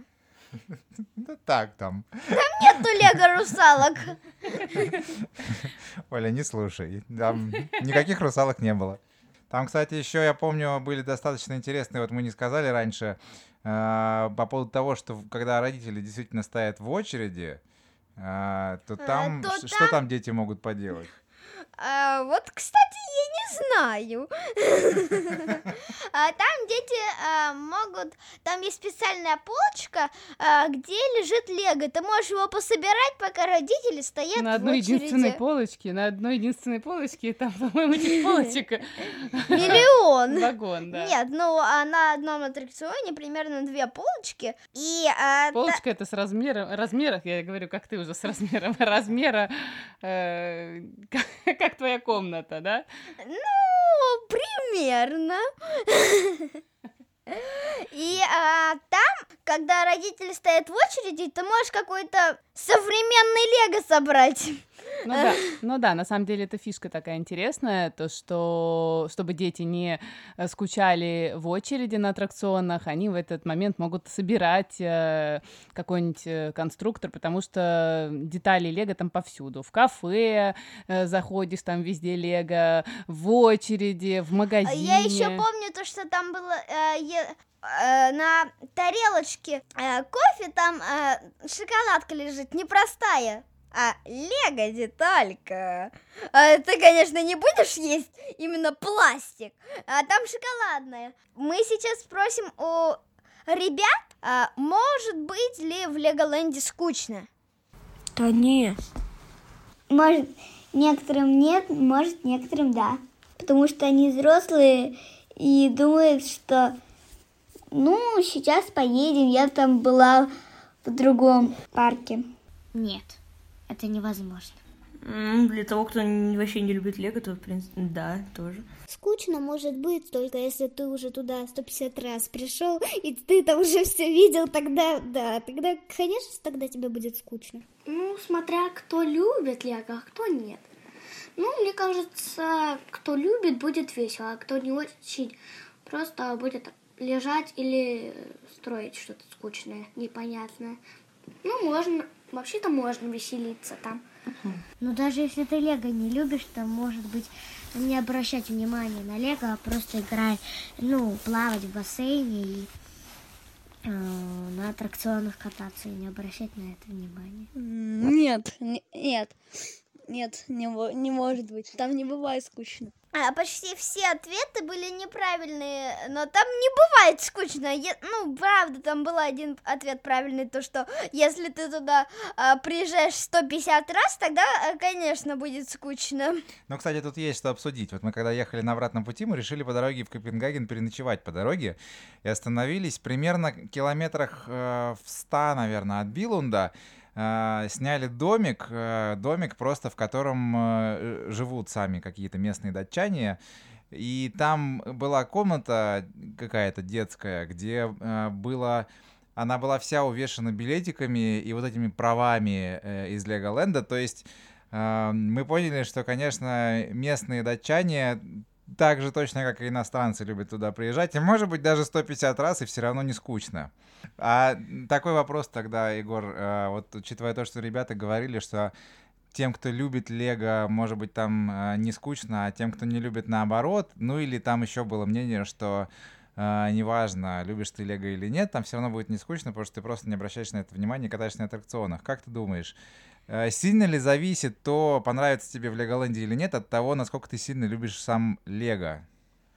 Да 1.16 1.37
так 1.45 1.74
там. 1.74 2.05
Там 2.28 2.39
нету 2.62 2.89
лего 2.89 3.39
русалок. 3.39 3.99
Оля, 6.11 6.30
не 6.30 6.45
слушай. 6.45 7.03
Там 7.18 7.51
никаких 7.82 8.20
русалок 8.20 8.61
не 8.61 8.72
было. 8.72 9.01
Там, 9.55 9.66
кстати, 9.66 9.94
еще, 9.94 10.18
я 10.24 10.34
помню, 10.34 10.80
были 10.80 11.02
достаточно 11.02 11.52
интересные, 11.52 12.00
вот 12.00 12.11
мы 12.11 12.22
не 12.22 12.32
сказали 12.32 12.66
раньше, 12.66 13.18
э, 13.62 14.30
по 14.36 14.46
поводу 14.46 14.68
того, 14.68 14.96
что 14.96 15.22
когда 15.30 15.61
родители 15.61 16.00
действительно 16.00 16.42
стоят 16.42 16.80
в 16.80 16.90
очереди, 16.90 17.61
э, 18.16 18.78
то 18.84 18.96
там, 18.96 19.42
то 19.42 19.50
что 19.64 19.78
там... 19.78 19.88
там 19.90 20.09
дети 20.09 20.30
могут 20.30 20.61
поделать? 20.61 21.09
А, 21.76 22.22
вот, 22.24 22.50
кстати, 22.52 22.98
я 23.14 23.26
не 23.34 23.44
знаю. 23.56 24.28
А, 26.16 26.28
там 26.28 26.68
дети 26.68 26.94
а, 27.26 27.54
могут... 27.54 28.14
Там 28.44 28.60
есть 28.60 28.76
специальная 28.76 29.36
полочка, 29.44 30.10
а, 30.38 30.68
где 30.68 30.92
лежит 30.92 31.48
лего. 31.48 31.90
Ты 31.90 32.02
можешь 32.02 32.30
его 32.30 32.46
пособирать, 32.46 33.14
пока 33.18 33.46
родители 33.46 34.00
стоят 34.00 34.42
На 34.42 34.54
одной 34.54 34.78
единственной 34.78 35.32
полочке, 35.32 35.92
на 35.92 36.06
одной 36.06 36.36
единственной 36.36 36.78
полочке, 36.78 37.32
там, 37.32 37.52
по-моему, 37.52 37.94
этих 37.94 38.22
полочек... 38.22 38.70
Миллион. 39.48 40.40
Вагон, 40.40 40.92
да. 40.92 41.04
Нет, 41.06 41.26
ну, 41.30 41.58
а 41.58 41.84
на 41.84 42.14
одном 42.14 42.44
аттракционе 42.44 43.12
примерно 43.12 43.62
две 43.62 43.88
полочки, 43.88 44.54
и... 44.72 45.06
Полочка 45.52 45.90
это 45.90 46.04
с 46.04 46.12
размером... 46.12 46.72
Размерах, 46.72 47.24
я 47.24 47.42
говорю, 47.42 47.68
как 47.68 47.88
ты 47.88 47.98
уже 47.98 48.14
с 48.14 48.22
размером. 48.22 48.76
Размера... 48.78 49.50
Как 51.59 51.76
твоя 51.76 51.98
комната, 52.00 52.61
да? 52.61 52.84
Ну, 53.18 54.28
примерно. 54.28 55.38
И 57.92 58.20
а, 58.20 58.74
там, 58.90 59.28
когда 59.44 59.84
родители 59.86 60.32
стоят 60.32 60.68
в 60.68 60.72
очереди, 60.74 61.30
ты 61.30 61.42
можешь 61.42 61.70
какой-то 61.72 62.38
современный 62.55 63.72
лего 63.72 63.82
собрать. 63.86 64.50
Ну 65.07 65.12
да, 65.12 65.34
ну 65.62 65.78
да, 65.78 65.94
на 65.94 66.05
самом 66.05 66.24
деле 66.24 66.44
эта 66.44 66.57
фишка 66.57 66.88
такая 66.88 67.16
интересная, 67.16 67.90
то 67.90 68.09
что 68.09 69.09
чтобы 69.11 69.34
дети 69.34 69.62
не 69.62 70.00
э, 70.36 70.48
скучали 70.48 71.34
в 71.36 71.48
очереди 71.48 71.96
на 71.96 72.11
аттракционах, 72.11 72.86
они 72.86 73.09
в 73.09 73.14
этот 73.14 73.44
момент 73.44 73.78
могут 73.78 74.09
собирать 74.09 74.80
э, 74.80 75.42
какой-нибудь 75.72 76.26
э, 76.26 76.52
конструктор, 76.52 77.11
потому 77.11 77.40
что 77.40 78.09
детали 78.12 78.68
Лего 78.68 78.94
там 78.94 79.11
повсюду. 79.11 79.62
В 79.62 79.70
кафе 79.70 80.55
э, 80.86 81.07
заходишь, 81.07 81.62
там 81.62 81.82
везде 81.82 82.16
Лего, 82.16 82.84
в 83.07 83.30
очереди, 83.30 84.20
в 84.20 84.32
магазине. 84.32 84.84
Я 84.84 84.98
еще 84.98 85.26
помню 85.26 85.72
то, 85.74 85.84
что 85.84 86.09
там 86.09 86.32
было 86.32 86.55
э, 86.68 87.34
э, 87.64 88.12
на 88.12 88.50
тарелочке 88.74 89.62
э, 89.76 90.04
кофе, 90.04 90.52
там 90.52 90.80
э, 90.80 91.48
шоколадка 91.48 92.14
лежит, 92.14 92.54
непростая 92.54 93.44
а 93.74 93.94
лего 94.04 94.72
деталька. 94.72 95.90
А, 96.32 96.58
ты, 96.58 96.78
конечно, 96.78 97.22
не 97.22 97.34
будешь 97.34 97.74
есть 97.76 98.10
именно 98.38 98.72
пластик, 98.72 99.52
а 99.86 100.04
там 100.04 100.22
шоколадная. 100.26 101.12
Мы 101.34 101.56
сейчас 101.56 102.00
спросим 102.00 102.44
у 102.56 102.94
ребят, 103.46 104.04
а, 104.22 104.50
может 104.56 105.18
быть 105.18 105.58
ли 105.58 105.86
в 105.86 105.96
Леголенде 105.96 106.60
скучно? 106.60 107.26
Да 108.16 108.30
нет. 108.30 108.76
Может, 109.88 110.28
некоторым 110.72 111.38
нет, 111.38 111.68
может, 111.68 112.24
некоторым 112.24 112.72
да. 112.72 112.98
Потому 113.38 113.66
что 113.66 113.86
они 113.86 114.10
взрослые 114.10 114.96
и 115.34 115.68
думают, 115.68 116.24
что 116.24 116.76
ну, 117.74 118.22
сейчас 118.22 118.70
поедем, 118.70 119.28
я 119.28 119.48
там 119.48 119.80
была 119.80 120.30
в 120.84 120.94
другом 120.94 121.56
парке. 121.72 122.22
Нет. 122.72 123.02
Это 123.68 123.88
невозможно. 123.88 124.54
Для 125.02 125.64
того, 125.64 125.84
кто 125.84 125.98
вообще 125.98 126.60
не 126.60 126.72
любит 126.72 126.98
Лего, 126.98 127.20
то, 127.20 127.32
в 127.32 127.40
принципе, 127.40 127.72
да, 127.76 128.24
тоже. 128.34 128.62
Скучно 128.88 129.40
может 129.40 129.76
быть, 129.76 130.10
только 130.10 130.38
если 130.38 130.68
ты 130.68 130.86
уже 130.86 131.10
туда 131.10 131.46
150 131.46 131.98
раз 131.98 132.28
пришел, 132.28 132.80
и 133.02 133.12
ты 133.12 133.42
там 133.42 133.60
уже 133.60 133.84
все 133.84 134.08
видел, 134.08 134.46
тогда, 134.46 135.00
да, 135.00 135.40
тогда, 135.40 135.76
конечно, 135.94 136.32
тогда 136.42 136.68
тебе 136.68 136.88
будет 136.88 137.16
скучно. 137.16 137.60
Ну, 137.86 138.16
смотря 138.24 138.70
кто 138.70 139.02
любит 139.02 139.64
Лего, 139.64 139.84
а 139.88 140.00
кто 140.06 140.28
нет. 140.28 140.60
Ну, 141.36 141.50
мне 141.60 141.72
кажется, 141.72 142.78
кто 142.90 143.16
любит, 143.16 143.58
будет 143.58 143.96
весело, 143.96 144.30
а 144.30 144.36
кто 144.36 144.58
не 144.58 144.70
очень, 144.70 145.36
просто 145.84 146.36
будет 146.36 146.72
лежать 146.99 147.53
или 147.57 148.14
строить 148.55 148.95
что-то 148.95 149.24
скучное, 149.30 149.86
непонятное. 149.97 150.76
Ну, 151.42 151.64
можно, 151.64 152.07
вообще-то 152.32 152.68
можно 152.68 153.07
веселиться 153.07 153.76
там. 153.82 154.03
Ну, 154.80 154.95
даже 154.95 155.20
если 155.20 155.45
ты 155.45 155.59
Лего 155.59 155.86
не 155.88 156.09
любишь, 156.11 156.47
то, 156.55 156.64
может 156.64 157.05
быть, 157.07 157.26
не 157.74 157.99
обращать 157.99 158.49
внимания 158.49 159.03
на 159.03 159.18
Лего, 159.18 159.53
а 159.53 159.57
просто 159.59 160.01
играть, 160.01 160.38
ну, 160.78 161.16
плавать 161.24 161.61
в 161.61 161.72
бассейне 161.72 162.42
и 162.42 162.64
э, 163.84 163.90
на 163.90 164.70
аттракционах 164.70 165.36
кататься 165.36 165.88
и 165.88 165.92
не 165.92 166.09
обращать 166.09 166.57
на 166.57 166.72
это 166.72 166.86
внимания. 166.86 167.49
Нет, 167.55 168.57
нет, 168.92 169.30
нет, 170.09 170.45
не, 170.49 170.95
не 170.95 171.11
может 171.11 171.51
быть. 171.51 171.72
Там 171.76 171.97
не 171.97 172.05
бывает 172.05 172.45
скучно. 172.45 172.90
А, 173.16 173.32
почти 173.32 173.76
все 173.76 174.08
ответы 174.10 174.64
были 174.64 174.90
неправильные, 174.90 176.08
но 176.08 176.26
там 176.26 176.44
не 176.44 176.68
бывает 176.74 177.20
скучно. 177.20 177.72
Я, 177.72 177.96
ну, 178.02 178.34
правда, 178.34 178.82
там 178.82 179.04
был 179.04 179.16
один 179.16 179.56
ответ 179.62 180.02
правильный, 180.02 180.48
то 180.48 180.62
что 180.62 180.88
если 181.12 181.48
ты 181.48 181.70
туда 181.70 182.08
а, 182.36 182.56
приезжаешь 182.56 183.14
150 183.14 183.88
раз, 183.88 184.16
тогда, 184.16 184.42
а, 184.42 184.76
конечно, 184.78 185.36
будет 185.36 185.70
скучно. 185.70 186.34
Ну, 186.66 186.76
кстати, 186.76 187.00
тут 187.00 187.16
есть 187.16 187.38
что 187.38 187.50
обсудить. 187.50 187.92
Вот 187.92 188.02
мы 188.02 188.10
когда 188.10 188.32
ехали 188.32 188.62
на 188.62 188.72
обратном 188.72 189.04
пути, 189.04 189.26
мы 189.26 189.36
решили 189.36 189.62
по 189.62 189.72
дороге 189.72 190.02
в 190.02 190.10
Копенгаген 190.10 190.66
переночевать 190.66 191.22
по 191.22 191.30
дороге 191.30 191.76
и 192.24 192.28
остановились 192.28 192.98
примерно 192.98 193.52
километрах 193.52 194.46
э, 194.48 194.96
в 195.04 195.08
100, 195.08 195.54
наверное, 195.54 196.00
от 196.00 196.08
Билунда. 196.08 196.72
Э, 197.16 197.66
сняли 197.68 198.08
домик, 198.08 198.66
э, 198.70 199.14
домик 199.18 199.56
просто 199.56 199.88
в 199.88 199.94
котором 199.94 200.54
э, 200.56 201.26
живут 201.28 201.68
сами 201.68 202.00
какие-то 202.00 202.38
местные 202.38 202.72
датчане. 202.72 203.38
И 203.90 204.32
там 204.36 204.82
была 204.84 205.24
комната 205.24 206.04
какая-то 206.36 206.82
детская, 206.82 207.46
где 207.46 207.86
было 207.86 208.88
она 209.36 209.58
была 209.58 209.78
вся 209.78 210.04
увешана 210.04 210.50
билетиками 210.50 211.38
и 211.38 211.52
вот 211.52 211.64
этими 211.64 211.88
правами 211.88 212.80
из 213.08 213.24
Леголенда. 213.26 213.82
То 213.82 213.96
есть 213.96 214.26
мы 214.72 215.44
поняли, 215.44 215.84
что, 215.84 216.02
конечно, 216.02 216.86
местные 216.90 217.44
датчане 217.44 218.20
так 218.76 219.00
же 219.02 219.12
точно, 219.12 219.42
как 219.42 219.60
и 219.60 219.68
иностранцы 219.68 220.24
любят 220.24 220.50
туда 220.50 220.72
приезжать, 220.72 221.14
и 221.14 221.20
может 221.20 221.48
быть 221.48 221.62
даже 221.62 221.84
150 221.84 222.38
раз, 222.40 222.62
и 222.62 222.64
все 222.64 222.80
равно 222.80 223.02
не 223.02 223.12
скучно. 223.12 223.70
А 224.18 224.56
такой 224.88 225.12
вопрос 225.12 225.48
тогда, 225.48 225.90
Егор, 225.90 226.24
э, 226.24 226.68
вот 226.68 226.94
учитывая 226.94 227.34
то, 227.34 227.44
что 227.44 227.60
ребята 227.60 227.94
говорили, 227.94 228.38
что 228.38 228.72
тем, 229.32 229.52
кто 229.52 229.68
любит 229.68 230.10
Лего, 230.10 230.66
может 230.68 230.96
быть, 230.96 231.12
там 231.12 231.50
э, 231.50 231.76
не 231.76 231.92
скучно, 231.92 232.46
а 232.46 232.52
тем, 232.52 232.72
кто 232.72 232.86
не 232.86 233.00
любит, 233.00 233.28
наоборот. 233.28 233.90
Ну 233.96 234.18
или 234.18 234.38
там 234.38 234.62
еще 234.62 234.84
было 234.84 235.04
мнение, 235.06 235.44
что 235.44 235.88
э, 236.36 236.70
неважно, 236.70 237.42
любишь 237.44 237.72
ты 237.72 237.84
Лего 237.84 238.06
или 238.06 238.28
нет, 238.28 238.52
там 238.52 238.62
все 238.62 238.76
равно 238.76 238.90
будет 238.90 239.08
не 239.08 239.18
скучно, 239.18 239.50
потому 239.50 239.64
что 239.64 239.74
ты 239.74 239.82
просто 239.82 240.08
не 240.08 240.14
обращаешь 240.14 240.52
на 240.52 240.58
это 240.58 240.74
внимания, 240.74 241.08
катаешься 241.08 241.40
на 241.40 241.46
аттракционах. 241.46 242.02
Как 242.02 242.22
ты 242.22 242.30
думаешь, 242.30 242.76
сильно 243.50 243.84
ли 243.84 243.98
зависит 243.98 244.62
то, 244.62 245.02
понравится 245.04 245.52
тебе 245.52 245.70
в 245.70 245.76
Леголанде 245.76 246.20
или 246.20 246.34
нет, 246.34 246.54
от 246.54 246.68
того, 246.68 246.94
насколько 246.94 247.28
ты 247.28 247.38
сильно 247.38 247.64
любишь 247.64 248.00
сам 248.00 248.38
Лего? 248.44 249.06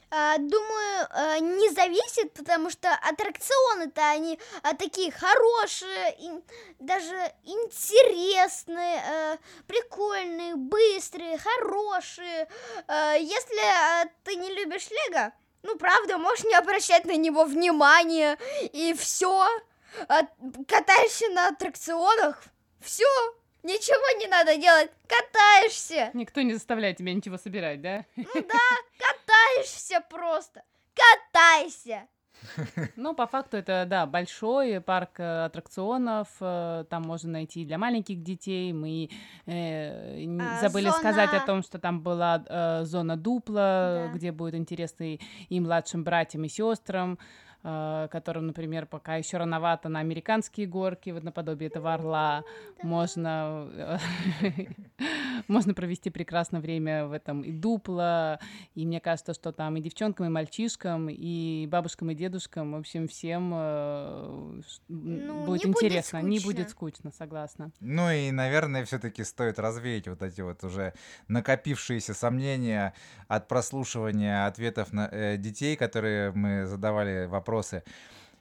А, 0.09 0.37
думаю, 0.37 1.07
э, 1.09 1.39
не 1.39 1.69
зависит, 1.71 2.33
потому 2.33 2.69
что 2.69 2.89
аттракционы-то 2.93 4.09
они 4.09 4.39
а, 4.63 4.73
такие 4.73 5.11
хорошие, 5.11 6.41
даже 6.79 7.15
интересные, 7.43 9.01
э, 9.05 9.37
прикольные, 9.67 10.55
быстрые, 10.55 11.37
хорошие. 11.37 12.47
Если 13.19 14.09
ты 14.23 14.35
не 14.35 14.53
любишь 14.53 14.87
Лего, 14.89 15.33
ну 15.63 15.75
правда, 15.77 16.17
можешь 16.17 16.45
не 16.45 16.55
обращать 16.55 17.03
на 17.03 17.17
него 17.17 17.43
внимания, 17.43 18.37
и 18.71 18.93
все. 18.93 19.45
а, 20.07 20.21
катаешься 20.67 21.27
на 21.29 21.49
аттракционах, 21.49 22.43
все, 22.79 23.05
ничего 23.67 24.19
не 24.19 24.27
надо 24.27 24.57
делать, 24.57 24.89
катаешься. 25.07 26.09
Никто 26.13 26.41
не 26.41 26.53
заставляет 26.53 26.97
тебя 26.97 27.13
ничего 27.13 27.37
собирать, 27.37 27.81
да? 27.81 28.05
Ну 28.15 28.25
да, 28.33 28.59
катаешься 28.97 30.01
просто, 30.09 30.63
катайся. 30.95 32.07
Ну, 32.95 33.15
по 33.15 33.25
факту 33.25 33.57
это, 33.57 33.85
да, 33.87 34.05
большой 34.05 34.79
парк 34.79 35.19
э, 35.19 35.45
аттракционов, 35.45 36.27
э, 36.39 36.85
там 36.87 37.01
можно 37.01 37.31
найти 37.31 37.65
для 37.65 37.79
маленьких 37.79 38.21
детей, 38.21 38.73
мы 38.73 39.09
э, 39.47 40.23
А, 40.39 40.61
забыли 40.61 40.89
сказать 40.91 41.29
о 41.29 41.33
зона- 41.39 41.45
том, 41.47 41.63
что 41.63 41.79
там 41.79 42.01
была 42.01 42.43
э, 42.47 42.83
зона 42.85 43.17
дупла, 43.17 44.07
Да. 44.07 44.11
где 44.13 44.31
будет 44.31 44.53
интересно 44.53 45.15
и, 45.15 45.19
и 45.49 45.59
младшим 45.59 46.03
братьям, 46.03 46.43
и 46.43 46.47
сестрам, 46.47 47.17
которым, 48.11 48.47
например, 48.47 48.85
пока 48.85 49.15
еще 49.15 49.37
рановато 49.37 49.89
на 49.89 49.99
американские 49.99 50.67
горки, 50.67 51.09
вот 51.09 51.23
наподобие 51.23 51.69
этого 51.69 51.93
орла, 51.93 52.43
можно, 52.81 53.67
э, 53.73 53.97
можно 55.47 55.73
провести 55.73 56.09
прекрасное 56.09 56.61
время 56.61 57.07
в 57.07 57.11
этом 57.11 57.41
и 57.41 57.51
дупло, 57.51 58.39
и 58.75 58.85
мне 58.85 58.99
кажется, 58.99 59.33
что 59.33 59.51
там 59.51 59.75
и 59.77 59.81
девчонкам, 59.81 60.27
и 60.27 60.29
мальчишкам, 60.29 61.09
и 61.09 61.67
бабушкам, 61.67 62.11
и 62.11 62.15
дедушкам, 62.15 62.73
в 62.73 62.77
общем, 62.77 63.07
всем 63.07 63.51
э, 63.53 64.61
Ну, 64.87 65.45
будет 65.45 65.65
не 65.65 65.71
будет 65.71 65.83
интересно, 65.83 66.21
не 66.21 66.39
скучно. 66.39 66.53
будет 66.53 66.69
скучно, 66.69 67.11
согласна. 67.11 67.71
Ну 67.79 68.09
и, 68.11 68.31
наверное, 68.31 68.85
все-таки 68.85 69.23
стоит 69.23 69.59
развеять 69.59 70.07
вот 70.07 70.21
эти 70.21 70.41
вот 70.41 70.63
уже 70.63 70.93
накопившиеся 71.27 72.13
сомнения 72.13 72.93
от 73.27 73.47
прослушивания 73.47 74.45
ответов 74.45 74.93
на 74.93 75.09
э, 75.11 75.37
детей, 75.37 75.75
которые 75.75 76.31
мы 76.31 76.65
задавали 76.65 77.25
вопросы. 77.57 77.83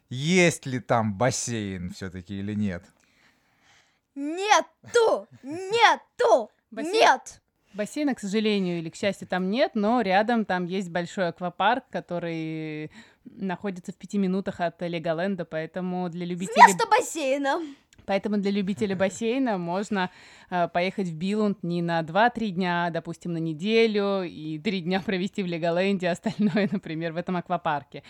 Есть 0.08 0.66
ли 0.66 0.78
там 0.78 1.14
бассейн 1.14 1.90
все-таки 1.90 2.38
или 2.38 2.54
нет? 2.54 2.84
Нету, 4.14 5.26
нету, 5.42 6.50
Бассейн? 6.70 6.94
нет. 6.94 7.42
Бассейна, 7.74 8.14
к 8.14 8.20
сожалению 8.20 8.78
или 8.78 8.88
к 8.88 8.96
счастью, 8.96 9.28
там 9.28 9.50
нет, 9.50 9.72
но 9.74 10.00
рядом 10.00 10.46
там 10.46 10.64
есть 10.64 10.88
большой 10.88 11.28
аквапарк, 11.28 11.84
который 11.90 12.90
находится 13.24 13.92
в 13.92 13.96
пяти 13.96 14.16
минутах 14.16 14.60
от 14.60 14.80
Леголенда, 14.80 15.44
поэтому 15.44 16.08
для 16.08 16.24
любителей... 16.24 16.62
Вместо 16.64 16.88
бассейна. 16.88 17.60
Поэтому 18.06 18.38
для 18.38 18.50
любителей 18.50 18.94
бассейна 19.04 19.58
можно 19.58 20.10
э, 20.48 20.68
поехать 20.68 21.08
в 21.08 21.14
Билунд 21.14 21.62
не 21.62 21.82
на 21.82 22.00
2-3 22.00 22.48
дня, 22.50 22.86
а, 22.86 22.90
допустим, 22.90 23.34
на 23.34 23.38
неделю, 23.38 24.22
и 24.22 24.58
3 24.58 24.80
дня 24.82 25.00
провести 25.00 25.42
в 25.42 25.46
Леголенде, 25.46 26.08
а 26.08 26.12
остальное, 26.12 26.68
например, 26.72 27.12
в 27.12 27.16
этом 27.16 27.36
аквапарке. 27.36 28.02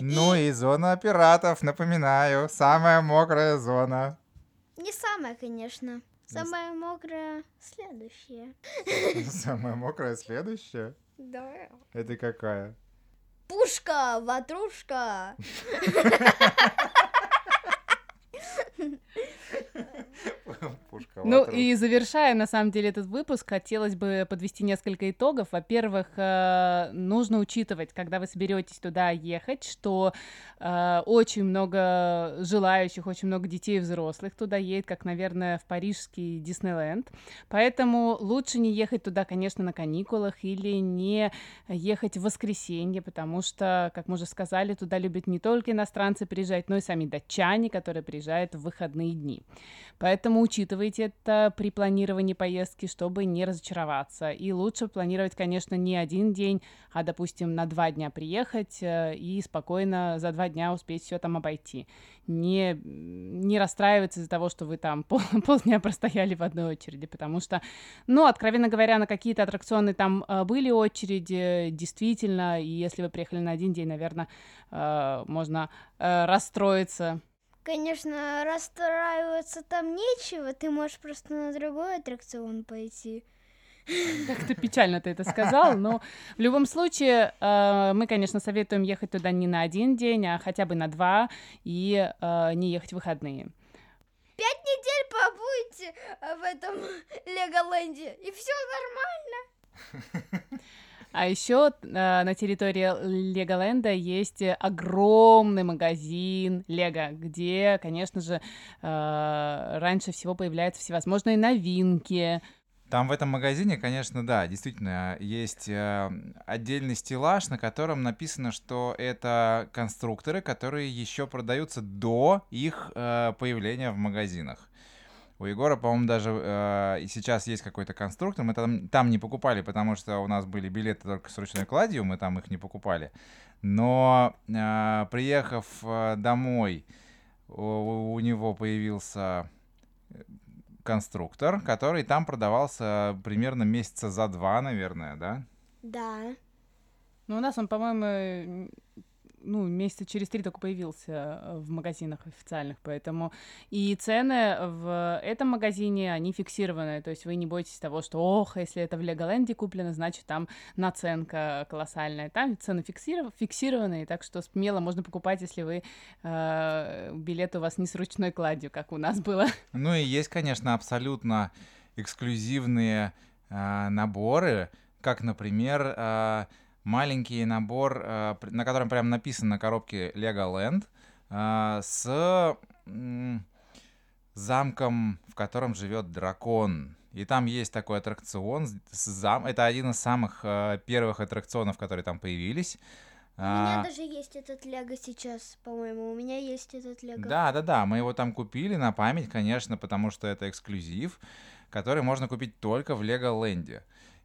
Ну 0.00 0.34
и 0.34 0.50
зона 0.50 0.96
пиратов, 0.96 1.62
напоминаю, 1.62 2.48
самая 2.48 3.00
мокрая 3.00 3.56
зона. 3.58 4.18
Не 4.76 4.92
самое, 4.92 5.34
конечно. 5.34 6.00
Самое 6.26 6.72
мокрое 6.72 7.44
следующее. 7.60 8.54
Самая 9.30 9.74
мокрая 9.76 10.16
следующая? 10.16 10.94
Да. 11.18 11.68
Это 11.92 12.16
какая? 12.16 12.74
Пушка, 13.46 14.20
ватрушка. 14.20 15.36
Пушка. 20.90 21.03
Ну 21.22 21.44
и 21.44 21.74
завершая, 21.74 22.34
на 22.34 22.46
самом 22.46 22.70
деле, 22.70 22.88
этот 22.88 23.06
выпуск, 23.06 23.48
хотелось 23.48 23.94
бы 23.94 24.26
подвести 24.28 24.64
несколько 24.64 25.10
итогов. 25.10 25.48
Во-первых, 25.52 26.08
э, 26.16 26.90
нужно 26.92 27.38
учитывать, 27.38 27.92
когда 27.92 28.18
вы 28.18 28.26
соберетесь 28.26 28.78
туда 28.78 29.10
ехать, 29.10 29.64
что 29.64 30.12
э, 30.58 31.02
очень 31.06 31.44
много 31.44 32.36
желающих, 32.40 33.06
очень 33.06 33.28
много 33.28 33.46
детей 33.46 33.76
и 33.76 33.80
взрослых 33.80 34.34
туда 34.34 34.56
едет, 34.56 34.86
как, 34.86 35.04
наверное, 35.04 35.58
в 35.58 35.64
парижский 35.66 36.40
Диснейленд. 36.40 37.10
Поэтому 37.48 38.16
лучше 38.18 38.58
не 38.58 38.72
ехать 38.72 39.04
туда, 39.04 39.24
конечно, 39.24 39.62
на 39.62 39.72
каникулах 39.72 40.42
или 40.42 40.80
не 40.80 41.30
ехать 41.68 42.16
в 42.16 42.22
воскресенье, 42.22 43.02
потому 43.02 43.42
что, 43.42 43.92
как 43.94 44.08
мы 44.08 44.14
уже 44.14 44.26
сказали, 44.26 44.74
туда 44.74 44.98
любят 44.98 45.26
не 45.26 45.38
только 45.38 45.70
иностранцы 45.70 46.26
приезжать, 46.26 46.68
но 46.68 46.76
и 46.76 46.80
сами 46.80 47.06
датчане, 47.06 47.70
которые 47.70 48.02
приезжают 48.02 48.54
в 48.54 48.62
выходные 48.62 49.12
дни. 49.12 49.42
Поэтому 49.98 50.40
учитывайте 50.40 51.03
это 51.04 51.52
при 51.56 51.70
планировании 51.70 52.34
поездки, 52.34 52.86
чтобы 52.86 53.24
не 53.24 53.44
разочароваться. 53.44 54.30
И 54.30 54.52
лучше 54.52 54.88
планировать, 54.88 55.34
конечно, 55.34 55.74
не 55.74 55.96
один 55.96 56.32
день, 56.32 56.62
а, 56.92 57.02
допустим, 57.02 57.54
на 57.54 57.66
два 57.66 57.90
дня 57.90 58.10
приехать 58.10 58.82
э, 58.82 59.14
и 59.16 59.40
спокойно 59.42 60.16
за 60.18 60.32
два 60.32 60.48
дня 60.48 60.72
успеть 60.72 61.02
все 61.02 61.18
там 61.18 61.36
обойти. 61.36 61.86
Не, 62.26 62.78
не 62.84 63.58
расстраиваться 63.58 64.20
из-за 64.20 64.28
того, 64.28 64.48
что 64.48 64.64
вы 64.64 64.76
там 64.76 65.02
пол, 65.02 65.20
полдня 65.46 65.80
простояли 65.80 66.34
в 66.34 66.42
одной 66.42 66.72
очереди, 66.72 67.06
потому 67.06 67.40
что, 67.40 67.62
ну, 68.06 68.26
откровенно 68.26 68.68
говоря, 68.68 68.98
на 68.98 69.06
какие-то 69.06 69.42
аттракционы 69.42 69.94
там 69.94 70.24
э, 70.26 70.44
были 70.44 70.70
очереди, 70.70 71.68
действительно, 71.70 72.60
и 72.60 72.66
если 72.66 73.02
вы 73.02 73.08
приехали 73.08 73.40
на 73.40 73.52
один 73.52 73.72
день, 73.72 73.88
наверное, 73.88 74.28
можно 74.70 75.70
э, 75.98 76.24
расстроиться. 76.26 77.20
Конечно, 77.64 78.44
расстраиваться 78.44 79.62
там 79.62 79.94
нечего, 79.96 80.52
ты 80.52 80.70
можешь 80.70 80.98
просто 80.98 81.32
на 81.32 81.52
другой 81.52 81.96
аттракцион 81.96 82.62
пойти. 82.62 83.24
Как-то 84.26 84.54
печально 84.54 85.00
ты 85.00 85.10
это 85.10 85.24
сказал, 85.24 85.74
но 85.76 86.02
в 86.36 86.40
любом 86.40 86.66
случае 86.66 87.34
э, 87.40 87.92
мы, 87.94 88.06
конечно, 88.06 88.38
советуем 88.38 88.82
ехать 88.82 89.10
туда 89.10 89.30
не 89.30 89.46
на 89.46 89.62
один 89.62 89.96
день, 89.96 90.26
а 90.26 90.38
хотя 90.38 90.66
бы 90.66 90.74
на 90.74 90.88
два 90.88 91.30
и 91.64 92.10
э, 92.20 92.54
не 92.54 92.70
ехать 92.70 92.90
в 92.90 92.96
выходные. 92.96 93.48
Пять 94.36 94.62
недель 94.64 95.06
побудете 95.10 95.94
э, 96.20 96.36
в 96.36 96.42
этом 96.42 96.74
Леголенде, 97.26 98.14
и 98.14 98.30
все 98.30 98.52
нормально. 100.02 100.60
А 101.14 101.28
еще 101.28 101.70
э, 101.80 101.86
на 102.24 102.34
территории 102.34 102.90
Леголенда 103.32 103.92
есть 103.92 104.42
огромный 104.58 105.62
магазин 105.62 106.64
Лего, 106.66 107.10
где, 107.12 107.78
конечно 107.80 108.20
же, 108.20 108.40
э, 108.82 109.78
раньше 109.78 110.10
всего 110.10 110.34
появляются 110.34 110.80
всевозможные 110.80 111.36
новинки. 111.36 112.42
Там 112.90 113.06
в 113.06 113.12
этом 113.12 113.28
магазине, 113.28 113.76
конечно, 113.76 114.26
да, 114.26 114.48
действительно, 114.48 115.16
есть 115.20 115.68
э, 115.68 116.10
отдельный 116.46 116.96
стеллаж, 116.96 117.48
на 117.48 117.58
котором 117.58 118.02
написано, 118.02 118.50
что 118.50 118.96
это 118.98 119.68
конструкторы, 119.72 120.40
которые 120.40 120.90
еще 120.90 121.28
продаются 121.28 121.80
до 121.80 122.44
их 122.50 122.90
э, 122.96 123.34
появления 123.38 123.92
в 123.92 123.96
магазинах. 123.96 124.68
У 125.38 125.46
Егора, 125.46 125.76
по-моему, 125.76 126.06
даже 126.06 126.30
э, 126.30 127.00
и 127.02 127.06
сейчас 127.08 127.46
есть 127.48 127.62
какой-то 127.62 127.92
конструктор. 127.92 128.44
Мы 128.44 128.54
там, 128.54 128.88
там 128.88 129.10
не 129.10 129.18
покупали, 129.18 129.62
потому 129.62 129.96
что 129.96 130.18
у 130.18 130.28
нас 130.28 130.46
были 130.46 130.68
билеты 130.68 131.02
только 131.02 131.30
с 131.30 131.36
ручной 131.38 131.66
кладью, 131.66 132.04
мы 132.04 132.16
там 132.16 132.38
их 132.38 132.50
не 132.50 132.56
покупали. 132.56 133.10
Но 133.60 134.36
э, 134.46 135.06
приехав 135.10 135.66
э, 135.82 136.14
домой, 136.16 136.86
у, 137.48 138.14
у 138.14 138.20
него 138.20 138.54
появился 138.54 139.50
конструктор, 140.84 141.60
который 141.62 142.04
там 142.04 142.26
продавался 142.26 143.18
примерно 143.24 143.64
месяца 143.64 144.10
за 144.10 144.28
два, 144.28 144.62
наверное, 144.62 145.16
да? 145.16 145.42
Да. 145.82 146.34
Ну, 147.26 147.38
у 147.38 147.40
нас 147.40 147.58
он, 147.58 147.68
по-моему, 147.68 148.68
ну, 149.44 149.66
месяца 149.66 150.06
через 150.06 150.28
три 150.28 150.42
только 150.42 150.58
появился 150.58 151.12
э, 151.12 151.58
в 151.58 151.70
магазинах 151.70 152.26
официальных, 152.26 152.78
поэтому 152.82 153.32
и 153.70 153.94
цены 153.94 154.56
в 154.60 155.20
этом 155.22 155.48
магазине, 155.48 156.12
они 156.12 156.32
фиксированные, 156.32 157.02
то 157.02 157.10
есть 157.10 157.24
вы 157.24 157.34
не 157.36 157.46
бойтесь 157.46 157.78
того, 157.78 158.02
что, 158.02 158.18
ох, 158.18 158.56
если 158.56 158.82
это 158.82 158.96
в 158.96 159.00
Леголенде 159.00 159.54
куплено, 159.54 159.92
значит, 159.92 160.26
там 160.26 160.48
наценка 160.76 161.66
колоссальная. 161.70 162.30
Там 162.30 162.58
цены 162.58 162.82
фиксиров- 162.82 163.32
фиксированные, 163.38 164.06
так 164.06 164.22
что 164.22 164.42
смело 164.42 164.80
можно 164.80 165.02
покупать, 165.02 165.40
если 165.40 165.62
вы 165.62 165.82
э, 166.22 167.12
билет 167.14 167.56
у 167.56 167.60
вас 167.60 167.78
не 167.78 167.86
с 167.86 167.94
ручной 167.94 168.32
кладью, 168.32 168.70
как 168.70 168.92
у 168.92 168.96
нас 168.96 169.20
было. 169.20 169.46
Ну 169.72 169.94
и 169.94 170.02
есть, 170.02 170.28
конечно, 170.28 170.74
абсолютно 170.74 171.50
эксклюзивные 171.96 173.12
э, 173.50 173.88
наборы, 173.88 174.70
как, 175.00 175.22
например, 175.22 175.94
э, 175.96 176.46
маленький 176.84 177.44
набор, 177.44 178.02
э, 178.04 178.36
на 178.42 178.64
котором 178.64 178.88
прям 178.88 179.10
написано 179.10 179.50
на 179.50 179.58
коробке 179.58 180.10
Legoland, 180.12 180.84
э, 181.30 181.80
с 181.82 182.56
замком, 184.34 185.18
в 185.28 185.34
котором 185.34 185.74
живет 185.74 186.10
дракон. 186.10 186.96
И 187.12 187.24
там 187.24 187.46
есть 187.46 187.72
такой 187.72 187.98
аттракцион. 187.98 188.66
с- 188.66 189.04
зам... 189.04 189.46
Это 189.46 189.64
один 189.64 189.90
из 189.90 189.98
самых 190.00 190.40
э, 190.42 190.80
первых 190.84 191.20
аттракционов, 191.20 191.78
которые 191.78 192.02
там 192.02 192.18
появились. 192.18 192.78
У 193.36 193.40
меня 193.40 193.80
А, 193.80 193.84
даже 193.84 194.02
есть 194.02 194.36
этот 194.36 194.64
Лего 194.64 194.96
сейчас, 194.96 195.58
по-моему. 195.64 196.12
У 196.12 196.14
меня 196.14 196.38
есть 196.38 196.74
этот 196.74 197.02
Лего. 197.02 197.18
Да, 197.22 197.52
да, 197.52 197.62
да, 197.62 197.86
мы 197.86 197.98
его 197.98 198.12
там 198.12 198.32
купили 198.32 198.76
на 198.76 198.92
память, 198.92 199.28
конечно, 199.28 199.76
потому 199.76 200.10
что 200.10 200.26
это 200.28 200.48
эксклюзив, 200.48 201.18
который 201.70 202.02
можно 202.02 202.28
купить 202.28 202.58
только 202.60 202.94
в 202.94 203.02
Леголенде. 203.02 203.82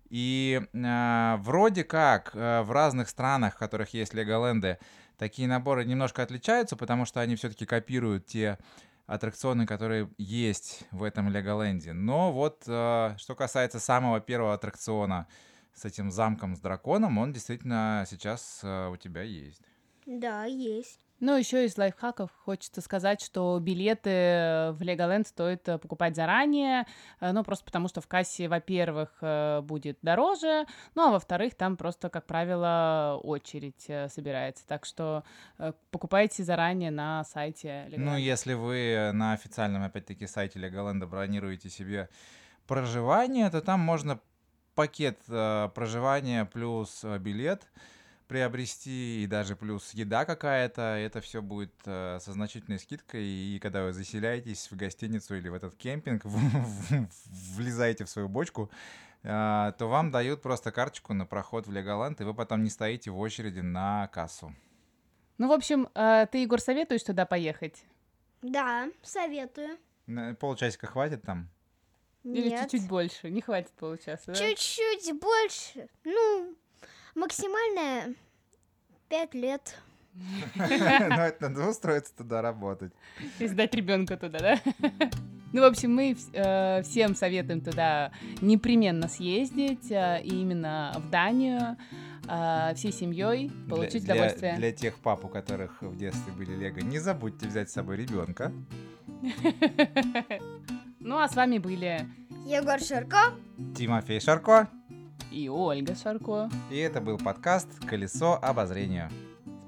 И 0.09 0.61
э, 0.73 1.35
вроде 1.39 1.83
как 1.83 2.31
э, 2.33 2.61
в 2.61 2.71
разных 2.71 3.09
странах, 3.09 3.55
в 3.55 3.57
которых 3.57 3.93
есть 3.93 4.13
Леголенды, 4.13 4.79
такие 5.17 5.47
наборы 5.47 5.85
немножко 5.85 6.23
отличаются, 6.23 6.75
потому 6.75 7.05
что 7.05 7.19
они 7.19 7.35
все-таки 7.35 7.65
копируют 7.65 8.25
те 8.25 8.57
аттракционы, 9.05 9.65
которые 9.65 10.09
есть 10.17 10.83
в 10.91 11.03
этом 11.03 11.29
Леголенде. 11.29 11.93
Но 11.93 12.31
вот 12.31 12.63
э, 12.67 13.15
что 13.17 13.35
касается 13.35 13.79
самого 13.79 14.19
первого 14.19 14.53
аттракциона 14.53 15.27
с 15.73 15.85
этим 15.85 16.11
замком 16.11 16.55
с 16.55 16.59
драконом, 16.59 17.17
он 17.17 17.31
действительно 17.31 18.05
сейчас 18.09 18.61
э, 18.63 18.89
у 18.89 18.97
тебя 18.97 19.21
есть. 19.21 19.61
Да, 20.05 20.45
есть. 20.45 21.08
Ну, 21.21 21.35
еще 21.35 21.65
из 21.65 21.77
лайфхаков 21.77 22.31
хочется 22.45 22.79
сказать, 22.81 23.21
что 23.21 23.59
билеты 23.59 24.71
в 24.73 24.77
Леголенд 24.79 25.27
стоит 25.27 25.67
э, 25.67 25.77
покупать 25.77 26.15
заранее, 26.15 26.85
э, 27.19 27.33
ну, 27.33 27.43
просто 27.43 27.65
потому 27.65 27.89
что 27.89 27.99
в 27.99 28.07
кассе, 28.07 28.47
во-первых, 28.47 29.09
э, 29.21 29.59
будет 29.61 29.97
дороже, 30.01 30.65
ну, 30.95 31.09
а 31.09 31.11
во-вторых, 31.11 31.55
там 31.55 31.75
просто, 31.75 32.09
как 32.09 32.25
правило, 32.25 33.19
очередь 33.21 33.89
собирается, 34.11 34.65
так 34.65 34.85
что 34.85 35.23
покупайте 35.91 36.43
заранее 36.43 36.91
на 36.91 37.23
сайте 37.25 37.87
Ну, 37.89 38.15
Legoland. 38.15 38.19
если 38.21 38.53
вы 38.53 39.11
на 39.13 39.33
официальном, 39.33 39.83
опять-таки, 39.83 40.25
сайте 40.25 40.59
Леголенда 40.59 41.05
бронируете 41.05 41.69
себе 41.69 42.09
проживание, 42.65 43.49
то 43.49 43.61
там 43.61 43.81
можно 43.81 44.19
пакет 44.75 45.19
проживания 45.25 46.45
плюс 46.45 47.03
билет 47.19 47.67
приобрести 48.29 49.23
и 49.23 49.27
даже 49.27 49.55
плюс 49.55 49.91
еда 49.93 50.23
какая-то. 50.23 50.81
Это 50.81 51.19
все 51.19 51.41
будет 51.41 51.73
э, 51.85 52.19
со 52.21 52.31
значительной 52.31 52.77
скидкой. 52.79 53.25
И 53.25 53.59
когда 53.59 53.83
вы 53.83 53.91
заселяетесь 53.91 54.69
в 54.71 54.77
гостиницу 54.77 55.35
или 55.35 55.49
в 55.49 55.53
этот 55.55 55.75
кемпинг, 55.75 56.21
влезаете 57.55 58.05
в 58.05 58.09
свою 58.09 58.29
бочку, 58.29 58.69
э, 59.23 59.73
то 59.77 59.87
вам 59.87 60.11
дают 60.11 60.43
просто 60.43 60.71
карточку 60.71 61.13
на 61.13 61.25
проход 61.25 61.65
в 61.65 61.71
Леголанд, 61.71 62.21
и 62.21 62.23
вы 62.23 62.35
потом 62.35 62.63
не 62.63 62.69
стоите 62.69 63.09
в 63.09 63.19
очереди 63.19 63.61
на 63.61 64.07
кассу. 64.07 64.55
Ну, 65.39 65.47
в 65.47 65.51
общем, 65.51 65.89
э, 65.95 66.27
ты, 66.31 66.43
Егор, 66.43 66.61
советуешь 66.61 67.03
туда 67.03 67.25
поехать? 67.25 67.83
Да, 68.43 68.89
советую. 69.01 69.79
На 70.05 70.35
Полчасика 70.35 70.85
хватит 70.85 71.23
там? 71.23 71.49
Или 72.23 72.49
Нет. 72.49 72.69
чуть-чуть 72.69 72.87
больше? 72.87 73.31
Не 73.31 73.41
хватит 73.41 73.71
получаса, 73.71 74.27
да? 74.27 74.35
Чуть-чуть 74.35 75.19
больше. 75.19 75.89
Ну, 76.03 76.55
максимальное 77.15 78.15
пять 79.07 79.33
лет. 79.33 79.77
Но 80.55 80.65
это 80.65 81.49
надо 81.49 81.69
устроиться 81.69 82.15
туда 82.15 82.41
работать. 82.41 82.91
И 83.39 83.47
сдать 83.47 83.73
ребенка 83.75 84.17
туда, 84.17 84.39
да? 84.39 84.59
Ну, 85.51 85.61
в 85.61 85.63
общем, 85.63 85.95
мы 85.95 86.15
э, 86.33 86.83
всем 86.83 87.15
советуем 87.15 87.61
туда 87.61 88.11
непременно 88.39 89.07
съездить, 89.07 89.89
э, 89.89 90.21
и 90.23 90.29
именно 90.41 90.93
в 90.97 91.09
Данию, 91.09 91.75
э, 92.27 92.75
всей 92.75 92.91
семьей 92.91 93.49
получить 93.67 94.03
Для- 94.05 94.13
для- 94.13 94.23
удовольствие. 94.25 94.55
Для 94.57 94.71
тех 94.71 94.99
пап, 94.99 95.25
у 95.25 95.27
которых 95.27 95.81
в 95.81 95.97
детстве 95.97 96.31
были 96.33 96.55
лего, 96.55 96.77
не 96.81 96.99
забудьте 96.99 97.47
взять 97.47 97.71
с 97.71 97.73
собой 97.73 97.97
ребенка. 97.97 98.51
Ну, 101.01 101.17
а 101.17 101.27
с 101.29 101.35
вами 101.35 101.57
были 101.59 102.05
Егор 102.45 102.79
Ширко. 102.79 103.33
Тимофей 103.75 104.19
Шарко. 104.19 104.69
И 105.31 105.49
Ольга 105.49 105.95
Шарко. 105.95 106.49
И 106.71 106.77
это 106.77 107.01
был 107.01 107.17
подкаст 107.17 107.67
«Колесо 107.85 108.37
обозрения». 108.41 109.09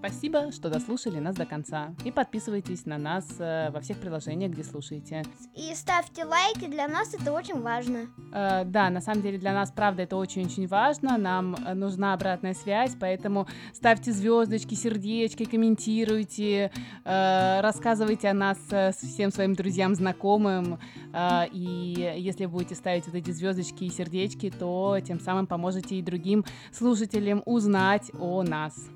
Спасибо, 0.01 0.51
что 0.51 0.71
дослушали 0.71 1.19
нас 1.19 1.35
до 1.35 1.45
конца. 1.45 1.93
И 2.03 2.11
подписывайтесь 2.11 2.87
на 2.87 2.97
нас 2.97 3.35
э, 3.37 3.69
во 3.69 3.81
всех 3.81 3.97
приложениях, 3.97 4.51
где 4.51 4.63
слушаете. 4.63 5.23
И 5.55 5.75
ставьте 5.75 6.25
лайки, 6.25 6.65
для 6.65 6.87
нас 6.87 7.13
это 7.13 7.31
очень 7.31 7.61
важно. 7.61 8.07
Э, 8.33 8.63
да, 8.65 8.89
на 8.89 8.99
самом 8.99 9.21
деле 9.21 9.37
для 9.37 9.53
нас, 9.53 9.71
правда, 9.71 10.01
это 10.01 10.15
очень-очень 10.15 10.65
важно. 10.65 11.19
Нам 11.19 11.53
э, 11.53 11.75
нужна 11.75 12.15
обратная 12.15 12.55
связь, 12.55 12.95
поэтому 12.99 13.45
ставьте 13.75 14.11
звездочки, 14.11 14.73
сердечки, 14.73 15.45
комментируйте, 15.45 16.71
э, 17.05 17.61
рассказывайте 17.61 18.29
о 18.29 18.33
нас 18.33 18.57
э, 18.71 18.93
всем 18.93 19.31
своим 19.31 19.53
друзьям, 19.53 19.93
знакомым. 19.93 20.79
Э, 21.13 21.43
и 21.51 22.15
если 22.17 22.47
будете 22.47 22.73
ставить 22.73 23.05
вот 23.05 23.13
эти 23.13 23.29
звездочки 23.29 23.83
и 23.83 23.91
сердечки, 23.91 24.49
то 24.49 24.97
тем 25.05 25.19
самым 25.19 25.45
поможете 25.45 25.97
и 25.97 26.01
другим 26.01 26.43
слушателям 26.71 27.43
узнать 27.45 28.09
о 28.17 28.41
нас. 28.41 28.89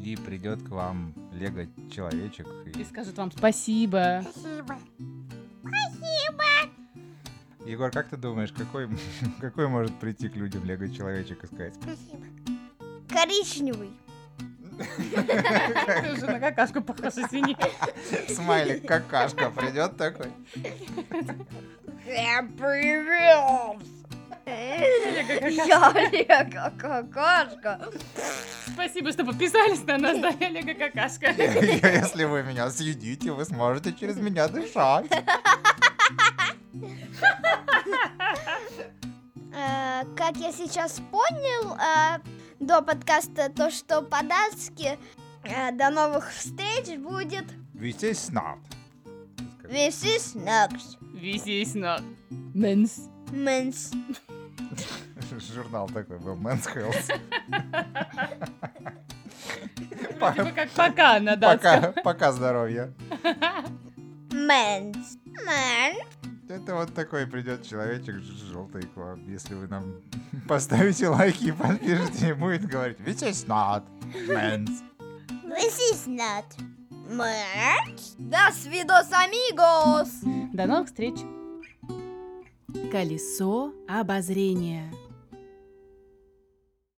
И 0.00 0.16
придет 0.16 0.62
к 0.62 0.68
вам 0.70 1.14
лего-человечек. 1.32 2.46
И 2.66 2.80
И... 2.80 2.84
скажут 2.84 3.16
вам 3.18 3.30
спасибо. 3.30 4.24
Егор, 7.66 7.90
как 7.90 8.08
ты 8.08 8.16
думаешь, 8.16 8.52
какой, 8.52 8.88
какой 9.40 9.68
может 9.68 9.98
прийти 9.98 10.28
к 10.28 10.36
людям 10.36 10.64
лего-человечек 10.64 11.44
и 11.44 11.46
сказать 11.46 11.74
Коричневый. 13.08 13.90
Ты 14.76 16.12
уже 16.12 16.26
на 16.26 16.40
какашку 16.40 16.82
похож, 16.82 17.14
извини. 17.14 17.56
Смайлик 18.28 18.86
какашка 18.86 19.50
придет 19.50 19.96
такой? 19.96 20.32
Всем 22.04 22.52
привет! 22.56 24.03
Я 24.46 25.90
Олега 25.90 26.72
Какашка. 26.78 27.80
Спасибо, 28.72 29.12
что 29.12 29.24
подписались 29.24 29.82
на 29.84 29.98
нас, 29.98 30.18
да, 30.18 30.28
Олега 30.46 30.74
Какашка. 30.74 31.30
Если 31.30 32.24
вы 32.24 32.42
меня 32.42 32.70
съедите, 32.70 33.32
вы 33.32 33.44
сможете 33.44 33.92
через 33.92 34.16
меня 34.16 34.48
дышать. 34.48 35.06
Э, 39.56 40.02
Как 40.16 40.36
я 40.36 40.52
сейчас 40.52 41.00
понял 41.10 41.76
э, 41.76 42.18
до 42.58 42.82
подкаста, 42.82 43.48
то 43.50 43.70
что 43.70 44.02
по-датски 44.02 44.98
э, 45.44 45.70
до 45.72 45.90
новых 45.90 46.30
встреч 46.32 46.98
будет 46.98 47.44
is 47.74 48.32
not. 48.32 48.58
This 49.62 50.04
is 50.04 50.34
next. 50.34 50.98
Висейсно. 51.14 52.00
Мэнс. 52.54 53.08
Мэнс. 53.30 53.92
Журнал 55.54 55.88
такой 55.88 56.18
был, 56.18 56.36
Men's 56.36 56.66
Health. 56.74 57.20
Типа 60.24 60.52
как 60.54 60.70
пока 60.70 61.20
на 61.20 61.36
датском. 61.36 61.82
Пока, 61.82 62.02
пока 62.02 62.32
здоровья. 62.32 62.92
Мэнс. 64.30 65.18
Мэн. 65.24 65.96
Это 66.48 66.74
вот 66.74 66.94
такой 66.94 67.26
придет 67.26 67.66
человечек 67.66 68.16
желтый 68.16 68.82
к 68.82 68.96
вам, 68.96 69.28
если 69.28 69.54
вы 69.54 69.66
нам 69.68 69.94
поставите 70.48 71.08
лайки 71.08 71.46
и 71.46 71.52
подпишите, 71.52 72.30
и 72.30 72.32
будет 72.32 72.66
говорить 72.66 72.98
This 72.98 73.22
is 73.22 73.46
not 73.46 73.84
men's. 74.28 74.82
This 75.44 75.78
is 75.92 76.06
not. 76.06 76.44
Мэнс. 76.90 78.14
До 78.18 78.52
свидос, 78.52 79.10
амигос. 79.12 80.10
До 80.52 80.66
новых 80.66 80.88
встреч. 80.88 81.16
Колесо 82.90 83.72
обозрения. 83.86 84.90